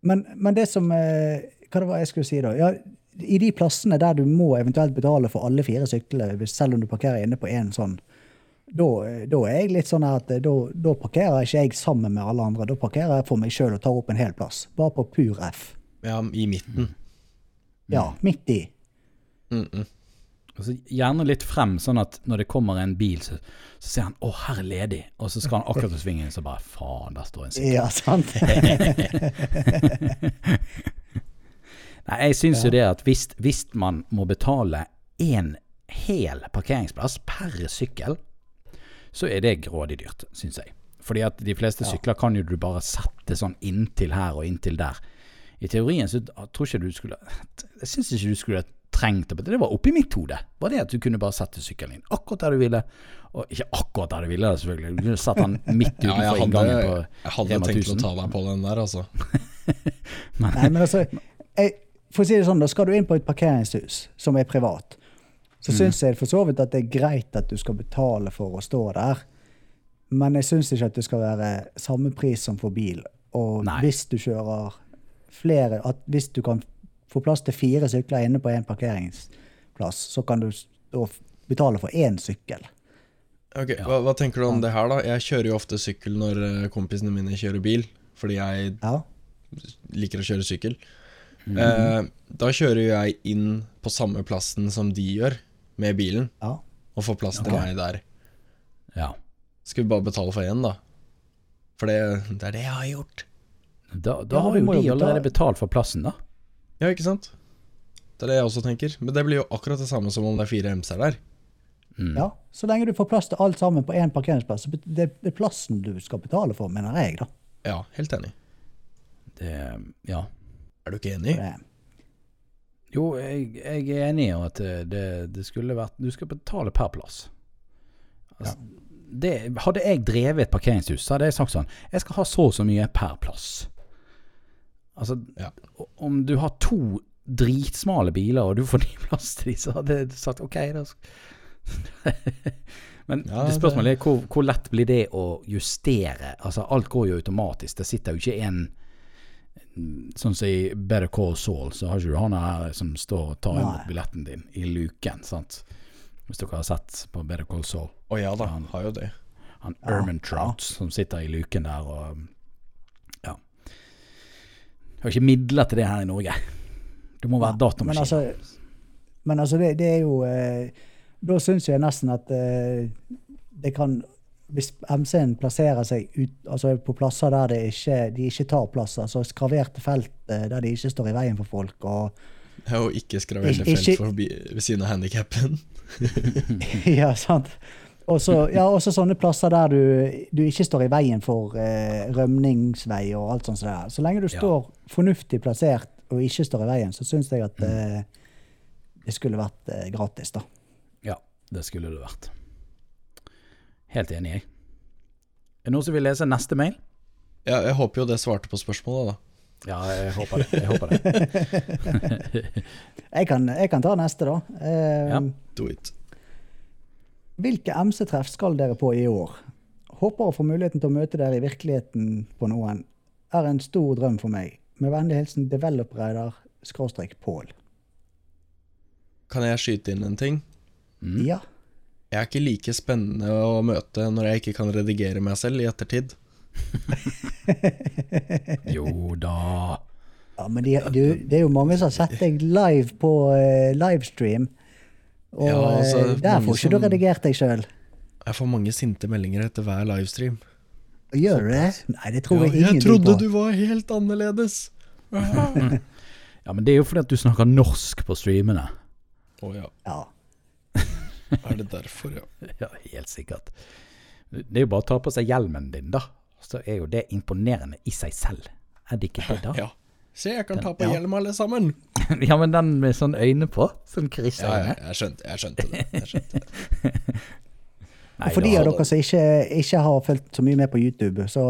Men, 0.05 0.27
men 0.37 0.55
det 0.55 0.67
som 0.69 0.91
eh, 0.93 1.47
Hva 1.71 1.81
det 1.81 1.89
var 1.89 2.03
jeg 2.03 2.11
skulle 2.11 2.29
si, 2.29 2.41
da? 2.45 2.53
Ja, 2.59 2.73
I 3.19 3.39
de 3.39 3.53
plassene 3.57 3.99
der 3.99 4.19
du 4.19 4.27
må 4.29 4.53
eventuelt 4.59 4.95
betale 4.95 5.31
for 5.33 5.47
alle 5.47 5.63
fire 5.63 5.87
syklene, 5.87 6.47
selv 6.51 6.75
om 6.75 6.83
du 6.83 6.87
parkerer 6.91 7.25
inne 7.25 7.39
på 7.41 7.49
én 7.49 7.73
sånn, 7.75 7.97
da, 8.67 8.89
eh, 9.07 9.23
da 9.31 9.41
er 9.49 9.59
jeg 9.63 9.73
litt 9.75 9.91
sånn 9.91 10.05
at 10.07 10.31
eh, 10.35 10.43
da, 10.43 10.53
da 10.75 10.95
parkerer 10.99 11.47
ikke 11.47 11.65
jeg 11.65 11.79
sammen 11.79 12.15
med 12.17 12.25
alle 12.25 12.51
andre. 12.51 12.69
Da 12.69 12.77
parkerer 12.79 13.21
jeg 13.21 13.29
for 13.31 13.41
meg 13.41 13.55
sjøl 13.55 13.77
og 13.77 13.83
tar 13.85 13.97
opp 13.97 14.11
en 14.11 14.21
hel 14.21 14.35
plass. 14.37 14.67
Bare 14.77 14.95
på 14.97 15.07
pur 15.15 15.41
F. 15.51 15.67
Ja, 16.05 16.21
i 16.21 16.47
midten. 16.51 16.95
Ja, 17.93 18.15
midt 18.25 18.51
i. 18.51 18.61
Mm 19.53 19.67
-mm. 19.73 19.85
Og 20.55 20.65
så 20.65 20.73
gjerne 20.87 21.25
litt 21.27 21.43
frem, 21.43 21.79
sånn 21.83 21.99
at 21.99 22.21
når 22.31 22.37
det 22.45 22.51
kommer 22.53 22.79
en 22.79 22.95
bil, 22.99 23.21
så, 23.25 23.39
så 23.83 23.89
ser 23.89 24.03
han 24.07 24.15
'Å, 24.21 24.31
her 24.45 24.59
er 24.63 24.69
ledig', 24.71 25.05
og 25.19 25.31
så 25.31 25.41
skal 25.43 25.59
han 25.59 25.69
akkurat 25.71 25.91
til 25.91 26.03
svingen, 26.05 26.31
så 26.31 26.41
bare 26.47 26.63
'Faen, 26.63 27.15
der 27.17 27.25
står 27.27 27.45
en 27.45 27.51
sykkel'. 27.57 27.75
Ja, 27.75 27.89
sant? 27.91 28.31
Nei, 32.05 32.19
jeg 32.29 32.37
syns 32.37 32.65
jo 32.65 32.71
det 32.71 32.85
at 32.85 33.03
hvis, 33.03 33.29
hvis 33.41 33.65
man 33.75 34.05
må 34.13 34.25
betale 34.29 34.85
én 35.19 35.55
hel 35.89 36.45
parkeringsplass 36.53 37.19
per 37.27 37.69
sykkel, 37.69 38.17
så 39.15 39.27
er 39.31 39.41
det 39.41 39.63
grådig 39.67 39.99
dyrt, 40.03 40.25
syns 40.33 40.59
jeg. 40.61 40.75
Fordi 41.05 41.21
at 41.27 41.41
de 41.45 41.55
fleste 41.55 41.85
sykler 41.85 42.17
kan 42.19 42.37
jo 42.37 42.43
du 42.47 42.57
bare 42.61 42.81
sette 42.85 43.37
sånn 43.37 43.57
inntil 43.61 44.15
her 44.17 44.39
og 44.39 44.47
inntil 44.47 44.79
der. 44.81 45.01
I 45.61 45.69
teorien 45.69 46.09
så 46.09 46.21
tror 46.25 46.67
ikke 46.67 46.83
du 46.83 46.93
skulle 46.93 47.17
Jeg 47.81 47.89
syns 47.89 48.13
ikke 48.13 48.33
du 48.33 48.37
skulle 48.37 48.65
trengt 48.95 49.33
på 49.35 49.43
Det 49.45 49.59
var 49.61 49.73
oppi 49.75 49.93
mitt 49.93 50.15
hode. 50.15 50.39
Var 50.63 50.71
det 50.73 50.81
at 50.85 50.93
du 50.95 51.01
kunne 51.03 51.19
bare 51.19 51.35
sette 51.35 51.63
sykkelen 51.65 51.99
inn 51.99 52.05
akkurat 52.15 52.47
der 52.47 52.55
du 52.55 52.63
ville. 52.63 52.81
Og 53.35 53.51
ikke 53.51 53.67
akkurat 53.75 54.13
der 54.15 54.27
du 54.27 54.31
ville, 54.31 54.51
selvfølgelig. 54.63 54.97
Du 54.97 55.03
kunne 55.09 55.19
satt 55.19 55.41
den 55.43 55.57
midt 55.75 55.97
utenfor 55.99 56.23
ja, 56.23 56.29
hadde, 56.31 56.45
inngangen 56.47 56.77
på 56.85 56.93
jeg 57.25 57.33
hadde 57.37 57.59
tenkt 57.67 57.91
å 57.91 57.97
ta 58.05 58.13
deg 58.21 58.29
på 58.37 58.43
den 58.47 58.63
der, 58.63 58.83
altså. 58.85 59.03
Nei, 60.45 60.69
men 60.69 60.83
altså, 60.85 61.03
jeg, 61.59 61.73
for 62.15 62.23
å 62.23 62.29
si 62.29 62.37
det 62.39 62.45
sånn, 62.47 62.63
da 62.63 62.69
skal 62.71 62.87
du 62.87 62.95
inn 62.95 63.07
på 63.09 63.17
et 63.19 63.27
parkeringshus 63.27 64.05
som 64.21 64.39
er 64.39 64.47
privat, 64.49 64.99
så 65.65 65.73
Mm. 65.73 65.77
syns 65.79 66.03
jeg 66.05 66.19
for 66.21 66.29
så 66.29 66.43
vidt 66.47 66.61
at 66.61 66.71
det 66.75 66.83
er 66.85 66.91
greit 66.93 67.37
at 67.41 67.49
du 67.49 67.57
skal 67.57 67.75
betale 67.79 68.31
for 68.31 68.59
å 68.59 68.63
stå 68.63 68.83
der. 68.95 69.23
Men 70.13 70.35
jeg 70.39 70.45
syns 70.45 70.71
ikke 70.77 70.91
at 70.93 70.99
det 70.99 71.05
skal 71.07 71.23
være 71.25 71.51
samme 71.81 72.11
pris 72.15 72.43
som 72.45 72.59
for 72.61 72.71
bil. 72.71 73.01
Og 73.35 73.65
Nei. 73.65 73.81
hvis 73.81 74.05
du 74.13 74.19
kjører 74.21 74.77
flere 75.35 75.81
at 75.85 75.97
Hvis 76.07 76.29
du 76.37 76.43
kan 76.43 76.63
få 77.15 77.23
plass 77.25 77.45
til 77.47 77.55
fire 77.57 77.89
sykler 77.91 78.27
inne 78.27 78.41
på 78.43 78.51
én 78.53 78.67
parkeringsplass, 78.67 80.01
så 80.15 80.25
kan 80.27 80.43
du 80.43 80.51
betale 81.49 81.79
for 81.83 81.93
én 81.95 82.19
sykkel. 82.21 82.63
Ok, 83.55 83.71
hva, 83.87 84.01
hva 84.03 84.15
tenker 84.19 84.43
du 84.43 84.49
om 84.49 84.61
det 84.65 84.73
her, 84.75 84.89
da? 84.91 84.97
Jeg 85.07 85.23
kjører 85.29 85.47
jo 85.53 85.57
ofte 85.61 85.79
sykkel 85.79 86.17
når 86.19 86.41
eh, 86.43 86.69
kompisene 86.75 87.13
mine 87.15 87.37
kjører 87.39 87.63
bil, 87.63 87.85
fordi 88.19 88.39
jeg 88.41 88.73
Ja. 88.83 88.97
liker 89.95 90.19
å 90.19 90.27
kjøre 90.27 90.47
sykkel. 90.49 90.75
Eh, 91.47 92.07
da 92.35 92.49
kjører 92.57 92.83
jeg 92.89 93.19
inn 93.31 93.61
på 93.85 93.93
samme 93.93 94.25
plassen 94.27 94.71
som 94.75 94.91
de 94.97 95.05
gjør, 95.21 95.37
med 95.77 95.97
bilen, 95.99 96.29
ja. 96.43 96.57
og 96.95 97.03
får 97.07 97.17
plass 97.19 97.39
til 97.43 97.51
Ok. 97.53 97.61
meg 97.61 97.77
der. 97.79 98.01
Ja. 98.97 99.13
Skal 99.67 99.85
vi 99.85 99.91
bare 99.91 100.05
betale 100.07 100.33
for 100.35 100.43
én, 100.47 100.61
da? 100.63 100.75
For 101.79 101.91
det, 101.91 101.97
det 102.39 102.47
er 102.49 102.55
det 102.55 102.63
jeg 102.63 102.75
har 102.75 102.87
gjort. 102.91 103.25
Da, 103.95 104.15
da 104.23 104.37
Ja, 104.37 104.43
har 104.49 104.59
jo 104.59 104.65
jo 104.65 104.73
de 104.83 104.91
allerede 104.95 105.23
betale. 105.23 105.25
betalt 105.31 105.59
for 105.59 105.71
plassen, 105.71 106.03
da. 106.07 106.13
Ja, 106.83 106.89
ikke 106.91 107.05
sant? 107.07 107.31
Det 108.19 108.27
er 108.27 108.31
det 108.33 108.37
jeg 108.41 108.47
også 108.49 108.63
tenker. 108.65 108.97
Men 109.01 109.15
det 109.15 109.25
blir 109.27 109.41
jo 109.43 109.47
akkurat 109.55 109.79
det 109.83 109.89
samme 109.91 110.11
som 110.15 110.25
om 110.27 110.37
det 110.39 110.47
er 110.47 110.51
fire 110.51 110.73
MC-er 110.79 111.01
der. 111.03 111.17
Mm. 111.99 112.17
ja. 112.19 112.29
Så 112.55 112.67
lenge 112.67 112.87
du 112.89 112.95
får 112.95 113.07
plass 113.11 113.29
til 113.31 113.39
alt 113.43 113.59
sammen 113.59 113.85
på 113.87 113.95
én 113.95 114.11
parkeringsplass, 114.15 114.65
så 114.67 114.71
det 114.75 114.81
det 115.23 115.31
er 115.31 115.35
plassen 115.35 115.81
du 115.83 115.93
skal 116.03 116.19
betale 116.23 116.55
for, 116.55 116.69
mener 116.71 116.95
jeg, 116.99 117.19
da. 117.21 117.27
Ja, 117.67 117.77
helt 117.97 118.13
enig. 118.17 118.33
Det, 119.39 119.53
ja. 120.11 120.25
Er 120.87 120.91
du 120.91 120.99
ikke 120.99 121.15
enig? 121.19 121.37
Det- 121.39 121.71
Jo, 122.95 123.17
jeg, 123.19 123.57
jeg 123.59 123.89
er 123.99 124.09
enig 124.13 124.29
i 124.29 124.35
at 124.37 124.55
det, 124.63 124.75
det, 124.91 125.33
det 125.35 125.43
skulle 125.47 125.75
vært 125.75 125.97
Du 125.99 126.11
skal 126.15 126.29
betale 126.31 126.71
per 126.71 126.89
plass. 126.95 127.25
Altså, 128.39 128.55
det, 129.23 129.33
hadde 129.65 129.83
jeg 129.83 130.05
drevet 130.07 130.43
et 130.47 130.51
parkeringshus, 130.53 131.03
så 131.03 131.15
hadde 131.17 131.27
jeg 131.27 131.35
sagt 131.35 131.51
sånn 131.55 131.67
Jeg 131.93 132.01
skal 132.05 132.17
ha 132.21 132.25
så 132.25 132.47
og 132.47 132.55
så 132.55 132.65
mye 132.67 132.87
per 132.95 133.17
plass. 133.23 133.49
Altså, 134.97 135.17
Ja. 135.39 135.51
om 135.97 136.25
du 136.27 136.37
har 136.37 136.51
to 136.61 137.01
dritsmale 137.27 138.13
biler, 138.13 138.43
og 138.45 138.57
du 138.57 138.65
får 138.67 138.79
ny 138.85 138.97
plass 139.09 139.35
til 139.35 139.53
dem, 139.53 139.61
så 139.61 139.73
hadde 139.79 139.99
jeg 139.99 140.13
sagt 140.13 140.41
OK, 140.45 140.55
da 140.77 140.85
Men 143.07 143.25
Ja, 143.29 143.45
det 143.45 143.55
spørsmålet 143.59 143.93
er 143.97 144.01
hvor, 144.01 144.23
hvor 144.33 144.45
lett 144.47 144.71
blir 144.73 144.87
det 144.89 145.03
å 145.13 145.43
justere? 145.49 146.35
Altså, 146.41 146.65
alt 146.73 146.89
går 146.93 147.09
jo 147.11 147.19
automatisk. 147.21 147.77
Det 147.83 147.87
sitter 147.89 148.13
jo 148.17 148.23
ikke 148.23 148.41
en 148.49 148.63
Sånn 150.15 150.37
som 150.39 150.47
i 150.47 150.69
Better 150.75 151.09
Call 151.11 151.35
Saul, 151.37 151.73
så 151.75 151.89
har 151.91 151.99
ikke 151.99 152.13
du 152.13 152.19
han 152.21 152.35
her 152.39 152.69
som 152.79 152.93
står 152.99 153.33
og 153.33 153.41
tar 153.43 153.57
imot 153.59 153.89
billetten 153.89 154.23
din 154.25 154.45
i 154.55 154.63
luken, 154.71 155.25
sant. 155.27 155.65
Hvis 156.29 156.39
dere 156.39 156.61
har 156.61 156.67
sett 156.69 157.01
på 157.11 157.25
Better 157.27 157.45
Call 157.51 157.65
Saul. 157.67 157.89
Å 158.15 158.21
ja 158.21 158.37
da, 158.39 158.47
Han- 158.53 158.69
har 158.71 158.83
jo 158.87 158.93
det. 159.01 159.09
Han 159.65 159.75
Ja, 159.83 159.97
Erman 159.97 160.21
Trout 160.23 160.61
som 160.63 160.91
sitter 160.95 161.19
i 161.25 161.29
luken 161.33 161.65
der 161.67 161.83
og 161.83 162.17
Ja. 162.17 162.23
Har 165.05 165.13
ikke 165.13 165.21
midler 165.29 165.69
til 165.69 165.79
det 165.83 165.87
her 165.87 166.01
i 166.03 166.09
Norge. 166.09 166.33
Du 167.23 167.29
må 167.29 167.39
være 167.43 167.53
Men 167.55 167.61
datamaskin. 167.61 168.01
altså, 168.01 168.51
men 169.25 169.41
altså 169.41 169.59
det, 169.61 169.71
det 169.79 169.87
er 169.95 170.01
jo 170.03 170.19
eh, 170.29 170.71
Da 171.25 171.39
syns 171.41 171.69
jeg 171.69 171.81
nesten 171.81 172.11
at 172.13 172.29
eh, 172.33 172.89
det 173.65 173.71
kan 173.77 173.95
Hvis 174.53 174.73
MC-en 174.93 175.37
plasserer 175.41 175.85
seg 175.89 176.09
ut, 176.21 176.33
altså 176.53 176.75
på 176.85 176.93
plasser 176.97 177.31
der 177.33 177.47
det 177.55 177.61
ikke, 177.71 178.01
de 178.17 178.27
ikke 178.29 178.45
tar 178.51 178.67
plass, 178.75 178.99
altså 179.01 179.23
skraverte 179.25 179.81
felt 179.81 180.11
eh, 180.29 180.45
der 180.53 180.61
de 180.61 180.73
ikke 180.77 180.91
står 180.93 181.09
i 181.09 181.15
veien 181.17 181.37
for 181.41 181.49
folk, 181.49 181.77
og 181.89 182.13
ja, 182.69 182.79
og 182.81 182.93
ikke 182.97 183.21
skraverte 183.25 183.65
Ikke- 183.65 183.77
felt 183.81 183.99
forbi, 184.03 184.29
ved 184.53 184.61
siden 184.61 184.83
av 184.85 184.93
handikappen. 184.93 185.57
Ja, 186.87 187.15
sant. 187.27 187.49
Og 188.07 188.19
så 188.21 188.35
ja, 188.53 188.67
også 188.69 188.93
sånne 188.93 189.15
plasser 189.17 189.49
der 189.55 189.69
du, 189.73 189.79
du 190.37 190.43
ikke 190.45 190.65
står 190.67 190.83
i 190.85 190.91
veien 190.93 191.23
for 191.25 191.55
eh, 191.57 192.11
rømningsvei 192.13 193.15
og 193.17 193.31
alt 193.33 193.47
sånt. 193.49 193.63
Der. 193.65 193.87
er. 193.87 193.89
Så 193.95 194.03
lenge 194.05 194.21
du 194.21 194.29
Ja. 194.29 194.39
står 194.43 194.67
fornuftig 194.93 195.41
plassert 195.41 195.89
og 196.13 196.21
ikke 196.21 196.45
står 196.45 196.67
i 196.67 196.69
veien, 196.69 196.93
så 196.93 197.05
syns 197.09 197.31
jeg 197.33 197.41
at 197.47 197.63
eh, 197.65 198.03
det 199.07 199.15
skulle 199.17 199.41
vært 199.41 199.73
eh, 199.73 199.89
gratis, 199.95 200.31
da. 200.37 200.43
Ja, 201.05 201.17
det 201.51 201.65
skulle 201.65 201.89
det 201.91 202.01
vært. 202.03 202.29
Helt 203.97 204.11
enig, 204.13 204.31
jeg. 204.37 204.43
Er 205.65 205.71
det 205.71 205.73
noen 205.79 205.87
som 205.87 205.95
vil 205.97 206.05
lese 206.05 206.27
neste 206.29 206.57
mail? 206.61 206.75
Ja, 207.49 207.63
jeg 207.65 207.75
håper 207.79 208.03
jo 208.03 208.07
det 208.13 208.19
svarte 208.21 208.51
på 208.53 208.61
spørsmålet, 208.61 209.15
da. 209.15 209.21
Ja, 209.65 209.79
jeg 209.97 210.13
håper 210.13 210.43
det. 210.43 210.49
Jeg 210.61 210.69
håper 210.69 210.91
det. 210.93 210.99
Jeg 213.15 213.29
kan, 213.31 213.45
jeg 213.49 213.71
kan 213.71 213.83
ta 213.85 213.93
neste, 213.97 214.27
da. 214.27 214.41
Eh, 214.61 215.09
Ja. 215.15 215.21
Do 215.57 215.69
it. 215.71 215.93
Hvilke 217.35 217.75
MC-treff 217.75 218.29
skal 218.31 218.55
dere 218.59 218.77
på 218.79 218.93
i 218.95 219.07
år? 219.11 219.33
Håper 219.99 220.29
å 220.29 220.35
få 220.35 220.45
muligheten 220.47 220.83
til 220.83 220.91
å 220.91 220.95
møte 220.95 221.19
dere 221.19 221.41
i 221.41 221.43
virkeligheten 221.43 222.29
på 222.39 222.51
noen. 222.51 222.85
Er 223.35 223.49
en 223.49 223.59
stor 223.63 223.99
drøm 223.99 224.21
for 224.23 224.31
meg. 224.31 224.61
Med 224.79 224.95
vennlig 224.95 225.19
hilsen 225.19 225.49
developer-rider 225.51 226.35
skråstrek 226.67 227.17
Pål. 227.23 227.51
Kan 229.31 229.47
jeg 229.49 229.63
skyte 229.63 229.95
inn 229.95 230.07
en 230.07 230.19
ting? 230.19 230.39
Mm. 231.03 231.25
Ja. 231.27 231.41
Jeg 232.13 232.21
er 232.21 232.29
ikke 232.29 232.45
like 232.45 232.75
spennende 232.77 233.33
å 233.35 233.59
møte 233.67 234.07
når 234.15 234.29
jeg 234.29 234.43
ikke 234.43 234.57
kan 234.61 234.71
redigere 234.75 235.23
meg 235.25 235.39
selv 235.41 235.63
i 235.63 235.67
ettertid. 235.71 236.15
Jo 238.71 239.17
da. 239.19 239.81
ja 240.39 240.45
men 240.49 240.65
de, 240.65 240.77
du, 240.95 241.03
det 241.27 241.41
er 241.41 241.43
jo 241.43 241.51
mange 241.53 241.75
som 241.77 241.91
har 241.91 241.97
sett 241.97 242.15
deg 242.23 242.39
live 242.47 242.95
på 243.03 243.11
uh, 243.35 243.75
livestream. 243.75 244.47
Og 245.35 245.49
Ja, 245.49 245.61
altså, 245.81 245.99
eh, 246.05 246.19
der 246.23 246.41
får 246.45 246.59
ikke 246.59 246.71
du 246.71 246.79
redigert 246.85 247.23
deg 247.27 247.35
sjøl. 247.39 247.65
Jeg 248.25 248.37
får 248.39 248.49
mange 248.49 248.73
sinte 248.73 249.09
meldinger 249.11 249.45
etter 249.45 249.65
hver 249.67 249.85
livestream. 249.89 250.39
Gjør 251.15 251.45
du 251.45 251.51
det? 251.53 251.67
Nei, 251.95 252.11
det 252.15 252.23
tror 252.27 252.45
Ja, 252.45 252.51
jeg 252.53 252.63
jeg 252.75 252.83
trodde 252.83 253.19
du 253.21 253.29
var 253.35 253.53
helt 253.53 253.91
annerledes. 253.95 254.71
Ja, 256.45 256.53
men 256.53 256.65
det 256.67 256.75
er 256.75 256.83
jo 256.83 256.85
fordi 256.85 257.01
at 257.01 257.09
du 257.09 257.17
snakker 257.17 257.47
norsk 257.49 258.03
på 258.05 258.13
streamene. 258.19 258.67
Å 259.41 259.53
ja. 259.55 259.69
Ja. 259.87 260.03
Er 261.49 261.57
det 261.57 261.71
derfor, 261.73 262.13
ja? 262.19 262.25
Ja, 262.61 262.69
helt 262.93 263.09
sikkert. 263.09 263.49
Det 264.29 264.45
er 264.53 264.67
jo 264.67 264.71
bare 264.75 264.85
å 264.85 264.89
ta 264.91 264.99
på 265.01 265.13
seg 265.15 265.31
hjelmen 265.31 265.71
din, 265.73 265.89
da. 265.95 266.03
Så 266.45 266.61
er 266.67 266.83
jo 266.83 266.89
det 266.91 267.07
imponerende 267.17 267.79
i 267.89 267.95
seg 267.95 268.13
selv. 268.13 268.51
Er 268.93 269.01
det 269.01 269.09
ikke 269.09 269.25
det, 269.31 269.39
da? 269.47 269.55
ja. 269.57 269.71
Se, 270.15 270.31
jeg 270.31 270.47
kan 270.47 270.61
ta 270.63 270.73
på 270.79 270.85
Ja. 270.87 270.93
hjelm 270.99 271.15
alle 271.19 271.33
sammen. 271.35 271.73
Ja, 272.29 272.37
men 272.37 272.53
den 272.53 272.75
med 272.81 272.93
sånn 272.95 273.15
øyne 273.17 273.47
på, 273.49 273.71
sånn 273.89 274.07
Ja, 274.07 274.11
ja, 274.11 274.15
kryssøyne. 274.19 274.75
jeg 274.77 274.95
skjønte, 274.99 275.25
jeg 275.25 275.39
skjønte 275.41 275.65
det. 275.71 275.87
Jeg 275.93 276.09
skjønte 276.11 276.41
det. 276.41 277.15
Nei, 278.19 278.29
Og 278.29 278.35
for 278.37 278.45
de 278.47 278.53
av 278.61 278.69
dere 278.69 278.85
som 278.87 278.99
ikke, 279.01 279.23
ikke 279.59 279.81
har 279.83 280.01
fulgt 280.07 280.37
så 280.39 280.45
mye 280.47 280.59
med 280.61 280.71
på 280.71 280.79
YouTube, 280.79 281.25
så 281.33 281.45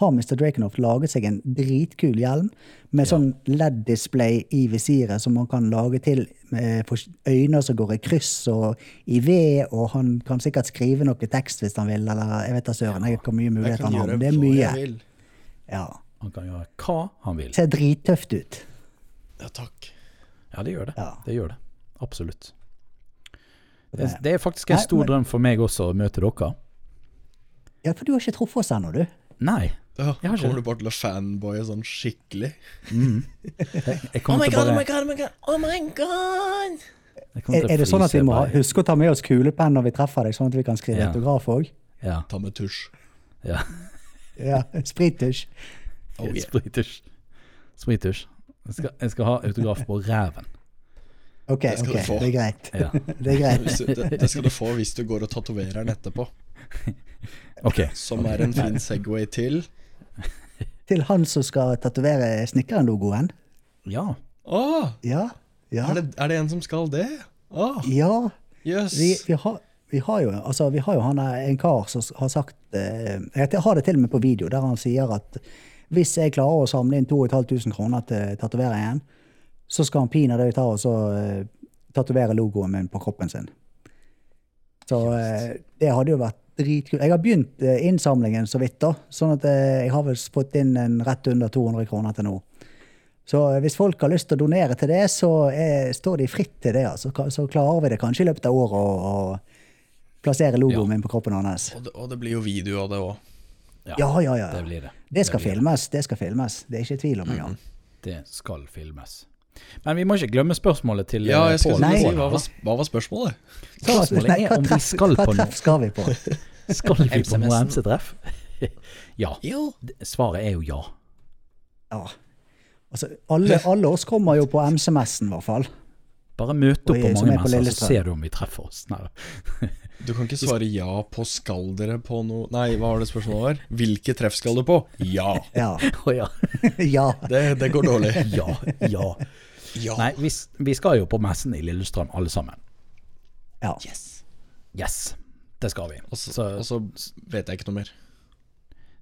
har 0.00 0.10
Mr. 0.10 0.34
Drakenhoff 0.40 0.78
laget 0.82 1.12
seg 1.12 1.26
en 1.28 1.36
dritkul 1.54 2.16
hjelm 2.18 2.48
med 2.94 3.06
sånn 3.06 3.28
LED-display 3.46 4.40
i 4.50 4.64
visiret 4.72 5.22
som 5.22 5.36
man 5.38 5.46
kan 5.50 5.68
lage 5.70 6.00
til 6.02 6.24
med 6.50 6.82
for 6.88 6.98
øyne 7.30 7.60
som 7.62 7.76
går 7.78 7.92
i 7.94 8.00
kryss 8.02 8.32
og 8.50 8.80
i 9.06 9.20
ved, 9.22 9.68
og 9.70 9.92
han 9.94 10.16
kan 10.26 10.40
sikkert 10.42 10.66
skrive 10.72 11.06
noe 11.06 11.28
tekst 11.30 11.62
hvis 11.62 11.76
han 11.78 11.92
vil, 11.92 12.08
eller 12.10 12.40
jeg 12.48 12.56
vet 12.56 12.66
da 12.72 12.74
søren 12.74 13.06
jeg 13.06 13.18
vet 13.20 13.28
hvor 13.30 13.38
mye 13.38 13.54
muligheter 13.54 13.86
han 13.86 14.00
har. 14.00 14.16
Det 14.18 14.32
er 14.32 14.40
mye. 14.40 14.72
Ja. 15.70 15.84
Han 16.24 16.32
kan 16.32 16.46
gjøre 16.48 16.66
hva 16.80 16.98
han 17.26 17.36
vil. 17.36 17.52
Ser 17.52 17.68
drittøft 17.68 18.32
ut. 18.32 18.60
Ja, 19.42 19.48
takk. 19.52 19.90
Ja, 20.54 20.62
det 20.64 20.72
gjør 20.72 20.86
det. 20.88 20.94
Ja. 20.96 21.10
Det 21.26 21.34
gjør 21.36 21.50
det. 21.52 21.56
Absolutt. 22.04 22.52
Det, 23.94 24.08
Det- 24.22 24.32
er 24.34 24.38
faktisk 24.42 24.70
en 24.72 24.76
Nei, 24.80 24.84
stor 24.86 24.98
men- 25.04 25.06
drøm 25.08 25.24
for 25.26 25.38
meg 25.38 25.58
også 25.60 25.90
å 25.92 25.94
møte 25.94 26.20
dere. 26.24 26.54
Ja, 27.84 27.92
for 27.92 28.04
du 28.08 28.12
har 28.12 28.20
ikke 28.20 28.32
truffet 28.38 28.56
oss 28.64 28.70
ennå, 28.72 28.92
du. 28.92 29.06
Nei. 29.40 29.72
Ja, 29.98 30.16
Jeg 30.22 30.30
har 30.30 30.38
kommer 30.38 30.54
du 30.56 30.62
bare 30.62 30.78
til 30.80 30.88
å 30.88 30.94
fanboye 30.96 31.62
sånn 31.68 31.82
skikkelig? 31.84 32.52
Jeg 32.90 34.22
Oh 34.26 34.36
my 34.38 34.48
til 34.48 34.56
god, 34.56 34.68
oh 34.68 34.74
my 34.74 34.84
god, 34.84 35.02
oh 35.02 35.06
my 35.06 35.14
god, 35.14 35.30
oh 35.46 35.58
my 35.58 35.78
god! 35.94 36.80
Er, 37.54 37.70
er 37.70 37.76
det 37.78 37.86
sånn 37.86 38.02
at 38.02 38.12
vi 38.14 38.22
må 38.22 38.32
bare. 38.34 38.50
huske 38.56 38.80
å 38.82 38.84
ta 38.86 38.94
med 38.96 39.10
oss 39.10 39.22
kulepenn 39.22 39.74
når 39.74 39.84
vi 39.84 39.90
treffer 39.94 40.24
deg, 40.26 40.34
sånn 40.34 40.46
at 40.50 40.54
vi 40.58 40.62
kan 40.66 40.76
skrive 40.76 40.98
Ja. 40.98 41.08
autograf 41.12 41.46
òg? 41.46 41.70
Ja. 42.02 42.22
Ta 42.28 42.38
med 42.38 42.54
tusj. 42.54 42.88
ja. 43.44 43.62
Ja. 44.38 44.62
Sprittusj. 44.82 45.46
Oh, 46.18 46.26
yeah. 46.26 46.42
Spritusj. 46.46 47.00
Spritusj. 47.76 48.26
Jeg 48.66 48.74
skal, 48.78 48.90
jeg 49.00 49.10
skal 49.10 49.24
ha 49.28 49.34
autograf 49.44 49.80
på 49.86 49.98
ræven. 50.06 50.46
Ok, 51.48 51.62
Det 51.62 51.80
okay. 51.80 52.00
ok, 52.08 52.20
det 52.20 52.28
er 52.28 52.32
greit. 52.38 52.70
Ja. 52.74 52.88
Det 53.24 53.32
er 53.34 53.40
greit. 53.40 53.78
Du- 53.78 53.94
Det, 54.10 54.20
det 54.20 54.30
skal 54.30 54.44
du 54.44 54.48
få 54.50 54.70
hvis 54.78 54.94
du 54.94 55.02
går 55.04 55.22
og 55.26 55.30
tatoverer 55.30 55.72
den 55.82 55.88
etterpå. 55.92 56.26
Ok. 57.64 57.78
Som 57.96 58.24
er 58.28 58.42
en 58.44 58.52
fin 58.52 58.78
Segway 58.80 59.24
til 59.32 59.62
Til 60.88 61.02
han 61.08 61.24
som 61.24 61.42
skal 61.42 61.76
tatovere 61.80 62.46
snekkeren-logoen. 62.46 63.30
Ja. 63.88 64.14
Oh, 64.44 64.88
Ja. 65.04 65.28
Ja. 65.72 65.86
Er, 65.90 65.94
det, 65.94 66.14
er 66.18 66.28
det 66.28 66.36
en 66.38 66.48
som 66.48 66.60
skal 66.62 66.90
det? 66.92 67.06
Oh. 67.50 67.80
ja. 67.88 68.28
Yes. 68.66 68.98
Vi, 69.00 69.14
vi, 69.26 69.32
har, 69.42 69.56
vi 69.90 69.98
har 69.98 70.20
jo 70.20 70.30
altså, 70.46 70.68
vi 70.70 70.78
har 70.78 70.94
jo 70.94 71.00
han 71.00 71.18
en 71.18 71.56
kar 71.58 71.88
som 71.88 72.02
har 72.18 72.28
sagt 72.28 72.56
eh, 72.72 73.20
Jeg 73.36 73.60
har 73.64 73.74
det 73.74 73.84
til 73.84 73.96
og 73.96 74.00
med 74.04 74.08
på 74.12 74.18
video, 74.22 74.48
der 74.48 74.60
han 74.60 74.76
sier 74.76 75.08
at 75.14 75.38
hvis 75.96 76.16
jeg 76.18 76.34
klarer 76.36 76.64
å 76.64 76.70
samle 76.70 77.00
inn 77.00 77.08
2500 77.10 77.74
kroner 77.74 78.06
til 78.08 78.38
tatoveringen, 78.40 79.02
så 79.66 79.84
skal 79.86 80.04
han 80.04 80.12
pinadø 80.12 80.46
ta 80.52 80.66
og 80.74 80.80
så 80.82 80.92
uh, 81.14 81.42
tatovere 81.96 82.36
logoen 82.36 82.74
min 82.74 82.88
på 82.92 83.00
kroppen 83.02 83.30
sin. 83.32 83.46
Så 84.88 84.98
uh, 85.08 85.54
det 85.80 85.92
hadde 85.94 86.12
jo 86.12 86.20
vært 86.20 86.40
dritkult. 86.60 87.02
Jeg 87.02 87.10
har 87.10 87.22
begynt 87.22 87.62
uh, 87.64 87.76
innsamlingen 87.86 88.46
så 88.46 88.60
vidt, 88.62 88.76
da. 88.82 88.92
Sånn 89.10 89.34
at 89.34 89.46
eh, 89.48 89.84
jeg 89.86 89.92
har 89.94 90.04
vel 90.06 90.18
fått 90.36 90.54
inn 90.60 90.76
en 90.78 91.00
rett 91.06 91.26
under 91.32 91.50
200 91.50 91.88
kroner 91.90 92.14
til 92.14 92.28
nå. 92.28 92.36
Så 93.26 93.40
eh, 93.54 93.60
hvis 93.64 93.78
folk 93.80 94.00
har 94.04 94.12
lyst 94.12 94.28
til 94.30 94.38
å 94.38 94.44
donere 94.44 94.76
til 94.78 94.92
det, 94.92 95.02
så 95.10 95.32
er, 95.50 95.90
står 95.96 96.22
de 96.22 96.30
fritt 96.30 96.58
til 96.62 96.76
det. 96.76 96.84
Altså. 96.92 97.10
Så 97.34 97.46
klarer 97.50 97.82
vi 97.84 97.94
det 97.94 98.00
kanskje 98.02 98.26
i 98.26 98.28
løpet 98.28 98.46
av 98.50 98.58
året 98.60 98.78
å 98.78 99.14
plassere 100.24 100.60
logoen 100.60 100.84
Ja. 100.84 100.90
min 100.94 101.02
på 101.04 101.10
kroppen 101.16 101.34
hans. 101.36 101.72
Og, 101.76 101.86
det, 101.88 101.94
og 101.96 102.10
det 102.12 102.20
blir 102.20 102.36
jo 102.38 102.44
video 102.44 102.84
av 102.84 102.92
det 102.92 103.00
òg. 103.02 103.16
Ja, 103.86 103.96
ja, 103.98 104.20
ja. 104.22 104.34
ja. 104.40 104.48
Det 104.56 104.64
blir 104.64 104.80
det. 104.86 104.90
Det 105.10 105.26
skal 105.26 105.40
blir 105.40 105.50
det. 105.50 105.54
filmes. 105.58 105.88
Det 105.88 106.04
skal 106.04 106.16
filmes. 106.16 106.64
Det 106.68 106.78
er 106.80 106.86
ikke 106.86 107.00
tvil 107.02 107.20
om 107.20 107.30
engang. 107.30 107.56
Det 108.04 108.22
skal 108.28 108.66
filmes. 108.72 109.26
Men 109.84 109.96
vi 109.96 110.04
må 110.04 110.16
ikke 110.18 110.32
glemme 110.32 110.54
spørsmålet 110.56 111.06
til 111.06 111.28
Ja, 111.28 111.44
eh, 111.46 111.50
jeg 111.54 111.60
skulle 111.60 111.78
Pål. 111.78 111.98
si, 112.00 112.14
hva 112.16 112.30
var, 112.32 112.48
hva 112.64 112.76
var 112.80 112.88
spørsmålet? 112.88 113.36
Spørsmålet 113.82 114.28
Nei, 114.32 114.38
er 114.44 114.48
hva 114.48 114.58
om 114.58 114.66
vi 114.70 114.78
skal 114.82 115.14
på 115.14 115.26
noe. 115.28 115.36
treff 115.36 115.56
skal 115.60 115.80
vi 115.84 115.90
på? 115.94 116.08
Skal 116.80 116.96
vi 116.96 117.22
på 117.28 117.38
noe. 117.42 117.60
MC-treff? 117.68 118.14
ja. 119.22 119.34
Jo. 119.44 119.66
Svaret 120.00 120.46
er 120.48 120.54
jo 120.56 120.62
ja. 120.64 120.80
Ja. 121.92 122.06
Altså, 122.90 123.10
alle, 123.28 123.58
alle 123.68 123.90
oss 123.90 124.06
kommer 124.08 124.38
jo 124.38 124.46
på 124.48 124.62
MC-messen, 124.72 125.28
i 125.28 125.34
hvert 125.34 125.44
fall. 125.44 125.66
Bare 126.40 126.54
møte 126.56 126.94
opp 126.94 126.98
på 127.02 127.10
mange 127.20 127.36
er 127.36 127.42
messer, 127.44 127.76
så 127.76 127.90
ser 127.92 128.08
du 128.08 128.14
om 128.14 128.24
vi 128.24 128.30
treffer 128.32 128.64
oss. 128.64 128.86
Nei. 128.90 129.02
Du 130.04 130.12
kan 130.12 130.26
ikke 130.28 130.36
svare 130.36 130.66
ja 130.68 130.98
på 131.08 131.24
skal 131.24 131.70
dere 131.78 131.96
på 132.04 132.18
noe 132.26 132.48
Nei, 132.52 132.74
hva 132.76 132.90
var 132.92 133.00
det 133.00 133.08
spørsmålet 133.08 133.44
var? 133.46 133.60
Hvilke 133.80 134.14
treff 134.18 134.36
skal 134.36 134.58
du 134.58 134.64
på? 134.68 134.76
Ja. 135.00 135.30
Ja. 135.56 135.70
Oh, 136.04 136.12
ja. 136.12 136.26
ja. 136.96 137.06
Det, 137.30 137.42
det 137.62 137.70
går 137.72 137.88
dårlig. 137.88 138.12
ja. 138.38 138.48
Ja. 138.90 139.08
Ja. 139.80 139.96
Nei, 139.98 140.10
vi, 140.20 140.30
vi 140.68 140.74
skal 140.76 141.00
jo 141.00 141.06
på 141.10 141.18
messen 141.24 141.54
i 141.56 141.62
Lillestrøm, 141.64 142.12
alle 142.14 142.30
sammen. 142.30 142.60
ja. 143.64 143.72
Yes. 144.74 145.14
Det 145.62 145.70
skal 145.70 145.88
vi. 145.90 146.00
Og 146.10 146.18
så, 146.18 146.32
Så- 146.34 146.46
og 146.58 146.64
så 146.66 146.80
vet 147.30 147.48
jeg 147.48 147.60
ikke 147.60 147.70
noe 147.70 147.80
mer. 147.80 147.90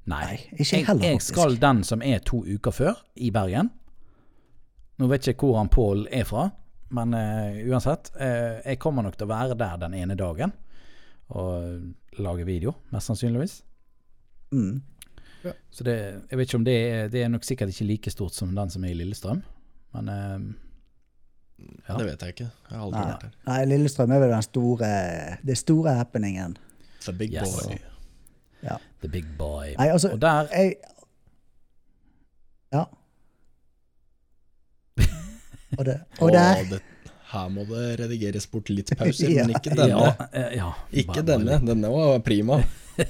Nei. 0.07 0.21
Nei, 0.27 0.37
ikke 0.61 0.83
heller, 0.87 1.05
jeg 1.07 1.17
jeg 1.19 1.23
skal 1.27 1.57
den 1.63 1.83
som 1.87 2.03
er 2.03 2.19
to 2.27 2.43
uker 2.45 2.75
før, 2.75 2.99
i 3.17 3.31
Bergen. 3.35 3.71
Nå 5.01 5.09
vet 5.11 5.27
jeg 5.27 5.35
ikke 5.37 5.49
hvor 5.51 5.59
han 5.63 5.71
Pål 5.73 6.05
er 6.13 6.27
fra, 6.29 6.49
men 6.93 7.15
uh, 7.17 7.57
uansett. 7.73 8.11
Uh, 8.19 8.61
jeg 8.67 8.79
kommer 8.83 9.03
nok 9.07 9.17
til 9.17 9.27
å 9.27 9.33
være 9.33 9.57
der 9.59 9.79
den 9.83 9.95
ene 9.99 10.15
dagen 10.19 10.53
og 11.33 11.81
lage 12.21 12.45
video, 12.47 12.73
mest 12.93 13.07
sannsynligvis. 13.11 13.63
Mm. 14.53 14.83
Så 15.75 15.83
det, 15.85 15.95
jeg 16.31 16.39
vet 16.39 16.47
ikke 16.49 16.59
om 16.61 16.65
det 16.67 16.75
er 16.93 17.09
Det 17.11 17.23
er 17.25 17.29
nok 17.33 17.43
sikkert 17.45 17.73
ikke 17.73 17.85
like 17.89 18.11
stort 18.13 18.35
som 18.37 18.53
den 18.55 18.71
som 18.71 18.85
er 18.85 18.93
i 18.93 18.99
Lillestrøm, 18.99 19.41
men 19.97 20.09
eh, 20.13 20.45
Ja. 21.89 21.97
Det 21.99 22.07
vet 22.07 22.23
jeg 22.23 22.29
ikke. 22.35 22.47
Jeg 22.71 22.77
har 22.79 22.85
aldri 22.85 22.99
Nei, 23.01 23.09
vært 23.09 23.23
her. 23.23 23.33
nei, 23.47 23.65
Lillestrøm 23.71 24.11
er 24.13 24.19
vel 24.23 24.31
den 24.35 24.43
store, 24.47 24.89
det 25.47 25.57
store 25.59 25.93
happeningen. 25.99 26.57
The 27.07 27.13
big 27.19 27.33
Yes. 27.35 27.55
boy. 27.67 27.79
Ja. 28.63 28.77
The 29.03 29.09
Big 29.11 29.25
Boy. 29.39 29.73
Nei, 29.79 29.89
altså, 29.91 30.13
Og 30.15 30.21
der 30.23 30.47
jeg 30.53 30.75
Ja. 32.73 32.85
Og, 35.79 35.85
det, 35.85 36.01
og 36.21 36.33
der 36.33 36.55
det, 36.71 36.83
her 37.33 37.49
må 37.53 37.65
det 37.69 37.85
redigeres 38.03 38.47
bort 38.53 38.69
litt 38.73 38.91
pauser, 38.99 39.31
Ja. 39.33 39.45
men 39.47 39.55
ikke 39.57 39.71
denne. 39.77 39.89
Ja, 39.89 40.15
eh, 40.33 40.57
ja, 40.59 40.73
Ikke 40.93 41.23
bare- 41.23 41.27
denne. 41.33 41.61
Denne 41.67 41.89
var 41.93 42.19
prima. 42.27 42.61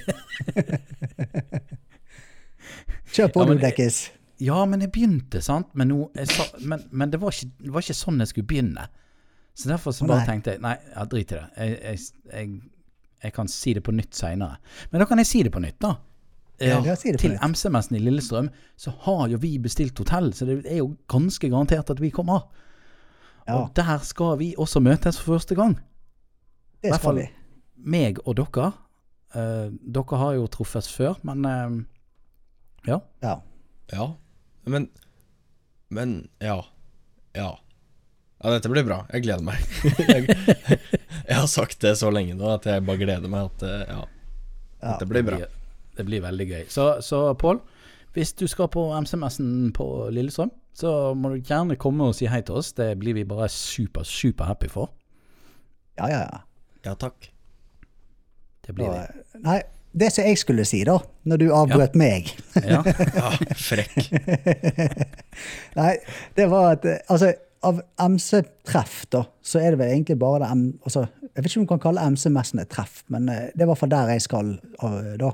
Kjør 3.13 3.27
på, 3.33 3.39
Ja, 3.43 3.47
men- 3.47 3.57
du, 3.57 3.63
Dekkis. 3.67 3.97
Ja, 4.43 4.63
men 4.65 4.81
jeg 4.81 4.91
begynte, 4.91 5.39
sant. 5.41 5.67
Men, 5.77 5.87
nå, 5.93 6.07
jeg 6.17 6.27
sa, 6.27 6.43
men, 6.67 6.81
men 6.91 7.09
det, 7.13 7.19
var 7.21 7.31
ikke, 7.31 7.51
det 7.63 7.71
var 7.71 7.81
ikke 7.85 7.93
sånn 7.95 8.19
jeg 8.23 8.27
skulle 8.31 8.47
begynne. 8.49 8.87
Så 9.55 9.69
derfor 9.69 9.91
så 9.93 10.07
bare 10.09 10.23
nei. 10.23 10.27
tenkte 10.31 10.51
jeg 10.55 10.61
nei, 10.63 10.73
ja, 10.95 11.03
drit 11.05 11.31
i 11.31 11.35
det. 11.37 11.43
Jeg, 11.57 11.75
jeg, 11.83 11.99
jeg, 12.33 12.49
jeg 13.27 13.33
kan 13.35 13.47
si 13.53 13.73
det 13.77 13.83
på 13.85 13.93
nytt 13.93 14.15
seinere. 14.17 14.57
Men 14.91 15.03
da 15.03 15.07
kan 15.07 15.21
jeg 15.21 15.29
si 15.29 15.43
det 15.45 15.51
på 15.53 15.61
nytt, 15.63 15.77
da. 15.85 15.93
Eh, 16.59 16.73
Ja, 16.73 16.95
si 16.99 17.13
til. 17.21 17.37
MC-messen 17.39 17.95
i 17.97 18.01
Lillestrøm 18.01 18.49
så 18.79 18.91
har 19.05 19.27
jo 19.31 19.37
vi 19.41 19.53
bestilt 19.61 19.97
hotell, 20.01 20.31
så 20.33 20.45
det 20.49 20.57
er 20.65 20.77
jo 20.81 20.89
ganske 21.11 21.49
garantert 21.53 21.89
at 21.93 21.99
vi 22.01 22.09
kommer. 22.13 22.39
Ja, 23.47 23.55
Og 23.59 23.73
der 23.75 23.97
skal 24.07 24.37
vi 24.39 24.53
også 24.57 24.79
møtes 24.79 25.17
for 25.19 25.35
første 25.37 25.55
gang. 25.55 25.73
det 26.83 26.93
skal 26.93 26.99
fall- 27.03 27.15
vi. 27.21 27.29
Meg 27.83 28.19
og 28.25 28.35
dere. 28.39 28.69
Uh, 29.35 29.71
dere 29.91 30.17
har 30.21 30.33
jo 30.37 30.45
truffes 30.47 30.87
før, 30.93 31.17
men 31.23 31.45
uh, 31.45 31.83
ja. 32.87 32.99
Ja. 33.23 33.35
Ja. 33.91 34.07
Men 34.65 34.89
Men 35.89 36.29
ja. 36.41 36.61
Ja. 37.35 37.49
Ja, 38.43 38.49
dette 38.51 38.69
blir 38.71 38.83
bra. 38.83 39.05
Jeg 39.13 39.23
gleder 39.23 39.43
meg. 39.43 39.59
jeg, 40.07 40.27
jeg 41.27 41.35
har 41.37 41.47
sagt 41.47 41.79
det 41.81 41.95
så 41.99 42.09
lenge 42.11 42.35
nå 42.35 42.47
at 42.55 42.65
jeg 42.67 42.83
bare 42.85 42.97
gleder 42.99 43.29
meg 43.31 43.45
at 43.51 43.63
eh, 43.63 43.83
ja, 43.87 43.99
Ja. 44.83 44.93
dette 44.97 45.07
blir 45.07 45.23
bra. 45.23 45.37
Det 45.95 46.05
blir 46.05 46.21
veldig 46.25 46.47
gøy. 46.49 46.63
Så, 46.73 46.87
så 47.05 47.33
Pål, 47.39 47.61
hvis 48.13 48.33
du 48.35 48.47
skal 48.51 48.67
på 48.73 48.83
MC-messen 48.99 49.71
på 49.73 50.09
Lillestrøm, 50.11 50.51
så 50.73 51.13
må 51.17 51.33
du 51.33 51.43
gjerne 51.45 51.77
komme 51.79 52.09
og 52.09 52.15
si 52.17 52.27
hei 52.29 52.41
til 52.45 52.57
oss. 52.61 52.73
Det 52.77 52.89
blir 53.01 53.15
vi 53.17 53.27
bare 53.29 53.49
super, 53.51 54.05
super 54.07 54.49
happy 54.49 54.71
for. 54.71 54.91
Ja, 55.99 56.09
ja, 56.09 56.23
ja. 56.25 56.41
Ja 56.83 56.95
takk. 56.99 57.29
Det 58.65 58.73
blir 58.75 58.89
vi. 58.89 59.39
Nei, 59.43 59.59
det 59.93 60.09
som 60.15 60.25
jeg 60.25 60.39
skulle 60.41 60.65
si, 60.65 60.81
da, 60.87 60.97
når 61.29 61.41
du 61.41 61.47
avbrøt 61.53 61.97
meg 61.99 62.31
Ja. 62.57 62.81
Ja, 63.19 63.31
frekk. 63.59 64.09
Nei, 65.77 65.91
det 66.37 66.47
var 66.51 66.71
at 66.73 66.87
Altså, 67.11 67.33
av 67.63 67.79
MC-treff, 68.01 69.03
da, 69.13 69.23
så 69.45 69.61
er 69.61 69.73
det 69.73 69.79
vel 69.83 69.93
egentlig 69.93 70.17
bare 70.19 70.41
det 70.43 70.49
M... 70.51 70.63
Altså, 70.83 71.05
jeg 71.23 71.37
vet 71.37 71.51
ikke 71.51 71.61
om 71.61 71.67
du 71.67 71.71
kan 71.71 71.83
kalle 71.85 72.07
MC-messen 72.15 72.59
et 72.63 72.71
treff, 72.73 73.03
men 73.13 73.29
eh, 73.31 73.45
det 73.53 73.63
er 73.63 73.67
i 73.67 73.71
hvert 73.71 73.79
fall 73.79 73.93
der 73.93 74.11
jeg 74.15 74.25
skal 74.25 74.51
eh, 74.57 75.13
da. 75.21 75.31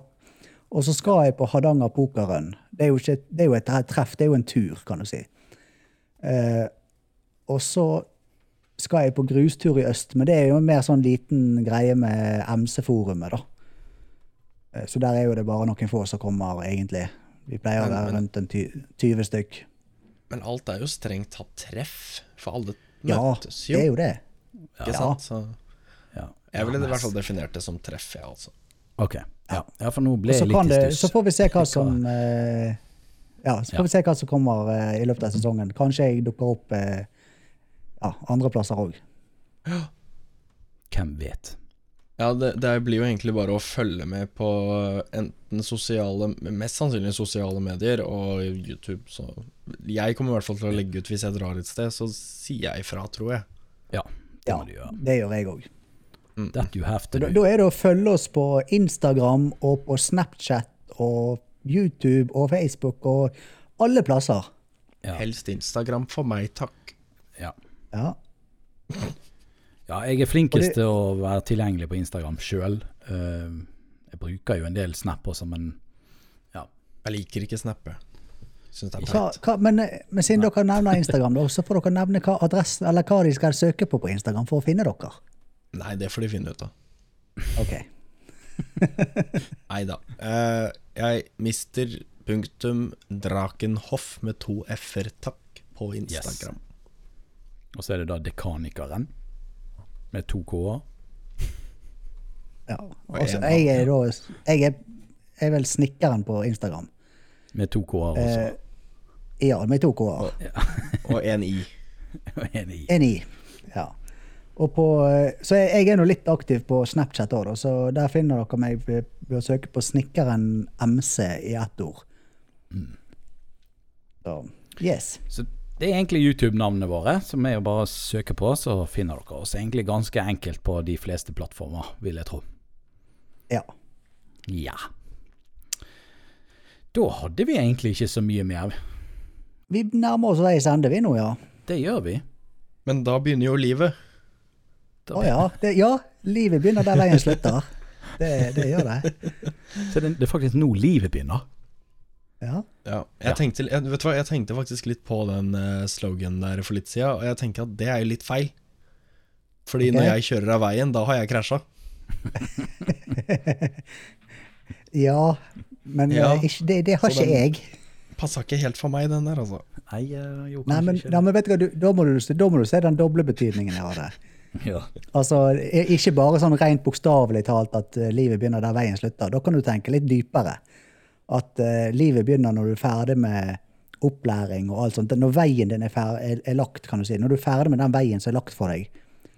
Og 0.69 0.85
så 0.85 0.93
skal 0.93 1.23
jeg 1.25 1.37
på 1.39 1.47
Hardanger 1.49 1.89
pokerrun. 1.95 2.51
Det 2.79 2.85
er 2.87 2.93
jo 2.93 2.99
ikke 3.01 3.17
det 3.29 3.43
er 3.43 3.49
jo 3.49 3.57
et 3.57 3.87
treff, 3.91 4.13
det 4.15 4.23
er 4.25 4.29
jo 4.31 4.37
en 4.39 4.45
tur, 4.47 4.79
kan 4.87 5.01
du 5.03 5.05
si. 5.09 5.19
Eh, 6.23 6.65
og 7.51 7.59
så 7.63 7.85
skal 8.79 9.03
jeg 9.09 9.15
på 9.17 9.25
grustur 9.27 9.75
i 9.81 9.83
øst, 9.89 10.15
men 10.15 10.27
det 10.29 10.35
er 10.37 10.45
jo 10.53 10.59
en 10.61 10.65
mer 10.67 10.79
sånn 10.85 11.01
liten 11.03 11.59
greie 11.67 11.95
med 11.99 12.45
MC-forumet, 12.47 13.33
da. 13.35 13.41
Eh, 14.79 14.85
Så 14.87 14.99
der 15.03 15.17
er 15.19 15.23
jo 15.27 15.35
det 15.35 15.45
bare 15.45 15.65
noen 15.67 15.89
få 15.91 16.05
som 16.07 16.19
kommer, 16.19 16.61
egentlig. 16.63 17.09
Vi 17.49 17.57
pleier 17.57 17.83
å 17.83 17.89
være 17.89 18.05
men- 18.13 18.15
rundt 18.15 18.37
en 18.37 18.47
ty 18.47 18.69
20 18.97 19.23
stykk. 19.27 19.63
Men 20.29 20.41
alt 20.43 20.69
er 20.69 20.79
jo 20.79 20.85
strengt 20.87 21.31
tatt 21.31 21.51
treff, 21.57 22.21
for 22.37 22.53
alle 22.53 22.75
Ja, 23.03 23.17
møtes 23.17 23.67
jo. 23.67 23.75
det 23.77 23.83
er 23.83 23.87
jo 23.87 23.95
det. 23.95 24.19
Ikke 24.79 24.93
Ja. 24.93 24.93
sant? 24.93 25.19
Så 25.19 25.47
ja. 26.15 26.29
jeg 26.53 26.65
ville 26.65 26.85
i 26.85 26.87
hvert 26.87 27.01
fall 27.01 27.11
definert 27.11 27.51
det 27.53 27.63
som 27.63 27.77
treff, 27.79 28.13
jeg, 28.15 28.23
altså. 28.23 28.49
Ok. 28.99 29.15
Ja. 29.49 29.63
ja, 29.81 29.89
for 29.91 30.05
nå 30.05 30.13
ble 30.21 30.33
så, 30.37 30.45
jeg 30.45 30.51
litt 30.53 30.71
i 30.71 30.79
stuss. 30.91 30.99
så 31.01 31.09
får 31.13 31.23
vi 31.25 31.31
se 31.33 31.47
hva 31.49 31.63
som 31.65 32.03
eh, 32.05 32.75
Ja, 33.45 33.55
så 33.63 33.71
får 33.73 33.79
Ja. 33.79 33.85
vi 33.87 33.93
se 33.95 34.01
hva 34.05 34.13
som 34.19 34.29
kommer 34.29 34.69
eh, 34.75 35.01
i 35.01 35.05
løpet 35.09 35.23
av 35.29 35.31
sesongen. 35.33 35.71
Kanskje 35.77 36.05
jeg 36.11 36.25
dukker 36.27 36.51
opp 36.53 36.75
eh, 36.77 37.05
ja, 38.01 38.11
andre 38.29 38.51
plasser 38.53 38.77
òg. 38.77 38.93
Hvem 40.93 41.15
vet. 41.19 41.55
Ja, 42.19 42.33
det, 42.35 42.53
det 42.59 42.73
blir 42.83 42.99
jo 42.99 43.05
egentlig 43.07 43.31
bare 43.37 43.53
å 43.55 43.61
følge 43.63 44.03
med 44.09 44.33
på 44.35 44.47
enten 45.15 45.63
sosiale 45.63 46.33
Mest 46.51 46.75
sannsynlig 46.81 47.13
sosiale 47.15 47.61
medier 47.63 48.01
og 48.03 48.41
YouTube. 48.43 49.05
Så 49.07 49.23
jeg 49.87 50.17
kommer 50.17 50.33
i 50.33 50.37
hvert 50.37 50.49
fall 50.49 50.59
til 50.59 50.67
å 50.71 50.75
legge 50.75 50.99
ut 50.99 51.07
hvis 51.13 51.23
jeg 51.23 51.37
drar 51.37 51.57
et 51.61 51.69
sted, 51.69 51.93
så 51.95 52.09
sier 52.11 52.65
jeg 52.73 52.83
ifra, 52.83 53.05
tror 53.07 53.37
jeg. 53.37 53.45
Ja, 53.95 54.03
det 54.43 54.51
Ja, 54.75 54.89
det 54.91 55.15
gjør 55.21 55.35
jeg 55.37 55.47
òg. 55.53 55.69
That 56.55 56.75
you 56.75 56.85
have 56.87 57.09
to 57.11 57.19
Da, 57.19 57.27
do. 57.27 57.41
da 57.41 57.47
er 57.49 57.57
det 57.61 57.65
å 57.67 57.73
følge 57.73 58.13
oss 58.15 58.27
på 58.31 58.45
Instagram 58.75 59.49
og 59.65 59.85
på 59.87 59.97
Snapchat 59.99 60.69
og 60.99 61.39
YouTube 61.67 62.31
og 62.35 62.49
Facebook 62.53 63.05
og 63.09 63.35
alle 63.83 64.03
plasser. 64.07 64.47
Ja. 65.05 65.15
Helst 65.19 65.47
Instagram 65.51 66.07
for 66.11 66.27
meg, 66.27 66.51
takk. 66.59 66.95
Ja. 67.39 67.51
Ja. 67.95 68.13
ja, 69.89 69.99
jeg 70.09 70.21
er 70.21 70.29
flinkest 70.29 70.75
til 70.77 70.85
å 70.89 71.15
være 71.21 71.45
tilgjengelig 71.49 71.89
på 71.91 71.97
Instagram 71.99 72.37
sjøl. 72.43 72.79
jeg 73.09 74.19
bruker 74.19 74.59
jo 74.59 74.67
en 74.69 74.75
del 74.75 74.93
Snap 74.97 75.25
også, 75.27 75.47
men 75.49 75.71
ja. 76.55 76.65
Jeg 77.05 77.15
liker 77.15 77.47
ikke 77.47 77.57
snappe. 77.61 77.95
Er 78.79 79.01
Hva, 79.09 79.23
hva, 79.43 79.55
men, 79.57 79.81
men 80.13 80.23
siden 80.23 80.43
dere 80.45 80.63
nevner 80.63 80.99
Instagram, 80.99 81.33
da, 81.35 81.47
så 81.49 81.63
får 81.65 81.79
dere 81.81 81.95
nevne 81.95 82.21
hva 82.23 82.37
adress, 82.45 82.77
eller 82.85 83.03
hva 83.03 83.23
de 83.25 83.33
skal 83.35 83.55
søke 83.57 83.87
på 83.89 83.97
på 83.99 84.11
Instagram 84.13 84.45
for 84.47 84.61
å 84.61 84.65
finne 84.65 84.85
dere. 84.85 85.09
Nei, 85.77 85.95
det 85.95 86.09
får 86.09 86.25
de 86.25 86.29
finne 86.29 86.53
ut 86.53 86.61
av. 86.65 86.71
Ok. 87.61 87.73
Nei 89.71 89.83
da. 89.87 89.99
Uh, 90.19 90.69
jeg 90.97 91.27
mister 91.41 91.99
punktum 92.27 92.89
Drakenhoff 93.09 94.17
med 94.25 94.39
to 94.43 94.61
f-er, 94.69 95.11
takk, 95.23 95.63
på 95.77 95.93
Instagram. 95.95 96.59
Og 97.77 97.85
så 97.85 97.95
er 97.95 98.01
det 98.01 98.09
da 98.09 98.17
Dekanikeren 98.23 99.07
med 100.11 100.25
to 100.27 100.41
k-er. 100.43 100.81
Ja. 102.69 102.77
Og 102.81 103.21
Og 103.21 103.29
så 103.29 103.39
jeg 103.41 103.67
er 103.67 103.85
da 103.85 103.97
Jeg 104.03 104.61
er, 104.67 104.73
jeg 105.39 105.47
er 105.47 105.53
vel 105.53 105.65
snekkeren 105.65 106.23
på 106.23 106.41
Instagram. 106.43 106.89
Med 107.53 107.67
to 107.67 107.81
k-er 107.81 108.17
også. 108.17 108.41
Uh, 108.49 109.47
ja, 109.47 109.65
med 109.65 109.79
to 109.79 109.93
k-er. 109.93 110.33
Og 111.13 111.25
en 111.25 111.43
i. 111.43 111.55
En 112.89 113.01
i. 113.01 113.23
Ja. 113.75 113.87
Og 114.59 114.73
på, 114.75 114.85
eh, 115.07 115.37
så 115.41 115.55
jeg, 115.55 115.87
er 115.87 115.99
nå 115.99 116.05
litt 116.07 116.27
aktiv 116.27 116.65
på 116.67 116.81
Snapchat 116.87 117.31
òg, 117.37 117.53
så 117.59 117.73
der 117.95 118.11
finner 118.11 118.43
dere 118.43 118.59
meg 118.59 118.83
ved 118.83 119.37
å 119.37 119.43
søke 119.43 119.71
på 119.71 119.83
Snekkeren 119.83 120.67
MC 120.83 121.23
i 121.47 121.55
ett 121.55 121.83
ord. 121.85 122.03
Så 124.25 124.35
yes. 124.83 125.13
Så 125.31 125.45
det 125.79 125.87
er 125.87 125.95
egentlig 125.95 126.25
YouTube-navnene 126.27 126.89
våre, 126.91 127.15
som 127.23 127.45
er 127.47 127.55
å 127.55 127.63
bare 127.63 127.85
søke 127.87 128.35
på, 128.35 128.51
så 128.59 128.81
finner 128.83 129.21
dere 129.21 129.39
oss. 129.39 129.55
Egentlig 129.55 129.85
ganske 129.87 130.19
enkelt 130.19 130.59
på 130.67 130.81
de 130.83 130.97
fleste 130.99 131.31
plattformer, 131.31 131.93
vil 132.03 132.19
jeg 132.19 132.27
tro. 132.27 132.41
Ja. 133.47 133.63
Ja. 134.51 134.75
Da 136.91 137.07
hadde 137.21 137.47
vi 137.47 137.55
egentlig 137.55 137.93
ikke 137.95 138.09
så 138.11 138.25
mye 138.25 138.43
mer. 138.43 138.75
Vi 139.71 139.85
nærmer 139.93 140.33
oss 140.33 140.43
veis 140.43 140.67
ende, 140.67 140.91
vi 140.91 140.99
nå, 141.05 141.15
ja. 141.15 141.31
Det 141.69 141.79
gjør 141.79 142.03
vi. 142.09 142.19
Men 142.89 143.05
da 143.07 143.15
begynner 143.23 143.53
jo 143.53 143.57
livet. 143.61 143.95
Å 145.15 145.23
ja. 145.25 145.39
Det, 145.61 145.73
ja. 145.77 145.91
Livet 146.29 146.61
begynner 146.63 146.83
der 146.85 146.99
veien 146.99 147.19
slutter. 147.21 147.61
Det, 148.19 148.31
det 148.57 148.65
gjør 148.71 148.85
det. 148.89 149.13
Så 149.93 150.01
det, 150.03 150.15
det 150.19 150.25
er 150.27 150.31
faktisk 150.31 150.57
nå 150.59 150.71
livet 150.75 151.11
begynner. 151.13 151.45
Ja. 152.43 152.61
Ja, 152.87 153.01
jeg, 153.19 153.35
Tenkte, 153.35 153.65
jeg, 153.67 153.83
vet 153.91 154.01
du 154.01 154.05
hva, 154.07 154.13
jeg 154.15 154.27
tenkte 154.29 154.55
faktisk 154.55 154.87
litt 154.87 155.01
på 155.07 155.17
den 155.27 155.51
uh, 155.55 155.83
sloganen 155.91 156.39
der 156.43 156.61
for 156.63 156.77
litt 156.77 156.87
siden, 156.91 157.17
og 157.19 157.25
jeg 157.27 157.35
tenker 157.41 157.65
at 157.67 157.73
det 157.79 157.89
er 157.91 157.99
jo 158.03 158.07
litt 158.13 158.23
feil. 158.25 158.47
Fordi 159.69 159.89
okay. 159.91 159.97
når 159.97 160.07
jeg 160.13 160.25
kjører 160.29 160.53
av 160.55 160.63
veien, 160.63 160.93
da 160.95 161.03
har 161.05 161.19
jeg 161.19 161.29
krasja. 161.29 161.59
ja. 165.05 165.35
Men 165.83 166.11
Ja. 166.15 166.33
eh, 166.35 166.43
ikke, 166.47 166.65
det, 166.65 166.85
det 166.85 166.95
har 167.01 167.09
Så 167.09 167.21
ikke 167.21 167.29
den- 167.29 167.43
jeg. 167.43 167.61
Passa 168.19 168.41
ikke 168.43 168.57
helt 168.59 168.77
for 168.77 168.89
meg, 168.91 169.09
den 169.09 169.23
der, 169.25 169.39
altså. 169.39 169.61
Nei, 169.91 170.03
jo, 170.51 170.63
Nei, 170.67 170.81
men, 170.81 170.95
ikke 170.99 171.09
nei, 171.09 171.21
men 171.21 171.33
vet 171.33 171.45
du 171.45 171.51
hva, 171.53 171.57
du, 171.57 171.69
da, 171.73 171.91
må 171.95 172.03
du, 172.05 172.19
da 172.19 172.49
må 172.49 172.57
du 172.59 172.65
se 172.67 172.79
den 172.83 172.97
doble 172.99 173.23
betydningen 173.23 173.73
jeg 173.73 173.81
har 173.81 173.95
det. 173.95 174.09
Ja. 174.65 174.81
Altså, 175.13 175.51
Ikke 175.93 176.13
bare 176.17 176.39
sånn 176.41 176.57
rent 176.57 176.83
bokstavelig 176.85 177.43
talt 177.47 177.75
at 177.77 177.97
eh, 177.99 178.11
livet 178.15 178.41
begynner 178.41 178.63
der 178.63 178.75
veien 178.75 178.97
slutter. 178.97 179.31
Da 179.33 179.41
kan 179.45 179.55
du 179.55 179.61
tenke 179.65 179.93
litt 179.93 180.07
dypere. 180.09 180.57
At 181.29 181.61
uh, 181.61 181.91
livet 181.93 182.25
begynner 182.25 182.55
når 182.55 182.71
du 182.71 182.73
er 182.73 182.79
ferdig 182.81 183.15
med 183.21 183.59
opplæring 184.01 184.71
og 184.71 184.79
alt 184.85 184.95
sånt. 184.97 185.13
Når 185.13 185.35
veien 185.35 185.69
din 185.69 185.83
er, 185.85 185.91
fer 185.93 186.15
er, 186.17 186.39
er 186.41 186.57
lagt, 186.57 186.87
kan 186.89 187.03
du 187.03 187.05
si. 187.05 187.19
Når 187.21 187.33
du 187.33 187.35
er 187.37 187.43
ferdig 187.43 187.73
med 187.75 187.83
den 187.83 187.93
veien 187.93 188.23
som 188.23 188.31
er 188.31 188.39
lagt 188.39 188.55
for 188.57 188.71
deg, 188.73 188.87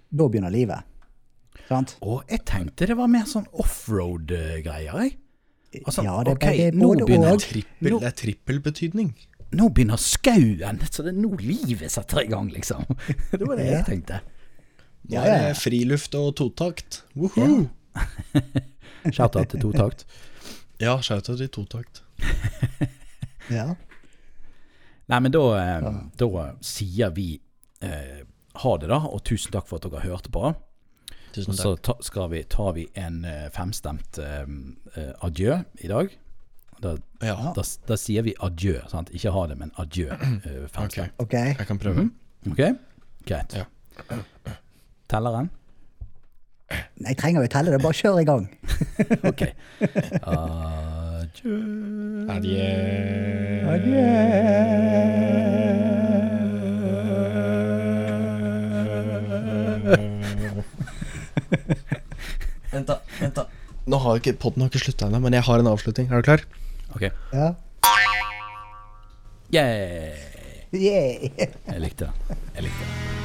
da 0.08 0.28
begynner 0.30 0.54
livet. 0.54 0.86
Sant? 1.68 1.96
Og 2.00 2.22
jeg 2.32 2.44
tenkte 2.48 2.88
det 2.88 2.96
var 2.96 3.10
mer 3.12 3.26
sånn 3.28 3.44
offroad-greier, 3.52 5.02
jeg. 5.02 5.18
Altså, 5.82 6.04
ja, 6.04 6.16
det, 6.24 6.34
ok, 6.36 6.46
det 6.46 6.56
det, 6.58 6.80
nå 6.80 6.90
begynner 7.00 7.36
og. 7.36 7.44
Trippel, 7.44 7.94
det 8.00 8.08
er 8.08 8.16
trippelbetydning. 8.22 9.12
Nå 9.56 9.68
begynner 9.76 10.00
skauen, 10.00 10.80
så 10.88 11.04
det 11.04 11.12
er 11.12 11.20
nå 11.20 11.34
livet 11.40 11.92
setter 11.92 12.24
i 12.24 12.28
gang, 12.32 12.48
liksom. 12.52 12.84
Det 13.36 13.44
var 13.44 13.60
det 13.60 13.68
Ja. 13.68 13.78
jeg 13.80 13.88
tenkte. 13.88 14.20
Nå 15.08 15.14
Ja, 15.16 15.22
er 15.24 15.32
ja. 15.32 15.48
det 15.48 15.56
friluft 15.58 16.14
og 16.14 16.34
totakt. 16.38 17.02
Woohoo! 17.18 17.68
Shout-out 19.12 19.48
til 19.50 19.60
totakt. 19.64 20.04
Ja, 20.80 20.96
shout-out 21.02 21.38
til 21.42 21.48
totakt. 21.52 22.02
Ja. 23.50 23.72
Nei, 25.10 25.18
men 25.20 25.32
da, 25.34 25.40
eh, 25.58 25.86
da 26.16 26.26
sier 26.64 27.10
vi 27.12 27.40
eh, 27.82 28.20
ha 28.62 28.74
det, 28.78 28.86
da, 28.88 29.00
og 29.10 29.24
tusen 29.26 29.50
takk 29.52 29.66
for 29.68 29.80
at 29.82 29.88
dere 29.90 30.04
hørte 30.06 30.30
på. 30.32 30.52
Tusen 31.34 31.50
Og 31.50 31.58
så 31.58 31.72
ta, 31.82 31.96
skal 32.06 32.30
vi, 32.32 32.44
tar 32.48 32.70
vi 32.78 32.86
en 32.94 33.18
eh, 33.28 33.48
femstemt 33.52 34.20
eh, 34.22 34.46
eh, 34.94 35.10
adjø 35.26 35.58
i 35.82 35.90
dag. 35.90 36.14
Da, 36.82 36.94
Ja, 37.26 37.52
da, 37.58 37.66
da 37.90 37.98
sier 37.98 38.24
vi 38.26 38.32
adjø, 38.42 38.78
sant? 38.90 39.10
Ikke 39.14 39.34
ha 39.34 39.44
det, 39.50 39.58
men 39.58 39.74
adjø. 39.82 40.06
eh, 40.14 40.62
ok. 40.62 40.70
femstemt. 40.78 41.18
OK. 41.26 41.34
Jeg 41.34 41.66
kan 41.68 41.82
prøve. 41.82 42.06
Ok? 42.54 42.62
Greit. 43.26 43.58
Ja. 43.58 43.66
Telleren? 45.12 45.50
Nei, 46.72 47.10
jeg 47.12 47.18
trenger 47.20 47.42
jo 47.42 47.48
ikke 47.48 47.56
telle 47.58 47.72
det. 47.74 47.82
Bare 47.82 47.98
kjør 47.98 48.20
i 48.22 48.28
gang. 48.28 48.46
Ok. 49.30 49.42
Adjø. 52.32 52.68
Adjø. 53.74 54.06
Vent, 62.72 62.88
da. 62.88 62.96
vent 63.20 63.36
da 63.36 63.44
Nå 63.92 63.98
har 64.00 64.20
ikke 64.20 64.32
podden 64.40 64.64
har 64.64 64.70
ikke 64.70 64.80
slutta 64.86 65.10
ennå, 65.10 65.20
men 65.20 65.36
jeg 65.36 65.44
har 65.44 65.60
en 65.60 65.68
avslutning. 65.74 66.08
Er 66.08 66.22
du 66.22 66.30
klar? 66.30 66.44
Ok. 66.94 67.08
Ja. 67.34 67.52
Yeah. 69.52 70.16
Yeah. 70.72 71.28
Jeg 71.68 71.80
likte 71.84 72.08
den. 72.08 72.38
Jeg 72.56 72.70
likte 72.70 72.86
den. 72.86 73.21